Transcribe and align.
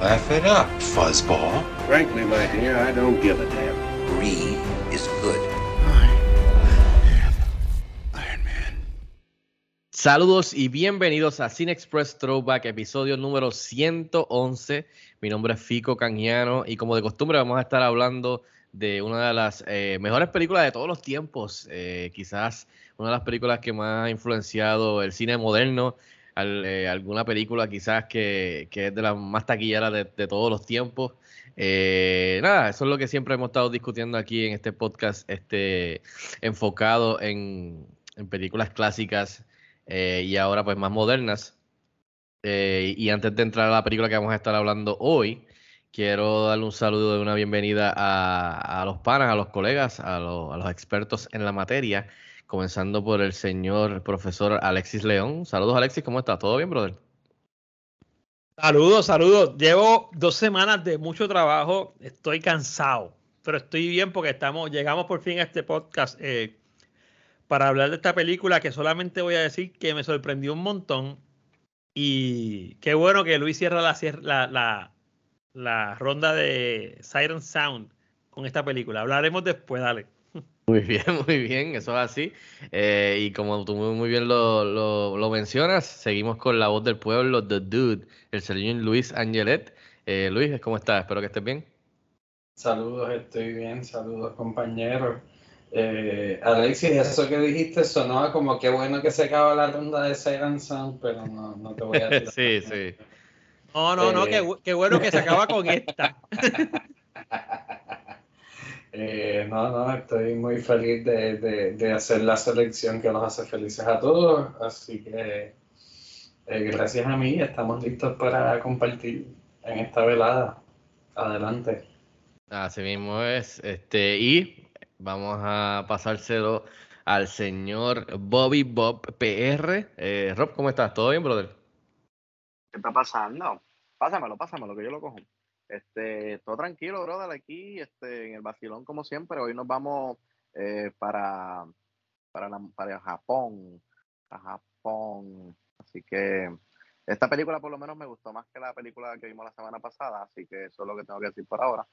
Laugh 0.00 0.30
it 0.30 0.44
up, 0.44 0.68
fuzzball. 0.78 1.64
Frankly, 1.88 2.24
my 2.24 2.46
dear, 2.52 2.76
I 2.76 2.92
don't 2.92 3.20
give 3.20 3.40
a 3.40 3.46
damn. 3.50 3.74
Brie 4.06 4.56
is 4.94 5.08
good. 5.20 5.40
Iron 8.14 8.44
Man. 8.44 8.78
Saludos 9.90 10.54
y 10.54 10.68
bienvenidos 10.68 11.40
a 11.40 11.48
Cine 11.48 11.72
Express 11.72 12.16
Throwback, 12.16 12.66
episodio 12.66 13.16
número 13.16 13.50
111. 13.50 14.86
Mi 15.20 15.30
nombre 15.30 15.54
es 15.54 15.60
Fico 15.60 15.96
Canjiano 15.96 16.62
y 16.64 16.76
como 16.76 16.94
de 16.94 17.02
costumbre 17.02 17.36
vamos 17.36 17.58
a 17.58 17.62
estar 17.62 17.82
hablando 17.82 18.44
de 18.70 19.02
una 19.02 19.26
de 19.26 19.34
las 19.34 19.64
eh, 19.66 19.98
mejores 20.00 20.28
películas 20.28 20.62
de 20.62 20.70
todos 20.70 20.86
los 20.86 21.02
tiempos, 21.02 21.66
eh, 21.72 22.12
quizás 22.14 22.68
una 22.98 23.08
de 23.08 23.16
las 23.16 23.24
películas 23.24 23.58
que 23.58 23.72
más 23.72 24.06
ha 24.06 24.10
influenciado 24.10 25.02
el 25.02 25.10
cine 25.10 25.36
moderno, 25.38 25.96
eh, 26.46 26.88
alguna 26.88 27.24
película 27.24 27.68
quizás 27.68 28.04
que, 28.06 28.68
que 28.70 28.88
es 28.88 28.94
de 28.94 29.02
las 29.02 29.16
más 29.16 29.46
taquilleras 29.46 29.92
de, 29.92 30.26
todos 30.28 30.50
los 30.50 30.64
tiempos. 30.66 31.12
Eh, 31.56 32.40
nada, 32.42 32.68
eso 32.70 32.84
es 32.84 32.90
lo 32.90 32.98
que 32.98 33.08
siempre 33.08 33.34
hemos 33.34 33.48
estado 33.48 33.70
discutiendo 33.70 34.16
aquí 34.18 34.46
en 34.46 34.52
este 34.54 34.72
podcast, 34.72 35.28
este, 35.30 36.02
enfocado 36.40 37.20
en, 37.20 37.86
en 38.16 38.28
películas 38.28 38.70
clásicas 38.70 39.44
eh, 39.86 40.22
y 40.24 40.36
ahora 40.36 40.64
pues 40.64 40.76
más 40.76 40.90
modernas. 40.90 41.54
Y 42.42 43.10
antes 43.10 43.34
de 43.36 43.42
entrar 43.42 43.68
a 43.68 43.72
la 43.72 43.84
película 43.84 44.08
que 44.08 44.14
vamos 44.16 44.32
a 44.32 44.36
estar 44.36 44.54
hablando 44.54 44.96
hoy, 45.00 45.44
quiero 45.92 46.46
darle 46.46 46.64
un 46.64 46.72
saludo 46.72 47.16
de 47.16 47.20
una 47.22 47.34
bienvenida 47.34 47.92
a, 47.94 48.80
a 48.82 48.84
los 48.86 48.98
panas, 48.98 49.30
a 49.30 49.34
los 49.34 49.48
colegas, 49.48 50.00
a, 50.00 50.18
lo- 50.18 50.52
a 50.52 50.56
los 50.56 50.70
expertos 50.70 51.28
en 51.32 51.44
la 51.44 51.52
materia, 51.52 52.08
comenzando 52.48 53.04
por 53.04 53.20
el 53.20 53.34
señor 53.34 54.02
profesor 54.02 54.58
Alexis 54.62 55.04
León. 55.04 55.44
Saludos 55.44 55.76
Alexis, 55.76 56.02
¿cómo 56.02 56.18
estás? 56.18 56.38
¿Todo 56.38 56.56
bien, 56.56 56.70
brother? 56.70 56.94
Saludos, 58.56 59.06
saludos. 59.06 59.56
Llevo 59.58 60.10
dos 60.14 60.34
semanas 60.34 60.82
de 60.82 60.98
mucho 60.98 61.28
trabajo. 61.28 61.94
Estoy 62.00 62.40
cansado, 62.40 63.14
pero 63.44 63.58
estoy 63.58 63.88
bien 63.88 64.12
porque 64.12 64.30
estamos, 64.30 64.70
llegamos 64.70 65.04
por 65.04 65.20
fin 65.20 65.38
a 65.38 65.42
este 65.42 65.62
podcast 65.62 66.18
eh, 66.20 66.58
para 67.46 67.68
hablar 67.68 67.90
de 67.90 67.96
esta 67.96 68.14
película 68.14 68.60
que 68.60 68.72
solamente 68.72 69.20
voy 69.20 69.34
a 69.34 69.40
decir 69.40 69.72
que 69.74 69.94
me 69.94 70.02
sorprendió 70.02 70.54
un 70.54 70.62
montón. 70.62 71.18
Y 71.94 72.76
qué 72.76 72.94
bueno 72.94 73.24
que 73.24 73.38
Luis 73.38 73.58
cierra 73.58 73.82
la, 73.82 74.92
la 75.52 75.94
ronda 75.96 76.32
de 76.32 76.98
Siren 77.02 77.42
Sound 77.42 77.92
con 78.30 78.46
esta 78.46 78.64
película. 78.64 79.02
Hablaremos 79.02 79.44
después, 79.44 79.82
dale. 79.82 80.06
Muy 80.68 80.80
bien, 80.80 81.02
muy 81.26 81.38
bien, 81.38 81.74
eso 81.74 81.92
es 81.92 82.10
así. 82.10 82.32
Eh, 82.72 83.18
y 83.20 83.32
como 83.32 83.64
tú 83.64 83.74
muy, 83.74 83.94
muy 83.94 84.08
bien 84.08 84.28
lo, 84.28 84.64
lo- 84.64 85.16
lo 85.16 85.30
mencionas, 85.30 85.86
seguimos 85.86 86.36
con 86.36 86.58
la 86.58 86.68
voz 86.68 86.84
del 86.84 86.98
pueblo, 86.98 87.46
The 87.46 87.60
Dude, 87.60 88.06
el 88.32 88.42
señor 88.42 88.76
Luis 88.82 89.12
Angelet. 89.12 89.74
Eh, 90.06 90.28
Luis, 90.30 90.60
¿cómo 90.60 90.76
estás? 90.76 91.00
Espero 91.00 91.20
que 91.20 91.26
estés 91.26 91.42
bien. 91.42 91.64
Saludos, 92.54 93.10
estoy 93.10 93.52
bien, 93.54 93.84
saludos 93.84 94.34
compañeros. 94.34 95.22
Eh, 95.70 96.40
Alexis, 96.42 96.90
eso 96.90 97.28
que 97.28 97.38
dijiste 97.38 97.84
sonaba 97.84 98.32
como 98.32 98.58
que 98.58 98.68
bueno 98.70 99.00
que 99.02 99.10
se 99.10 99.24
acaba 99.24 99.54
la 99.54 99.70
ronda 99.70 100.02
de 100.02 100.14
Siren 100.14 100.60
Sound, 100.60 100.98
pero 101.00 101.26
no, 101.26 101.56
no 101.56 101.74
te 101.74 101.84
voy 101.84 101.98
a 101.98 102.08
decir. 102.10 102.28
Sí, 102.34 102.60
sí. 102.62 102.94
No, 103.74 103.94
no, 103.96 104.12
no, 104.12 104.24
Eh. 104.26 104.30
qué, 104.30 104.42
bu- 104.42 104.60
qué 104.62 104.74
bueno 104.74 104.98
que 105.00 105.10
se 105.10 105.18
acaba 105.18 105.46
con 105.46 105.66
esta. 105.66 106.16
Eh, 109.00 109.46
no, 109.48 109.70
no, 109.70 109.94
estoy 109.94 110.34
muy 110.34 110.56
feliz 110.56 111.04
de, 111.04 111.36
de- 111.38 111.72
de 111.74 111.92
hacer 111.92 112.22
la 112.22 112.36
selección 112.36 113.00
que 113.00 113.12
nos 113.12 113.22
hace 113.22 113.48
felices 113.48 113.86
a 113.86 114.00
todos, 114.00 114.60
así 114.60 115.04
que 115.04 115.54
eh, 116.46 116.60
gracias 116.72 117.06
a 117.06 117.16
mí 117.16 117.40
estamos 117.40 117.80
listos 117.80 118.16
para 118.18 118.58
compartir 118.58 119.28
en 119.62 119.78
esta 119.78 120.04
velada. 120.04 120.58
Adelante. 121.14 121.84
Así 122.50 122.80
mismo 122.80 123.22
es. 123.22 123.60
Este, 123.60 124.18
y 124.18 124.68
vamos 124.98 125.38
a 125.42 125.84
pasárselo 125.86 126.64
al 127.04 127.28
señor 127.28 128.18
Bobby 128.18 128.64
Bob 128.64 129.02
PR. 129.16 129.86
Eh, 129.96 130.34
Rob, 130.36 130.54
¿cómo 130.54 130.70
estás? 130.70 130.92
¿Todo 130.92 131.10
bien, 131.10 131.22
brother? 131.22 131.50
¿Qué 132.72 132.78
está 132.78 132.90
pasando? 132.90 133.62
Pásamelo, 133.96 134.36
pásamelo, 134.36 134.74
que 134.74 134.82
yo 134.82 134.90
lo 134.90 135.00
cojo. 135.00 135.18
Este, 135.68 136.38
todo 136.38 136.56
tranquilo, 136.56 137.02
brother, 137.02 137.30
aquí, 137.30 137.78
este, 137.78 138.28
en 138.28 138.34
el 138.34 138.42
vacilón 138.42 138.84
como 138.84 139.04
siempre. 139.04 139.40
Hoy 139.40 139.54
nos 139.54 139.66
vamos 139.66 140.16
eh, 140.54 140.90
para, 140.98 141.66
para, 142.32 142.48
para 142.74 143.00
Japón, 143.00 143.82
a 144.30 144.38
Japón. 144.38 145.56
Así 145.78 146.02
que 146.02 146.48
esta 147.06 147.28
película 147.28 147.60
por 147.60 147.70
lo 147.70 147.78
menos 147.78 147.96
me 147.96 148.06
gustó 148.06 148.32
más 148.32 148.46
que 148.52 148.60
la 148.60 148.72
película 148.72 149.16
que 149.18 149.26
vimos 149.26 149.44
la 149.44 149.52
semana 149.52 149.78
pasada, 149.78 150.22
así 150.22 150.46
que 150.46 150.66
eso 150.66 150.82
es 150.82 150.86
lo 150.86 150.96
que 150.96 151.04
tengo 151.04 151.20
que 151.20 151.28
decir 151.28 151.46
por 151.46 151.62
ahora. 151.62 151.86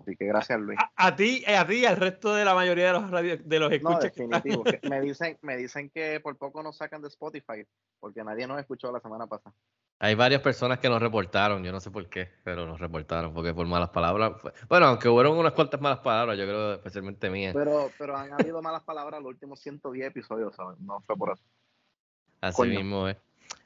Así 0.00 0.16
que 0.16 0.24
gracias, 0.26 0.58
Luis. 0.60 0.78
A, 0.96 1.06
a 1.08 1.16
ti, 1.16 1.44
eh, 1.46 1.56
a 1.56 1.66
ti 1.66 1.74
y 1.76 1.86
al 1.86 1.96
resto 1.96 2.34
de 2.34 2.44
la 2.44 2.54
mayoría 2.54 2.86
de 2.86 2.92
los 2.94 3.10
radio- 3.10 3.36
de 3.44 3.58
los 3.60 3.70
escuchas 3.72 4.00
definitivo. 4.14 4.64
que 4.64 4.80
me 4.88 5.00
dicen, 5.00 5.38
me 5.42 5.56
dicen 5.56 5.90
que 5.90 6.20
por 6.20 6.36
poco 6.38 6.62
nos 6.62 6.76
sacan 6.78 7.02
de 7.02 7.08
Spotify, 7.08 7.64
porque 7.98 8.24
nadie 8.24 8.46
nos 8.46 8.58
escuchó 8.58 8.90
la 8.90 9.00
semana 9.00 9.26
pasada. 9.26 9.54
Hay 10.02 10.14
varias 10.14 10.40
personas 10.40 10.78
que 10.78 10.88
nos 10.88 11.02
reportaron, 11.02 11.62
yo 11.62 11.72
no 11.72 11.80
sé 11.80 11.90
por 11.90 12.08
qué, 12.08 12.30
pero 12.42 12.64
nos 12.64 12.80
reportaron, 12.80 13.34
porque 13.34 13.52
por 13.52 13.66
malas 13.66 13.90
palabras. 13.90 14.32
fue- 14.40 14.52
Bueno, 14.66 14.86
aunque 14.86 15.10
hubo 15.10 15.20
unas 15.38 15.52
cuantas 15.52 15.78
malas 15.80 15.98
palabras, 15.98 16.38
yo 16.38 16.44
creo 16.44 16.72
especialmente 16.74 17.28
mías. 17.28 17.54
Pero, 17.54 17.90
pero 17.98 18.16
han 18.16 18.32
habido 18.32 18.62
malas 18.62 18.82
palabras 18.82 19.20
los 19.20 19.28
últimos 19.28 19.60
110 19.60 20.06
episodios, 20.06 20.56
¿sabes? 20.56 20.78
No 20.80 21.00
fue 21.02 21.16
por 21.16 21.32
eso. 21.34 21.42
Así 22.40 22.56
Coño. 22.56 22.78
mismo 22.80 23.08
es. 23.08 23.18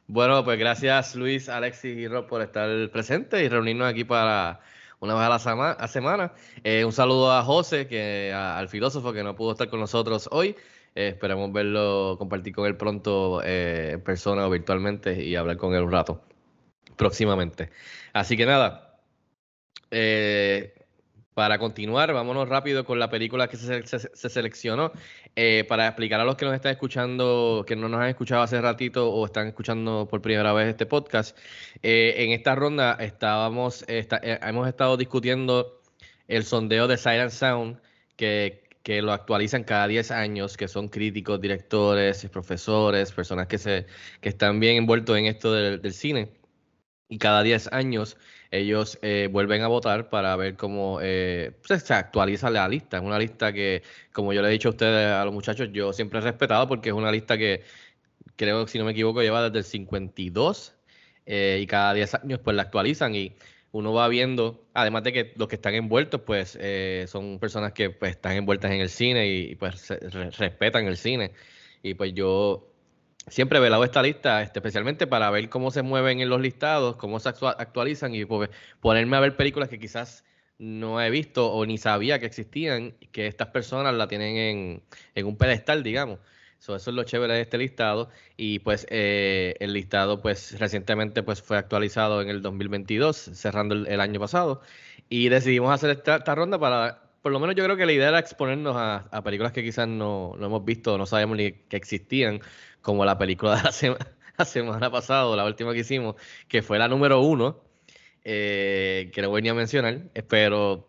Bueno, 0.08 0.44
pues 0.44 0.58
gracias 0.58 1.14
Luis, 1.14 1.48
Alexis 1.48 1.96
y 1.96 2.08
Rob 2.08 2.26
por 2.26 2.42
estar 2.42 2.68
presentes 2.90 3.40
y 3.40 3.48
reunirnos 3.48 3.88
aquí 3.88 4.02
para 4.04 4.60
una 5.04 5.14
vez 5.14 5.22
a 5.24 5.28
la 5.28 5.88
semana. 5.88 6.32
Eh, 6.64 6.84
un 6.84 6.92
saludo 6.92 7.30
a 7.32 7.42
José, 7.44 7.86
que 7.86 8.32
al 8.32 8.68
filósofo 8.68 9.12
que 9.12 9.22
no 9.22 9.36
pudo 9.36 9.52
estar 9.52 9.68
con 9.68 9.80
nosotros 9.80 10.28
hoy. 10.32 10.56
Eh, 10.94 11.08
esperamos 11.08 11.52
verlo, 11.52 12.16
compartir 12.18 12.54
con 12.54 12.66
él 12.66 12.76
pronto 12.76 13.42
eh, 13.44 13.92
en 13.94 14.00
persona 14.00 14.46
o 14.46 14.50
virtualmente 14.50 15.22
y 15.22 15.36
hablar 15.36 15.56
con 15.58 15.74
él 15.74 15.82
un 15.82 15.92
rato 15.92 16.22
próximamente. 16.96 17.70
Así 18.12 18.36
que 18.36 18.46
nada, 18.46 18.98
para 21.34 21.58
continuar, 21.58 22.12
vámonos 22.12 22.48
rápido 22.48 22.84
con 22.84 22.98
la 23.00 23.10
película 23.10 23.48
que 23.48 23.56
se, 23.56 23.86
se- 23.86 23.98
se 24.14 24.28
seleccionó. 24.30 24.92
Eh, 25.36 25.64
para 25.68 25.86
explicar 25.88 26.20
a 26.20 26.24
los 26.24 26.36
que 26.36 26.44
nos 26.44 26.54
están 26.54 26.72
escuchando, 26.72 27.64
que 27.66 27.74
no 27.76 27.88
nos 27.88 28.00
han 28.00 28.08
escuchado 28.08 28.42
hace 28.42 28.60
ratito 28.60 29.10
o 29.10 29.26
están 29.26 29.48
escuchando 29.48 30.06
por 30.08 30.22
primera 30.22 30.52
vez 30.52 30.68
este 30.68 30.86
podcast, 30.86 31.36
eh, 31.82 32.14
en 32.18 32.30
esta 32.30 32.54
ronda 32.54 32.96
estábamos, 33.00 33.84
eh, 33.88 34.06
hemos 34.42 34.68
estado 34.68 34.96
discutiendo 34.96 35.80
el 36.28 36.44
sondeo 36.44 36.86
de 36.88 36.96
Silent 36.96 37.30
Sound, 37.30 37.80
que, 38.16 38.62
lo 39.02 39.12
actualizan 39.12 39.64
cada 39.64 39.88
10 39.88 40.10
años, 40.10 40.56
que 40.56 40.68
son 40.68 40.88
críticos, 40.88 41.40
directores, 41.40 42.26
profesores, 42.30 43.12
personas 43.12 43.46
que, 43.48 43.86
están 44.22 44.60
bien 44.60 44.76
envueltos 44.76 45.16
en 45.18 45.26
esto 45.26 45.52
del, 45.52 45.80
del 45.82 45.92
cine. 45.94 46.32
Y 47.08 47.18
cada 47.18 47.42
10 47.42 47.72
años 47.72 48.16
ellos 48.50 48.98
eh, 49.02 49.28
vuelven 49.30 49.62
a 49.62 49.68
votar 49.68 50.08
para 50.08 50.36
ver 50.36 50.56
cómo 50.56 51.00
eh, 51.02 51.52
pues, 51.66 51.82
se 51.82 51.94
actualiza 51.94 52.50
la 52.50 52.68
lista. 52.68 52.98
Es 52.98 53.02
una 53.02 53.18
lista 53.18 53.52
que, 53.52 53.82
como 54.12 54.32
yo 54.32 54.42
le 54.42 54.48
he 54.48 54.52
dicho 54.52 54.68
a 54.68 54.72
ustedes, 54.72 55.10
a 55.12 55.24
los 55.24 55.34
muchachos, 55.34 55.70
yo 55.72 55.92
siempre 55.92 56.18
he 56.20 56.22
respetado 56.22 56.68
porque 56.68 56.90
es 56.90 56.94
una 56.94 57.10
lista 57.10 57.36
que 57.38 57.62
creo, 58.36 58.66
si 58.66 58.78
no 58.78 58.84
me 58.84 58.92
equivoco, 58.92 59.22
lleva 59.22 59.42
desde 59.42 59.58
el 59.58 59.64
52 59.64 60.74
eh, 61.26 61.58
y 61.62 61.66
cada 61.66 61.94
10 61.94 62.14
años 62.14 62.40
pues 62.42 62.56
la 62.56 62.62
actualizan 62.62 63.14
y 63.14 63.36
uno 63.72 63.92
va 63.92 64.06
viendo, 64.08 64.64
además 64.74 65.02
de 65.02 65.12
que 65.12 65.32
los 65.36 65.48
que 65.48 65.56
están 65.56 65.74
envueltos 65.74 66.20
pues 66.20 66.56
eh, 66.60 67.06
son 67.08 67.38
personas 67.40 67.72
que 67.72 67.90
pues 67.90 68.12
están 68.12 68.32
envueltas 68.32 68.70
en 68.70 68.80
el 68.80 68.88
cine 68.88 69.26
y, 69.26 69.54
pues 69.56 69.88
respetan 70.38 70.86
el 70.86 70.96
cine. 70.96 71.32
Y 71.82 71.94
pues 71.94 72.14
yo 72.14 72.73
siempre 73.28 73.58
he 73.58 73.60
velado 73.62 73.84
esta 73.84 74.02
lista, 74.02 74.42
este, 74.42 74.58
especialmente 74.58 75.06
para 75.06 75.30
ver 75.30 75.48
cómo 75.48 75.70
se 75.70 75.82
mueven 75.82 76.20
en 76.20 76.28
los 76.28 76.40
listados, 76.40 76.96
cómo 76.96 77.20
se 77.20 77.30
actua- 77.30 77.56
actualizan 77.58 78.14
y 78.14 78.24
pues, 78.24 78.50
ponerme 78.80 79.16
a 79.16 79.20
ver 79.20 79.36
películas 79.36 79.68
que 79.68 79.78
quizás 79.78 80.24
no 80.58 81.00
he 81.00 81.10
visto 81.10 81.52
o 81.52 81.66
ni 81.66 81.78
sabía 81.78 82.18
que 82.18 82.26
existían, 82.26 82.92
que 83.12 83.26
estas 83.26 83.48
personas 83.48 83.94
la 83.94 84.08
tienen 84.08 84.82
en, 85.14 85.26
un 85.26 85.36
pedestal, 85.36 85.82
digamos. 85.82 86.20
So, 86.58 86.76
eso 86.76 86.90
es 86.90 86.96
lo 86.96 87.04
chévere 87.04 87.34
de 87.34 87.40
este 87.42 87.58
listado. 87.58 88.10
Y 88.36 88.60
pues 88.60 88.86
eh, 88.90 89.54
el 89.60 89.72
listado 89.72 90.22
pues 90.22 90.58
recientemente 90.58 91.22
pues 91.22 91.42
fue 91.42 91.58
actualizado 91.58 92.22
en 92.22 92.28
el 92.28 92.42
2022, 92.42 93.16
cerrando 93.16 93.74
el, 93.74 94.00
año 94.00 94.20
pasado. 94.20 94.62
Y 95.08 95.28
decidimos 95.28 95.72
hacer 95.72 95.90
esta, 95.90 96.18
ronda 96.34 96.58
para, 96.58 97.02
por 97.22 97.32
lo 97.32 97.40
menos 97.40 97.56
yo 97.56 97.64
creo 97.64 97.76
que 97.76 97.86
la 97.86 97.92
idea 97.92 98.08
era 98.08 98.18
exponernos 98.18 98.76
a, 98.76 99.08
a 99.10 99.22
películas 99.22 99.52
que 99.52 99.62
quizás 99.62 99.88
no, 99.88 100.34
no, 100.38 100.46
hemos 100.46 100.64
visto, 100.64 100.96
no 100.96 101.06
sabemos 101.06 101.36
ni 101.36 101.52
que 101.52 101.76
existían, 101.76 102.40
como 102.84 103.04
la 103.04 103.18
película 103.18 103.56
de 103.56 103.62
la, 103.64 103.72
sema, 103.72 103.96
la 104.38 104.44
semana 104.44 104.90
pasada, 104.92 105.34
la 105.34 105.44
última 105.46 105.72
que 105.72 105.80
hicimos, 105.80 106.14
que 106.46 106.62
fue 106.62 106.78
la 106.78 106.86
número 106.86 107.20
uno, 107.20 107.64
eh, 108.24 109.10
que 109.12 109.22
no 109.22 109.30
voy 109.30 109.42
ni 109.42 109.48
a 109.48 109.54
mencionar, 109.54 110.02
pero 110.28 110.86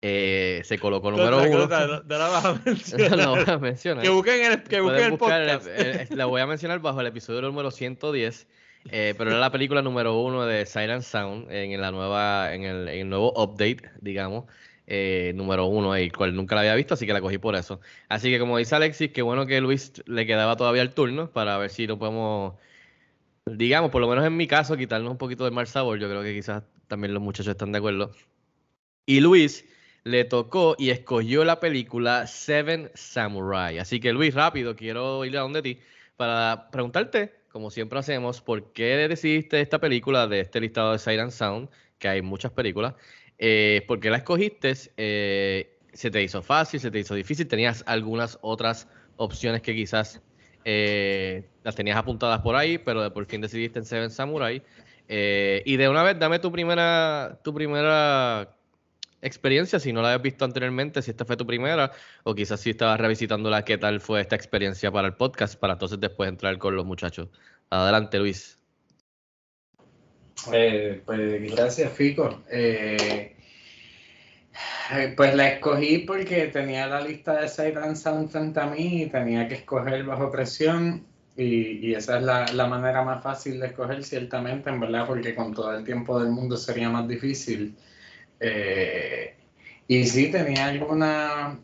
eh, 0.00 0.62
se 0.64 0.78
colocó 0.78 1.10
número 1.10 1.38
uno. 1.42 1.68
no, 1.68 2.02
no 2.02 2.18
la 2.18 2.28
vas 2.28 2.44
a 2.46 2.54
mencionar. 2.64 3.18
no 3.18 3.36
voy 3.36 3.44
a 3.46 3.58
mencionar. 3.58 4.02
Que 4.02 4.08
busquen 4.10 4.52
el, 4.52 4.62
que 4.64 4.80
busquen 4.80 5.12
el 5.12 5.18
podcast. 5.18 5.66
eh, 5.68 6.08
eh, 6.10 6.16
la 6.16 6.24
voy 6.26 6.40
a 6.40 6.46
mencionar 6.46 6.80
bajo 6.80 7.00
el 7.00 7.06
episodio 7.06 7.42
número 7.42 7.70
110. 7.70 8.48
eh, 8.90 9.14
pero 9.16 9.30
era 9.30 9.38
la 9.38 9.52
película 9.52 9.82
número 9.82 10.18
uno 10.18 10.44
de 10.46 10.66
Silent 10.66 11.02
Sound 11.02 11.52
en 11.52 11.78
la 11.80 11.90
nueva, 11.92 12.52
en 12.54 12.64
el, 12.64 12.88
en 12.88 13.00
el 13.00 13.08
nuevo 13.10 13.32
update, 13.36 13.90
digamos, 14.00 14.46
eh, 14.86 15.32
número 15.34 15.66
uno, 15.66 15.94
el 15.94 16.12
cual 16.12 16.34
nunca 16.34 16.54
la 16.54 16.62
había 16.62 16.74
visto, 16.74 16.94
así 16.94 17.06
que 17.06 17.12
la 17.12 17.20
cogí 17.20 17.38
por 17.38 17.54
eso. 17.56 17.80
Así 18.08 18.30
que 18.30 18.38
como 18.38 18.58
dice 18.58 18.74
Alexis, 18.74 19.10
qué 19.12 19.22
bueno 19.22 19.46
que 19.46 19.60
Luis 19.60 20.02
le 20.06 20.26
quedaba 20.26 20.56
todavía 20.56 20.82
el 20.82 20.92
turno 20.94 21.30
para 21.30 21.58
ver 21.58 21.70
si 21.70 21.86
lo 21.86 21.98
podemos, 21.98 22.54
digamos, 23.46 23.90
por 23.90 24.00
lo 24.00 24.08
menos 24.08 24.24
en 24.26 24.36
mi 24.36 24.46
caso, 24.46 24.76
quitarnos 24.76 25.10
un 25.10 25.18
poquito 25.18 25.44
de 25.44 25.50
mal 25.50 25.66
sabor. 25.66 25.98
Yo 25.98 26.08
creo 26.08 26.22
que 26.22 26.34
quizás 26.34 26.64
también 26.88 27.14
los 27.14 27.22
muchachos 27.22 27.52
están 27.52 27.72
de 27.72 27.78
acuerdo. 27.78 28.12
Y 29.06 29.20
Luis 29.20 29.64
le 30.04 30.24
tocó 30.24 30.74
y 30.78 30.90
escogió 30.90 31.44
la 31.44 31.60
película 31.60 32.26
Seven 32.26 32.90
Samurai. 32.94 33.78
Así 33.78 34.00
que 34.00 34.12
Luis, 34.12 34.34
rápido, 34.34 34.76
quiero 34.76 35.24
ir 35.24 35.36
a 35.36 35.40
donde 35.40 35.62
ti 35.62 35.80
para 36.16 36.70
preguntarte, 36.70 37.34
como 37.50 37.70
siempre 37.70 37.98
hacemos, 37.98 38.40
¿por 38.40 38.72
qué 38.72 39.08
decidiste 39.08 39.60
esta 39.60 39.80
película 39.80 40.26
de 40.26 40.40
este 40.40 40.60
listado 40.60 40.92
de 40.92 40.98
Siren 40.98 41.30
Sound? 41.30 41.68
Que 41.98 42.08
hay 42.08 42.22
muchas 42.22 42.52
películas. 42.52 42.94
Eh, 43.38 43.84
¿Por 43.86 44.00
qué 44.00 44.10
la 44.10 44.18
escogiste? 44.18 44.72
Eh, 44.96 45.78
¿Se 45.92 46.10
te 46.10 46.22
hizo 46.22 46.42
fácil? 46.42 46.80
¿Se 46.80 46.90
te 46.90 46.98
hizo 46.98 47.14
difícil? 47.14 47.46
¿Tenías 47.46 47.84
algunas 47.86 48.38
otras 48.42 48.88
opciones 49.16 49.62
que 49.62 49.74
quizás 49.74 50.22
eh, 50.64 51.48
las 51.64 51.74
tenías 51.74 51.96
apuntadas 51.96 52.40
por 52.40 52.56
ahí, 52.56 52.78
pero 52.78 53.12
por 53.12 53.26
fin 53.26 53.40
decidiste 53.40 53.78
en 53.78 53.84
Seven 53.84 54.10
Samurai? 54.10 54.62
Eh, 55.08 55.62
y 55.66 55.76
de 55.76 55.88
una 55.88 56.02
vez, 56.02 56.18
dame 56.18 56.38
tu 56.38 56.50
primera, 56.50 57.40
tu 57.42 57.52
primera 57.52 58.56
experiencia, 59.20 59.78
si 59.78 59.92
no 59.92 60.02
la 60.02 60.08
habías 60.08 60.22
visto 60.22 60.44
anteriormente, 60.44 61.02
si 61.02 61.10
esta 61.10 61.24
fue 61.24 61.36
tu 61.36 61.46
primera, 61.46 61.92
o 62.24 62.34
quizás 62.34 62.60
si 62.60 62.70
estabas 62.70 63.00
revisitándola, 63.00 63.64
qué 63.64 63.78
tal 63.78 64.00
fue 64.00 64.20
esta 64.20 64.36
experiencia 64.36 64.90
para 64.90 65.08
el 65.08 65.14
podcast, 65.14 65.58
para 65.58 65.74
entonces 65.74 66.00
después 66.00 66.28
entrar 66.28 66.56
con 66.58 66.76
los 66.76 66.84
muchachos. 66.84 67.28
Adelante, 67.70 68.18
Luis. 68.18 68.61
Eh, 70.52 71.02
pues 71.04 71.52
gracias, 71.52 71.92
Fico. 71.92 72.42
Eh, 72.50 73.36
pues 75.16 75.34
la 75.34 75.48
escogí 75.48 75.98
porque 75.98 76.48
tenía 76.48 76.86
la 76.86 77.00
lista 77.00 77.40
de 77.40 77.48
Siren 77.48 77.96
Sound 77.96 78.30
frente 78.30 78.60
a 78.60 78.66
mí 78.66 79.02
y 79.02 79.06
tenía 79.06 79.48
que 79.48 79.54
escoger 79.56 80.04
bajo 80.04 80.30
presión. 80.30 81.06
Y, 81.36 81.86
y 81.86 81.94
esa 81.94 82.18
es 82.18 82.24
la, 82.24 82.46
la, 82.52 82.66
manera 82.66 83.02
más 83.02 83.22
fácil 83.22 83.58
de 83.58 83.68
escoger, 83.68 84.04
ciertamente, 84.04 84.68
en 84.68 84.80
verdad, 84.80 85.06
porque 85.06 85.34
con 85.34 85.54
todo 85.54 85.74
el 85.74 85.82
tiempo 85.82 86.20
del 86.20 86.30
mundo 86.30 86.56
sería 86.58 86.90
más 86.90 87.08
difícil. 87.08 87.76
Eh, 88.40 89.34
y 89.86 90.04
sí, 90.06 90.30
tenía 90.30 90.66
alguna 90.66 91.58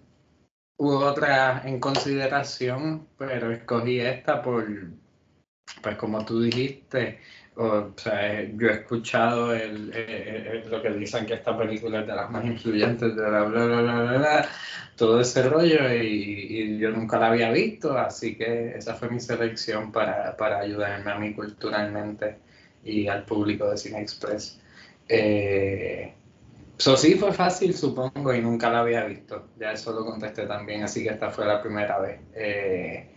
u 0.78 0.90
otra 0.90 1.62
en 1.66 1.80
consideración, 1.80 3.08
pero 3.18 3.52
escogí 3.52 4.00
esta 4.00 4.42
por, 4.42 4.66
pues 5.82 5.96
como 5.96 6.24
tú 6.24 6.40
dijiste, 6.42 7.20
o, 7.58 7.92
sea, 7.96 8.42
yo 8.56 8.68
he 8.68 8.72
escuchado 8.72 9.54
el, 9.54 9.92
el, 9.92 10.46
el, 10.46 10.70
lo 10.70 10.80
que 10.80 10.90
dicen 10.90 11.26
que 11.26 11.34
esta 11.34 11.56
película 11.58 12.00
es 12.00 12.06
de 12.06 12.14
las 12.14 12.30
más 12.30 12.44
influyentes 12.44 13.16
de 13.16 13.22
la 13.22 13.42
bla, 13.42 13.64
bla, 13.64 13.80
bla, 13.82 14.02
bla, 14.02 14.18
bla 14.18 14.48
todo 14.98 15.20
ese 15.20 15.48
rollo 15.48 15.94
y, 15.94 16.46
y, 16.50 16.78
yo 16.78 16.90
nunca 16.90 17.18
la 17.18 17.28
había 17.28 17.50
visto, 17.52 17.96
así 17.96 18.36
que 18.36 18.76
esa 18.76 18.94
fue 18.94 19.08
mi 19.08 19.20
selección 19.20 19.92
para, 19.92 20.36
para 20.36 20.58
ayudarme 20.58 21.10
a 21.10 21.18
mí 21.18 21.34
culturalmente 21.34 22.38
y 22.84 23.06
al 23.06 23.24
público 23.24 23.70
de 23.70 23.76
Cine 23.76 24.00
Express. 24.00 24.60
Eh, 25.08 26.12
sí 26.76 27.14
fue 27.14 27.32
fácil, 27.32 27.74
supongo, 27.74 28.34
y 28.34 28.40
nunca 28.40 28.70
la 28.70 28.80
había 28.80 29.04
visto. 29.04 29.48
Ya 29.58 29.72
eso 29.72 29.92
lo 29.92 30.04
contesté 30.04 30.46
también, 30.46 30.82
así 30.82 31.04
que 31.04 31.10
esta 31.10 31.30
fue 31.30 31.46
la 31.46 31.62
primera 31.62 31.98
vez. 32.00 32.20
Eh, 32.34 33.08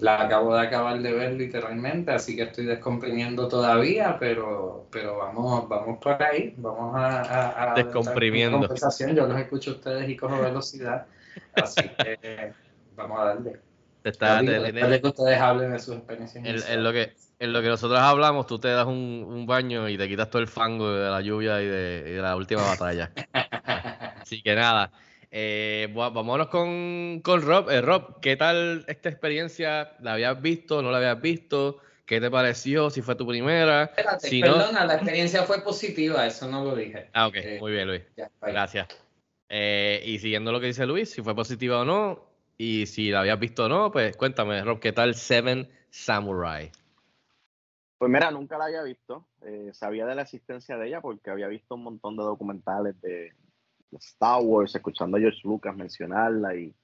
la 0.00 0.22
acabo 0.22 0.54
de 0.54 0.60
acabar 0.62 1.00
de 1.00 1.12
ver 1.12 1.34
literalmente, 1.34 2.10
así 2.10 2.34
que 2.34 2.42
estoy 2.42 2.64
descomprimiendo 2.64 3.48
todavía, 3.48 4.16
pero, 4.18 4.86
pero 4.90 5.18
vamos, 5.18 5.68
vamos 5.68 5.98
por 5.98 6.22
ahí, 6.22 6.54
vamos 6.56 6.96
a, 6.96 7.20
a, 7.20 7.72
a 7.72 7.74
descomprimiendo. 7.74 8.58
Conversación. 8.58 9.14
Yo 9.14 9.26
los 9.26 9.38
escucho 9.38 9.72
a 9.72 9.74
ustedes 9.74 10.08
y 10.08 10.16
cojo 10.16 10.40
velocidad, 10.40 11.06
así 11.54 11.82
que 12.02 12.52
vamos 12.96 13.20
a 13.20 13.24
darle. 13.24 13.60
Está, 14.02 14.40
digo, 14.40 14.62
te, 14.62 14.72
te, 14.72 15.00
que 15.02 15.08
ustedes 15.08 15.38
hablen 15.38 15.72
de 15.72 15.78
sus 15.78 15.96
experiencias. 15.96 16.44
En, 16.46 16.78
en, 16.78 16.84
lo 16.84 16.92
que, 16.92 17.12
en 17.38 17.52
lo 17.52 17.60
que 17.60 17.68
nosotros 17.68 18.00
hablamos, 18.00 18.46
tú 18.46 18.58
te 18.58 18.68
das 18.68 18.86
un, 18.86 19.26
un, 19.28 19.44
baño 19.46 19.86
y 19.90 19.98
te 19.98 20.08
quitas 20.08 20.30
todo 20.30 20.40
el 20.40 20.48
fango 20.48 20.90
de 20.90 21.10
la 21.10 21.20
lluvia 21.20 21.60
y 21.60 21.66
de, 21.66 22.04
y 22.08 22.12
de 22.12 22.22
la 22.22 22.34
última 22.36 22.62
batalla. 22.62 23.12
Así 24.22 24.40
que 24.42 24.54
nada, 24.54 24.90
eh, 25.30 25.88
vámonos 25.94 26.48
con, 26.48 27.20
con 27.22 27.42
Rob. 27.42 27.70
Eh, 27.70 27.80
Rob, 27.80 28.20
¿qué 28.20 28.36
tal 28.36 28.84
esta 28.88 29.08
experiencia? 29.08 29.92
¿La 30.00 30.14
habías 30.14 30.40
visto? 30.40 30.82
¿No 30.82 30.90
la 30.90 30.98
habías 30.98 31.20
visto? 31.20 31.78
¿Qué 32.04 32.20
te 32.20 32.30
pareció? 32.30 32.90
¿Si 32.90 33.02
fue 33.02 33.14
tu 33.14 33.26
primera? 33.26 33.84
Espérate, 33.84 34.28
si 34.28 34.40
perdona, 34.40 34.80
no... 34.80 34.86
la 34.86 34.94
experiencia 34.94 35.44
fue 35.44 35.62
positiva, 35.62 36.26
eso 36.26 36.48
no 36.48 36.64
lo 36.64 36.74
dije. 36.74 37.08
Ah, 37.12 37.28
ok, 37.28 37.36
eh, 37.36 37.58
muy 37.60 37.70
bien, 37.70 37.86
Luis. 37.86 38.02
Ya, 38.16 38.28
Gracias. 38.40 38.88
Eh, 39.48 40.02
y 40.04 40.18
siguiendo 40.18 40.50
lo 40.50 40.60
que 40.60 40.66
dice 40.66 40.86
Luis, 40.86 41.10
si 41.10 41.22
fue 41.22 41.34
positiva 41.36 41.80
o 41.80 41.84
no, 41.84 42.24
y 42.58 42.86
si 42.86 43.10
la 43.10 43.20
habías 43.20 43.38
visto 43.38 43.66
o 43.66 43.68
no, 43.68 43.92
pues 43.92 44.16
cuéntame, 44.16 44.62
Rob, 44.64 44.80
¿qué 44.80 44.92
tal 44.92 45.14
Seven 45.14 45.68
Samurai? 45.90 46.72
Pues 47.98 48.10
mira, 48.10 48.30
nunca 48.30 48.58
la 48.58 48.64
había 48.64 48.82
visto. 48.82 49.26
Eh, 49.42 49.70
sabía 49.72 50.06
de 50.06 50.14
la 50.14 50.22
existencia 50.22 50.76
de 50.78 50.88
ella 50.88 51.00
porque 51.00 51.30
había 51.30 51.48
visto 51.48 51.74
un 51.74 51.84
montón 51.84 52.16
de 52.16 52.24
documentales 52.24 53.00
de, 53.02 53.10
de, 53.10 53.32
Star 53.92 54.42
Wars, 54.42 54.74
escuchando 54.74 55.16
a 55.16 55.20
George 55.20 55.40
Lucas 55.44 55.76
mencionarla 55.76 56.54
y 56.54 56.74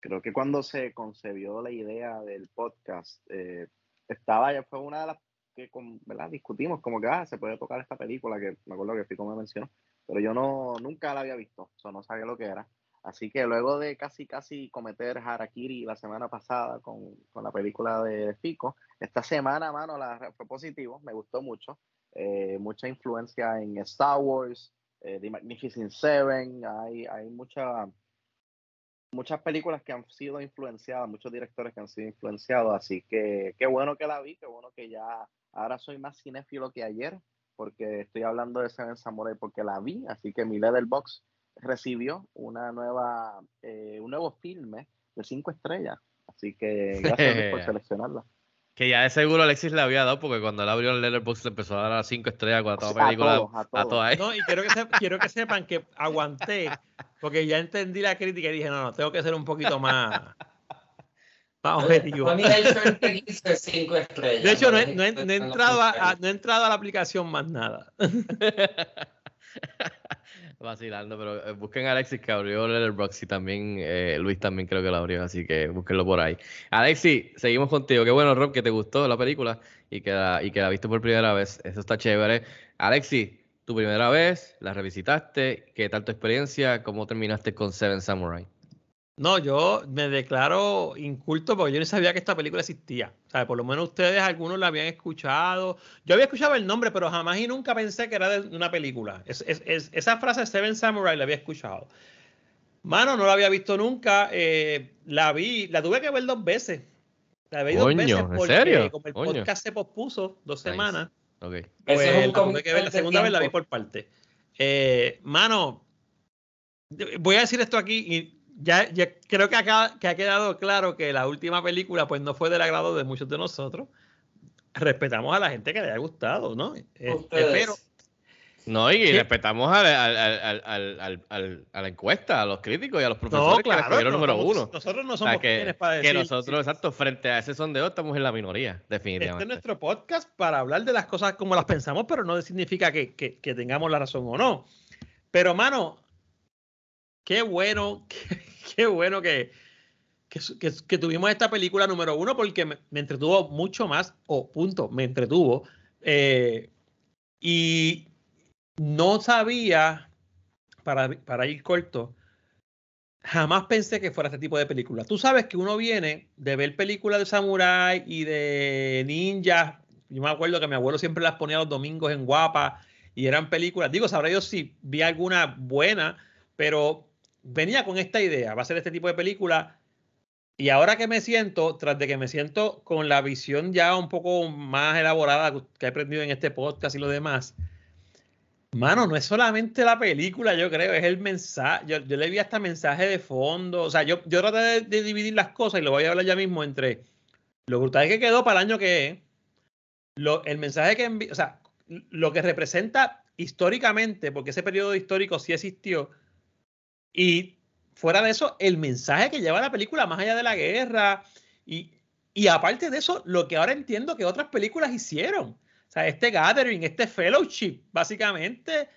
creo 0.00 0.22
que 0.22 0.32
cuando 0.32 0.62
se 0.62 0.92
concebió 0.94 1.60
la 1.62 1.70
idea 1.70 2.20
del 2.22 2.48
podcast, 2.48 3.22
eh, 3.30 3.66
estaba 4.08 4.52
ya 4.52 4.62
fue 4.62 4.80
una 4.80 5.00
de 5.00 5.06
las 5.08 5.18
que 5.54 5.70
con, 5.70 6.00
¿verdad? 6.04 6.30
discutimos 6.30 6.80
como 6.80 7.00
que 7.00 7.08
ah, 7.08 7.26
se 7.26 7.38
puede 7.38 7.56
tocar 7.56 7.80
esta 7.80 7.96
película 7.96 8.38
que 8.38 8.58
me 8.66 8.74
acuerdo 8.74 8.94
que 8.94 9.06
Fico 9.06 9.26
me 9.28 9.36
mencionó, 9.36 9.70
pero 10.06 10.20
yo 10.20 10.34
no 10.34 10.74
nunca 10.80 11.14
la 11.14 11.20
había 11.20 11.34
visto, 11.34 11.62
o 11.62 11.78
sea, 11.78 11.92
no 11.92 12.02
sabía 12.02 12.26
lo 12.26 12.36
que 12.36 12.44
era. 12.44 12.68
Así 13.02 13.30
que 13.30 13.46
luego 13.46 13.78
de 13.78 13.96
casi, 13.96 14.26
casi 14.26 14.68
cometer 14.70 15.18
Harakiri 15.18 15.84
la 15.84 15.94
semana 15.94 16.28
pasada 16.28 16.80
con, 16.80 17.14
con 17.32 17.44
la 17.44 17.52
película 17.52 18.02
de 18.02 18.34
Fico, 18.34 18.76
esta 18.98 19.22
semana, 19.22 19.70
mano, 19.70 19.96
la, 19.96 20.32
fue 20.36 20.44
positivo, 20.46 21.00
me 21.00 21.12
gustó 21.12 21.40
mucho. 21.40 21.78
Eh, 22.12 22.58
mucha 22.58 22.88
influencia 22.88 23.60
en 23.60 23.78
Star 23.78 24.18
Wars, 24.18 24.74
eh, 25.06 25.20
The 25.20 25.30
Magnificent 25.30 25.92
Seven, 25.92 26.64
hay, 26.64 27.06
hay 27.06 27.30
mucha, 27.30 27.86
muchas 29.12 29.40
películas 29.42 29.82
que 29.82 29.92
han 29.92 30.04
sido 30.10 30.40
influenciadas, 30.40 31.08
muchos 31.08 31.30
directores 31.30 31.72
que 31.72 31.80
han 31.80 31.88
sido 31.88 32.08
influenciados, 32.08 32.74
así 32.74 33.02
que 33.08 33.54
qué 33.58 33.66
bueno 33.66 33.96
que 33.96 34.06
la 34.06 34.20
vi, 34.20 34.36
qué 34.36 34.46
bueno 34.46 34.72
que 34.74 34.88
ya 34.88 35.28
ahora 35.52 35.78
soy 35.78 35.98
más 35.98 36.20
cinéfilo 36.20 36.72
que 36.72 36.82
ayer, 36.82 37.18
porque 37.54 38.00
estoy 38.00 38.24
hablando 38.24 38.60
de 38.60 38.68
Seven 38.68 38.96
Samurai 38.96 39.34
porque 39.38 39.62
la 39.62 39.78
vi, 39.80 40.04
así 40.08 40.32
que 40.32 40.44
mi 40.44 40.58
Letterboxd 40.58 41.22
recibió 41.56 42.28
una 42.34 42.72
nueva, 42.72 43.40
eh, 43.62 43.98
un 44.00 44.10
nuevo 44.10 44.32
filme 44.42 44.88
de 45.14 45.24
cinco 45.24 45.50
estrellas. 45.50 45.98
Así 46.26 46.54
que 46.54 47.00
gracias 47.00 47.50
por 47.50 47.62
seleccionarla. 47.64 48.24
Que 48.76 48.88
ya 48.90 49.04
de 49.04 49.10
seguro 49.10 49.42
Alexis 49.42 49.72
le 49.72 49.80
había 49.80 50.04
dado, 50.04 50.20
porque 50.20 50.38
cuando 50.38 50.62
él 50.62 50.68
abrió 50.68 50.90
el 50.90 51.00
Letterboxd 51.00 51.44
le 51.44 51.48
empezó 51.48 51.78
a 51.78 51.88
dar 51.88 51.92
a 51.92 52.04
cinco 52.04 52.28
estrellas 52.28 52.62
con 52.62 52.76
toda 52.76 53.06
película. 53.06 53.32
A 53.32 53.36
todos, 53.38 53.50
a 53.54 53.64
todos. 53.64 53.86
A 53.86 53.88
todas. 53.88 54.18
No, 54.18 54.34
y 54.34 54.42
quiero 54.42 54.62
que, 54.64 54.68
se, 54.68 54.86
quiero 54.98 55.18
que 55.18 55.30
sepan 55.30 55.66
que 55.66 55.86
aguanté, 55.96 56.70
porque 57.22 57.46
ya 57.46 57.56
entendí 57.56 58.02
la 58.02 58.18
crítica 58.18 58.50
y 58.50 58.52
dije, 58.52 58.68
no, 58.68 58.82
no, 58.82 58.92
tengo 58.92 59.10
que 59.10 59.22
ser 59.22 59.34
un 59.34 59.46
poquito 59.46 59.80
más, 59.80 60.20
más 61.62 61.84
objetivo. 61.84 62.30
cinco 63.56 63.96
estrellas. 63.96 64.42
De 64.42 64.52
hecho, 64.52 64.70
no 64.70 64.76
he, 64.76 64.94
no 64.94 65.04
he, 65.04 65.12
no 65.12 65.32
he 65.32 65.36
entrado, 65.36 65.80
a, 65.80 66.14
no 66.20 66.26
he 66.26 66.30
entrado 66.30 66.66
a 66.66 66.68
la 66.68 66.74
aplicación 66.74 67.30
más 67.30 67.48
nada. 67.48 67.90
Vacilando, 70.58 71.18
pero 71.18 71.46
eh, 71.46 71.52
busquen 71.52 71.86
a 71.86 71.92
Alexis 71.92 72.18
que 72.18 72.32
abrió 72.32 72.66
Letterboxd 72.66 73.24
y 73.24 73.26
también 73.26 73.76
eh, 73.78 74.16
Luis 74.18 74.38
también 74.40 74.66
creo 74.66 74.82
que 74.82 74.88
lo 74.88 74.96
abrió, 74.96 75.22
así 75.22 75.46
que 75.46 75.68
búsquenlo 75.68 76.06
por 76.06 76.18
ahí. 76.18 76.38
Alexis, 76.70 77.26
seguimos 77.36 77.68
contigo. 77.68 78.04
Qué 78.04 78.10
bueno, 78.10 78.34
Rob, 78.34 78.52
que 78.52 78.62
te 78.62 78.70
gustó 78.70 79.06
la 79.06 79.18
película 79.18 79.60
y 79.90 80.00
que 80.00 80.12
la, 80.12 80.42
y 80.42 80.50
que 80.50 80.60
la 80.62 80.70
viste 80.70 80.88
por 80.88 81.02
primera 81.02 81.34
vez. 81.34 81.60
Eso 81.62 81.80
está 81.80 81.98
chévere. 81.98 82.44
Alexis, 82.78 83.32
tu 83.66 83.74
primera 83.74 84.08
vez, 84.08 84.56
la 84.60 84.72
revisitaste, 84.72 85.72
¿qué 85.74 85.88
tal 85.90 86.04
tu 86.04 86.12
experiencia? 86.12 86.82
¿Cómo 86.82 87.06
terminaste 87.06 87.54
con 87.54 87.72
Seven 87.72 88.00
Samurai? 88.00 88.46
No, 89.18 89.38
yo 89.38 89.82
me 89.88 90.10
declaro 90.10 90.92
inculto 90.94 91.56
porque 91.56 91.72
yo 91.72 91.80
no 91.80 91.86
sabía 91.86 92.12
que 92.12 92.18
esta 92.18 92.36
película 92.36 92.60
existía. 92.60 93.14
O 93.28 93.30
sea, 93.30 93.46
por 93.46 93.56
lo 93.56 93.64
menos 93.64 93.88
ustedes, 93.88 94.20
algunos 94.20 94.58
la 94.58 94.66
habían 94.66 94.86
escuchado. 94.86 95.78
Yo 96.04 96.14
había 96.14 96.26
escuchado 96.26 96.54
el 96.54 96.66
nombre, 96.66 96.90
pero 96.90 97.10
jamás 97.10 97.38
y 97.38 97.48
nunca 97.48 97.74
pensé 97.74 98.10
que 98.10 98.16
era 98.16 98.28
de 98.28 98.54
una 98.54 98.70
película. 98.70 99.22
Es, 99.24 99.42
es, 99.46 99.62
es, 99.64 99.88
esa 99.92 100.18
frase 100.18 100.44
Seven 100.44 100.76
Samurai 100.76 101.16
la 101.16 101.24
había 101.24 101.36
escuchado. 101.36 101.88
Mano, 102.82 103.16
no 103.16 103.24
la 103.24 103.32
había 103.32 103.48
visto 103.48 103.78
nunca. 103.78 104.28
Eh, 104.32 104.92
la 105.06 105.32
vi, 105.32 105.66
la 105.68 105.82
tuve 105.82 106.02
que 106.02 106.10
ver 106.10 106.26
dos 106.26 106.44
veces. 106.44 106.82
La 107.50 107.62
vi 107.62 107.74
dos 107.74 107.86
veces 107.94 108.18
¿en 108.18 108.40
serio? 108.46 108.90
como 108.90 109.06
el 109.06 109.14
podcast 109.14 109.62
se 109.62 109.72
pospuso 109.72 110.38
dos 110.44 110.62
Nice. 110.62 110.70
semanas. 110.72 111.08
Ok. 111.40 111.54
Pues, 111.86 112.00
es 112.00 112.26
un 112.26 112.32
la, 112.32 112.44
tuve 112.44 112.62
que 112.62 112.72
ver, 112.74 112.84
la 112.84 112.90
segunda 112.90 113.22
vez 113.22 113.32
la 113.32 113.40
vi 113.40 113.48
por 113.48 113.64
parte. 113.64 114.10
Eh, 114.58 115.20
mano, 115.22 115.86
voy 117.18 117.36
a 117.36 117.40
decir 117.40 117.60
esto 117.60 117.78
aquí 117.78 118.06
y 118.08 118.35
ya, 118.62 118.88
ya 118.92 119.08
creo 119.28 119.48
que, 119.48 119.56
acá, 119.56 119.96
que 120.00 120.08
ha 120.08 120.14
quedado 120.16 120.58
claro 120.58 120.96
que 120.96 121.12
la 121.12 121.26
última 121.28 121.62
película 121.62 122.06
pues 122.08 122.20
no 122.20 122.34
fue 122.34 122.50
del 122.50 122.62
agrado 122.62 122.96
de 122.96 123.04
muchos 123.04 123.28
de 123.28 123.38
nosotros. 123.38 123.88
Respetamos 124.74 125.34
a 125.34 125.38
la 125.38 125.50
gente 125.50 125.72
que 125.72 125.80
le 125.80 125.86
haya 125.88 125.96
gustado, 125.98 126.54
¿no? 126.54 126.74
Eh, 126.76 127.14
Ustedes. 127.14 127.46
espero. 127.46 127.74
No, 128.66 128.90
y 128.90 129.06
Sí. 129.06 129.12
respetamos 129.12 129.72
al- 129.72 129.86
al- 129.86 130.16
al- 130.16 130.40
al- 130.40 130.62
al- 130.64 131.00
al- 131.00 131.24
al- 131.30 131.64
a 131.72 131.82
la 131.82 131.88
encuesta, 131.88 132.42
a 132.42 132.46
los 132.46 132.58
críticos 132.60 133.00
y 133.00 133.04
a 133.04 133.08
los 133.08 133.16
profesores 133.18 133.58
No, 133.58 133.62
que 133.62 133.68
la 133.68 133.76
claro, 133.76 133.82
escogieron 133.90 134.12
no 134.12 134.18
número 134.18 134.32
somos- 134.36 134.56
uno. 134.56 134.70
nosotros 134.72 135.04
no 135.04 135.14
O 135.14 135.16
sea, 135.16 135.26
somos 135.28 135.40
que, 135.40 135.56
quienes 135.56 135.74
para 135.76 136.00
que 136.00 136.08
decir 136.08 136.14
nosotros, 136.18 136.58
exacto, 136.58 136.90
frente 136.90 137.30
a 137.30 137.38
ese 137.38 137.54
sondeo 137.54 137.86
estamos 137.86 138.16
en 138.16 138.24
la 138.24 138.32
minoría, 138.32 138.72
Este 138.72 138.82
es 138.82 138.88
definitivamente. 138.88 139.46
nuestro 139.46 139.78
podcast 139.78 140.28
para 140.34 140.58
hablar 140.58 140.82
de 140.84 140.92
las 140.92 141.06
cosas 141.06 141.34
como 141.34 141.54
las 141.54 141.64
pensamos, 141.64 142.06
pero 142.08 142.24
no 142.24 142.42
significa 142.42 142.90
que, 142.90 143.14
que- 143.14 143.38
que 143.38 143.54
tengamos 143.54 143.88
la 143.88 144.00
razón 144.00 144.24
o 144.26 144.36
no. 144.36 144.66
Pero, 145.30 145.54
mano, 145.54 145.98
qué 147.22 147.42
bueno, 147.42 148.04
qué, 148.08 148.42
qué 148.76 148.86
bueno 148.86 149.22
que, 149.22 149.52
que, 150.28 150.98
tuvimos 150.98 151.30
esta 151.30 151.50
película 151.50 151.86
número 151.86 152.16
uno 152.16 152.36
porque 152.36 152.64
me, 152.64 152.78
me 152.90 153.00
entretuvo 153.00 153.48
mucho 153.48 153.86
más, 153.86 154.14
o 154.26 154.50
punto, 154.50 154.88
me 154.88 155.04
entretuvo. 155.04 155.68
eh, 156.02 156.70
y 157.40 158.08
no 158.76 159.20
sabía, 159.20 160.10
para, 160.82 161.08
para 161.24 161.46
ir 161.46 161.62
corto, 161.62 162.14
jamás 163.22 163.66
pensé 163.66 164.00
que 164.00 164.10
fuera 164.10 164.28
este 164.28 164.38
tipo 164.38 164.58
de 164.58 164.66
película. 164.66 165.04
Tú 165.04 165.18
sabes 165.18 165.46
que 165.46 165.56
uno 165.56 165.76
viene 165.76 166.28
de 166.36 166.56
ver 166.56 166.76
películas 166.76 167.18
de 167.18 167.26
samurái 167.26 168.04
y 168.06 168.24
de 168.24 169.04
ninjas. 169.06 169.76
Yo 170.08 170.22
me 170.22 170.30
acuerdo 170.30 170.60
que 170.60 170.68
mi 170.68 170.74
abuelo 170.74 170.98
siempre 170.98 171.24
las 171.24 171.34
ponía 171.34 171.58
los 171.58 171.68
domingos 171.68 172.12
en 172.12 172.26
Guapa 172.26 172.80
y 173.14 173.26
eran 173.26 173.50
películas. 173.50 173.90
Digo, 173.90 174.08
sabrá 174.08 174.30
yo 174.30 174.40
si 174.40 174.76
vi 174.82 175.02
alguna 175.02 175.56
buena, 175.58 176.16
pero 176.54 177.05
venía 177.46 177.84
con 177.84 177.98
esta 177.98 178.20
idea, 178.20 178.54
va 178.54 178.62
a 178.62 178.64
ser 178.64 178.76
este 178.76 178.90
tipo 178.90 179.08
de 179.08 179.14
película. 179.14 179.78
Y 180.58 180.70
ahora 180.70 180.96
que 180.96 181.06
me 181.06 181.20
siento, 181.20 181.76
tras 181.76 181.98
de 181.98 182.06
que 182.06 182.16
me 182.16 182.28
siento 182.28 182.80
con 182.84 183.08
la 183.08 183.20
visión 183.20 183.72
ya 183.72 183.94
un 183.96 184.08
poco 184.08 184.48
más 184.50 184.98
elaborada 184.98 185.52
que 185.78 185.86
he 185.86 185.88
aprendido 185.88 186.22
en 186.22 186.30
este 186.30 186.50
podcast 186.50 186.96
y 186.96 186.98
lo 186.98 187.08
demás, 187.08 187.54
Mano, 188.72 189.06
no 189.06 189.16
es 189.16 189.24
solamente 189.24 189.84
la 189.84 189.98
película, 189.98 190.54
yo 190.54 190.68
creo, 190.68 190.92
es 190.92 191.04
el 191.04 191.16
mensaje. 191.16 191.84
Yo, 191.86 191.98
yo 191.98 192.16
le 192.18 192.28
vi 192.28 192.38
hasta 192.38 192.58
mensaje 192.58 193.06
de 193.06 193.18
fondo. 193.18 193.82
O 193.84 193.90
sea, 193.90 194.02
yo, 194.02 194.20
yo 194.26 194.40
traté 194.42 194.58
de, 194.58 194.80
de 194.82 195.02
dividir 195.02 195.32
las 195.32 195.48
cosas 195.48 195.80
y 195.80 195.84
lo 195.84 195.92
voy 195.92 196.04
a 196.04 196.10
hablar 196.10 196.26
ya 196.26 196.36
mismo 196.36 196.62
entre 196.62 197.02
lo 197.68 197.80
brutal 197.80 198.06
que 198.06 198.20
quedó 198.20 198.44
para 198.44 198.60
el 198.60 198.66
año 198.66 198.78
que 198.78 199.08
es, 199.08 199.18
lo, 200.16 200.44
el 200.44 200.58
mensaje 200.58 200.94
que 200.94 201.08
envi- 201.08 201.30
o 201.30 201.34
sea, 201.34 201.60
lo 202.10 202.32
que 202.32 202.42
representa 202.42 203.22
históricamente, 203.38 204.30
porque 204.30 204.50
ese 204.50 204.62
periodo 204.62 204.94
histórico 204.94 205.38
sí 205.38 205.54
existió, 205.54 206.10
y 207.16 207.56
fuera 207.94 208.22
de 208.22 208.30
eso, 208.30 208.56
el 208.60 208.76
mensaje 208.76 209.30
que 209.30 209.40
lleva 209.40 209.60
la 209.60 209.72
película 209.72 210.06
más 210.06 210.18
allá 210.18 210.36
de 210.36 210.42
la 210.42 210.54
guerra, 210.54 211.24
y, 211.64 211.90
y 212.34 212.46
aparte 212.46 212.90
de 212.90 212.98
eso, 212.98 213.22
lo 213.24 213.48
que 213.48 213.56
ahora 213.56 213.72
entiendo 213.72 214.16
que 214.16 214.24
otras 214.24 214.48
películas 214.48 214.92
hicieron. 214.92 215.48
O 215.48 215.90
sea, 215.96 216.06
este 216.06 216.30
gathering, 216.30 216.84
este 216.84 217.06
fellowship, 217.06 217.80
básicamente, 217.90 218.88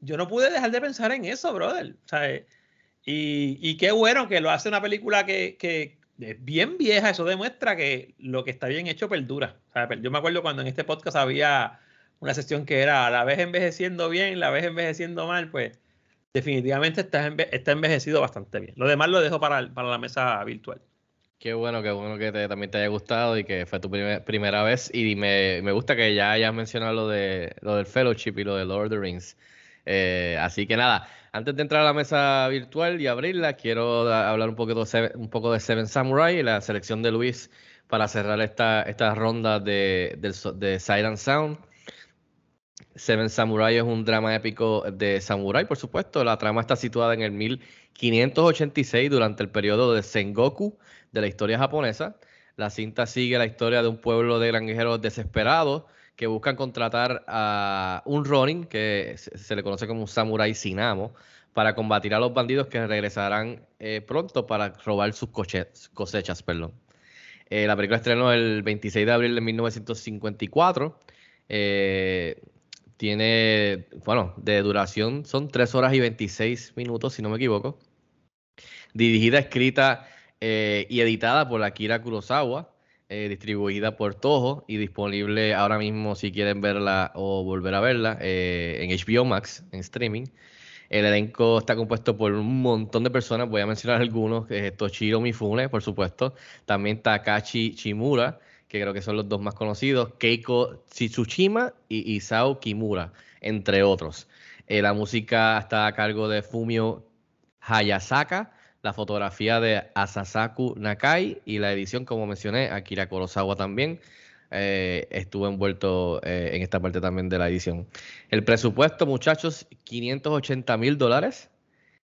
yo 0.00 0.16
no 0.16 0.28
pude 0.28 0.50
dejar 0.50 0.70
de 0.70 0.80
pensar 0.80 1.10
en 1.10 1.24
eso, 1.24 1.52
brother. 1.52 1.96
O 2.04 2.08
sea, 2.08 2.32
y, 2.34 3.58
y 3.60 3.76
qué 3.76 3.90
bueno 3.90 4.28
que 4.28 4.40
lo 4.40 4.50
hace 4.50 4.68
una 4.68 4.80
película 4.80 5.26
que, 5.26 5.56
que 5.58 5.98
es 6.20 6.44
bien 6.44 6.78
vieja, 6.78 7.10
eso 7.10 7.24
demuestra 7.24 7.76
que 7.76 8.14
lo 8.18 8.44
que 8.44 8.52
está 8.52 8.68
bien 8.68 8.86
hecho 8.86 9.08
perdura. 9.08 9.56
O 9.70 9.72
sea, 9.72 9.88
yo 10.00 10.10
me 10.10 10.18
acuerdo 10.18 10.42
cuando 10.42 10.62
en 10.62 10.68
este 10.68 10.84
podcast 10.84 11.16
había 11.16 11.80
una 12.20 12.32
sesión 12.32 12.64
que 12.64 12.80
era 12.80 13.10
la 13.10 13.24
vez 13.24 13.38
envejeciendo 13.38 14.08
bien, 14.08 14.38
la 14.40 14.50
vez 14.50 14.64
envejeciendo 14.64 15.26
mal, 15.26 15.50
pues 15.50 15.78
definitivamente 16.36 17.00
está, 17.00 17.26
enve- 17.26 17.48
está 17.50 17.72
envejecido 17.72 18.20
bastante 18.20 18.60
bien. 18.60 18.74
Lo 18.76 18.86
demás 18.86 19.08
lo 19.08 19.20
dejo 19.20 19.40
para, 19.40 19.72
para 19.72 19.88
la 19.88 19.98
mesa 19.98 20.42
virtual. 20.44 20.80
Qué 21.38 21.54
bueno, 21.54 21.82
qué 21.82 21.90
bueno 21.90 22.18
que 22.18 22.30
también 22.48 22.70
te 22.70 22.78
haya 22.78 22.88
gustado 22.88 23.38
y 23.38 23.44
que 23.44 23.64
fue 23.66 23.80
tu 23.80 23.90
primer- 23.90 24.22
primera 24.24 24.62
vez. 24.62 24.90
Y 24.94 25.16
me, 25.16 25.60
me 25.62 25.72
gusta 25.72 25.96
que 25.96 26.14
ya 26.14 26.32
hayas 26.32 26.52
mencionado 26.52 26.92
lo, 26.92 27.08
de, 27.08 27.56
lo 27.62 27.76
del 27.76 27.86
Fellowship 27.86 28.34
y 28.38 28.44
lo 28.44 28.56
de 28.56 28.64
Lord 28.66 28.86
of 28.86 28.90
the 28.90 28.98
Rings. 28.98 29.36
Eh, 29.86 30.36
así 30.40 30.66
que 30.66 30.76
nada, 30.76 31.08
antes 31.32 31.54
de 31.56 31.62
entrar 31.62 31.82
a 31.82 31.84
la 31.84 31.92
mesa 31.94 32.46
virtual 32.48 33.00
y 33.00 33.06
abrirla, 33.06 33.54
quiero 33.54 34.12
hablar 34.12 34.48
un, 34.50 34.56
poquito 34.56 34.84
de 34.84 35.12
un 35.14 35.30
poco 35.30 35.52
de 35.52 35.60
Seven 35.60 35.86
Samurai 35.86 36.38
y 36.38 36.42
la 36.42 36.60
selección 36.60 37.02
de 37.02 37.12
Luis 37.12 37.50
para 37.88 38.08
cerrar 38.08 38.40
esta, 38.40 38.82
esta 38.82 39.14
ronda 39.14 39.60
de, 39.60 40.18
de 40.18 40.80
Sight 40.80 41.04
and 41.06 41.16
Sound. 41.16 41.58
Seven 42.96 43.28
Samurai 43.28 43.76
es 43.76 43.82
un 43.82 44.04
drama 44.04 44.34
épico 44.34 44.84
de 44.90 45.20
samurái, 45.20 45.66
por 45.66 45.76
supuesto. 45.76 46.24
La 46.24 46.38
trama 46.38 46.62
está 46.62 46.76
situada 46.76 47.14
en 47.14 47.22
el 47.22 47.32
1586 47.32 49.10
durante 49.10 49.42
el 49.42 49.50
periodo 49.50 49.92
de 49.94 50.02
Sengoku 50.02 50.78
de 51.12 51.20
la 51.20 51.26
historia 51.26 51.58
japonesa. 51.58 52.16
La 52.56 52.70
cinta 52.70 53.06
sigue 53.06 53.36
la 53.38 53.46
historia 53.46 53.82
de 53.82 53.88
un 53.88 53.98
pueblo 53.98 54.38
de 54.38 54.48
granjeros 54.48 55.00
desesperados 55.02 55.84
que 56.16 56.26
buscan 56.26 56.56
contratar 56.56 57.22
a 57.28 58.02
un 58.06 58.24
Ronin, 58.24 58.64
que 58.64 59.16
se, 59.16 59.54
le 59.54 59.62
conoce 59.62 59.86
como 59.86 60.00
un 60.00 60.08
samurái 60.08 60.54
sin 60.54 60.80
amo, 60.80 61.14
para 61.52 61.74
combatir 61.74 62.14
a 62.14 62.18
los 62.18 62.32
bandidos 62.32 62.68
que 62.68 62.86
regresarán 62.86 63.66
eh, 63.78 64.00
pronto 64.00 64.46
para 64.46 64.70
robar 64.84 65.12
sus 65.12 65.28
cosechas. 65.28 66.42
Perdón. 66.42 66.72
Eh, 67.50 67.66
la 67.66 67.76
película 67.76 67.98
estrenó 67.98 68.32
el 68.32 68.62
26 68.62 69.06
de 69.06 69.12
abril 69.12 69.34
de 69.34 69.40
1954. 69.42 70.98
Eh, 71.48 72.40
tiene, 72.96 73.86
bueno, 74.04 74.34
de 74.36 74.62
duración 74.62 75.24
son 75.24 75.48
3 75.48 75.74
horas 75.74 75.94
y 75.94 76.00
26 76.00 76.74
minutos, 76.76 77.14
si 77.14 77.22
no 77.22 77.28
me 77.28 77.36
equivoco. 77.36 77.78
Dirigida, 78.94 79.38
escrita 79.38 80.08
eh, 80.40 80.86
y 80.88 81.00
editada 81.00 81.48
por 81.48 81.62
Akira 81.62 82.00
Kurosawa, 82.00 82.74
eh, 83.08 83.28
distribuida 83.28 83.96
por 83.96 84.14
Toho 84.14 84.64
y 84.66 84.78
disponible 84.78 85.54
ahora 85.54 85.78
mismo 85.78 86.14
si 86.14 86.32
quieren 86.32 86.60
verla 86.60 87.12
o 87.14 87.44
volver 87.44 87.74
a 87.74 87.80
verla 87.80 88.18
eh, 88.20 88.78
en 88.80 88.90
HBO 88.90 89.24
Max, 89.26 89.64
en 89.72 89.80
streaming. 89.80 90.24
El 90.88 91.04
elenco 91.04 91.58
está 91.58 91.76
compuesto 91.76 92.16
por 92.16 92.32
un 92.32 92.62
montón 92.62 93.04
de 93.04 93.10
personas, 93.10 93.48
voy 93.48 93.60
a 93.60 93.66
mencionar 93.66 94.00
algunos, 94.00 94.46
Toshiro 94.76 95.20
Mifune, 95.20 95.68
por 95.68 95.82
supuesto, 95.82 96.34
también 96.64 97.02
Takashi 97.02 97.72
Shimura, 97.72 98.38
que 98.68 98.80
creo 98.80 98.92
que 98.92 99.02
son 99.02 99.16
los 99.16 99.28
dos 99.28 99.40
más 99.40 99.54
conocidos, 99.54 100.14
Keiko 100.18 100.82
Tsushima 100.88 101.72
y 101.88 102.16
Isao 102.16 102.60
Kimura, 102.60 103.12
entre 103.40 103.82
otros. 103.82 104.28
Eh, 104.66 104.82
la 104.82 104.92
música 104.92 105.58
está 105.58 105.86
a 105.86 105.92
cargo 105.94 106.28
de 106.28 106.42
Fumio 106.42 107.04
Hayasaka, 107.60 108.52
la 108.82 108.92
fotografía 108.92 109.60
de 109.60 109.84
Asasaku 109.94 110.74
Nakai 110.76 111.40
y 111.44 111.58
la 111.58 111.72
edición, 111.72 112.04
como 112.04 112.26
mencioné, 112.26 112.70
Akira 112.70 113.08
Kurosawa 113.08 113.56
también. 113.56 114.00
eh, 114.52 115.08
estuvo 115.10 115.48
envuelto 115.48 116.20
eh, 116.22 116.50
en 116.54 116.62
esta 116.62 116.78
parte 116.80 117.00
también 117.00 117.28
de 117.28 117.38
la 117.38 117.48
edición. 117.48 117.88
El 118.30 118.44
presupuesto, 118.44 119.04
muchachos, 119.04 119.66
580 119.84 120.76
mil 120.76 120.98
dólares. 120.98 121.50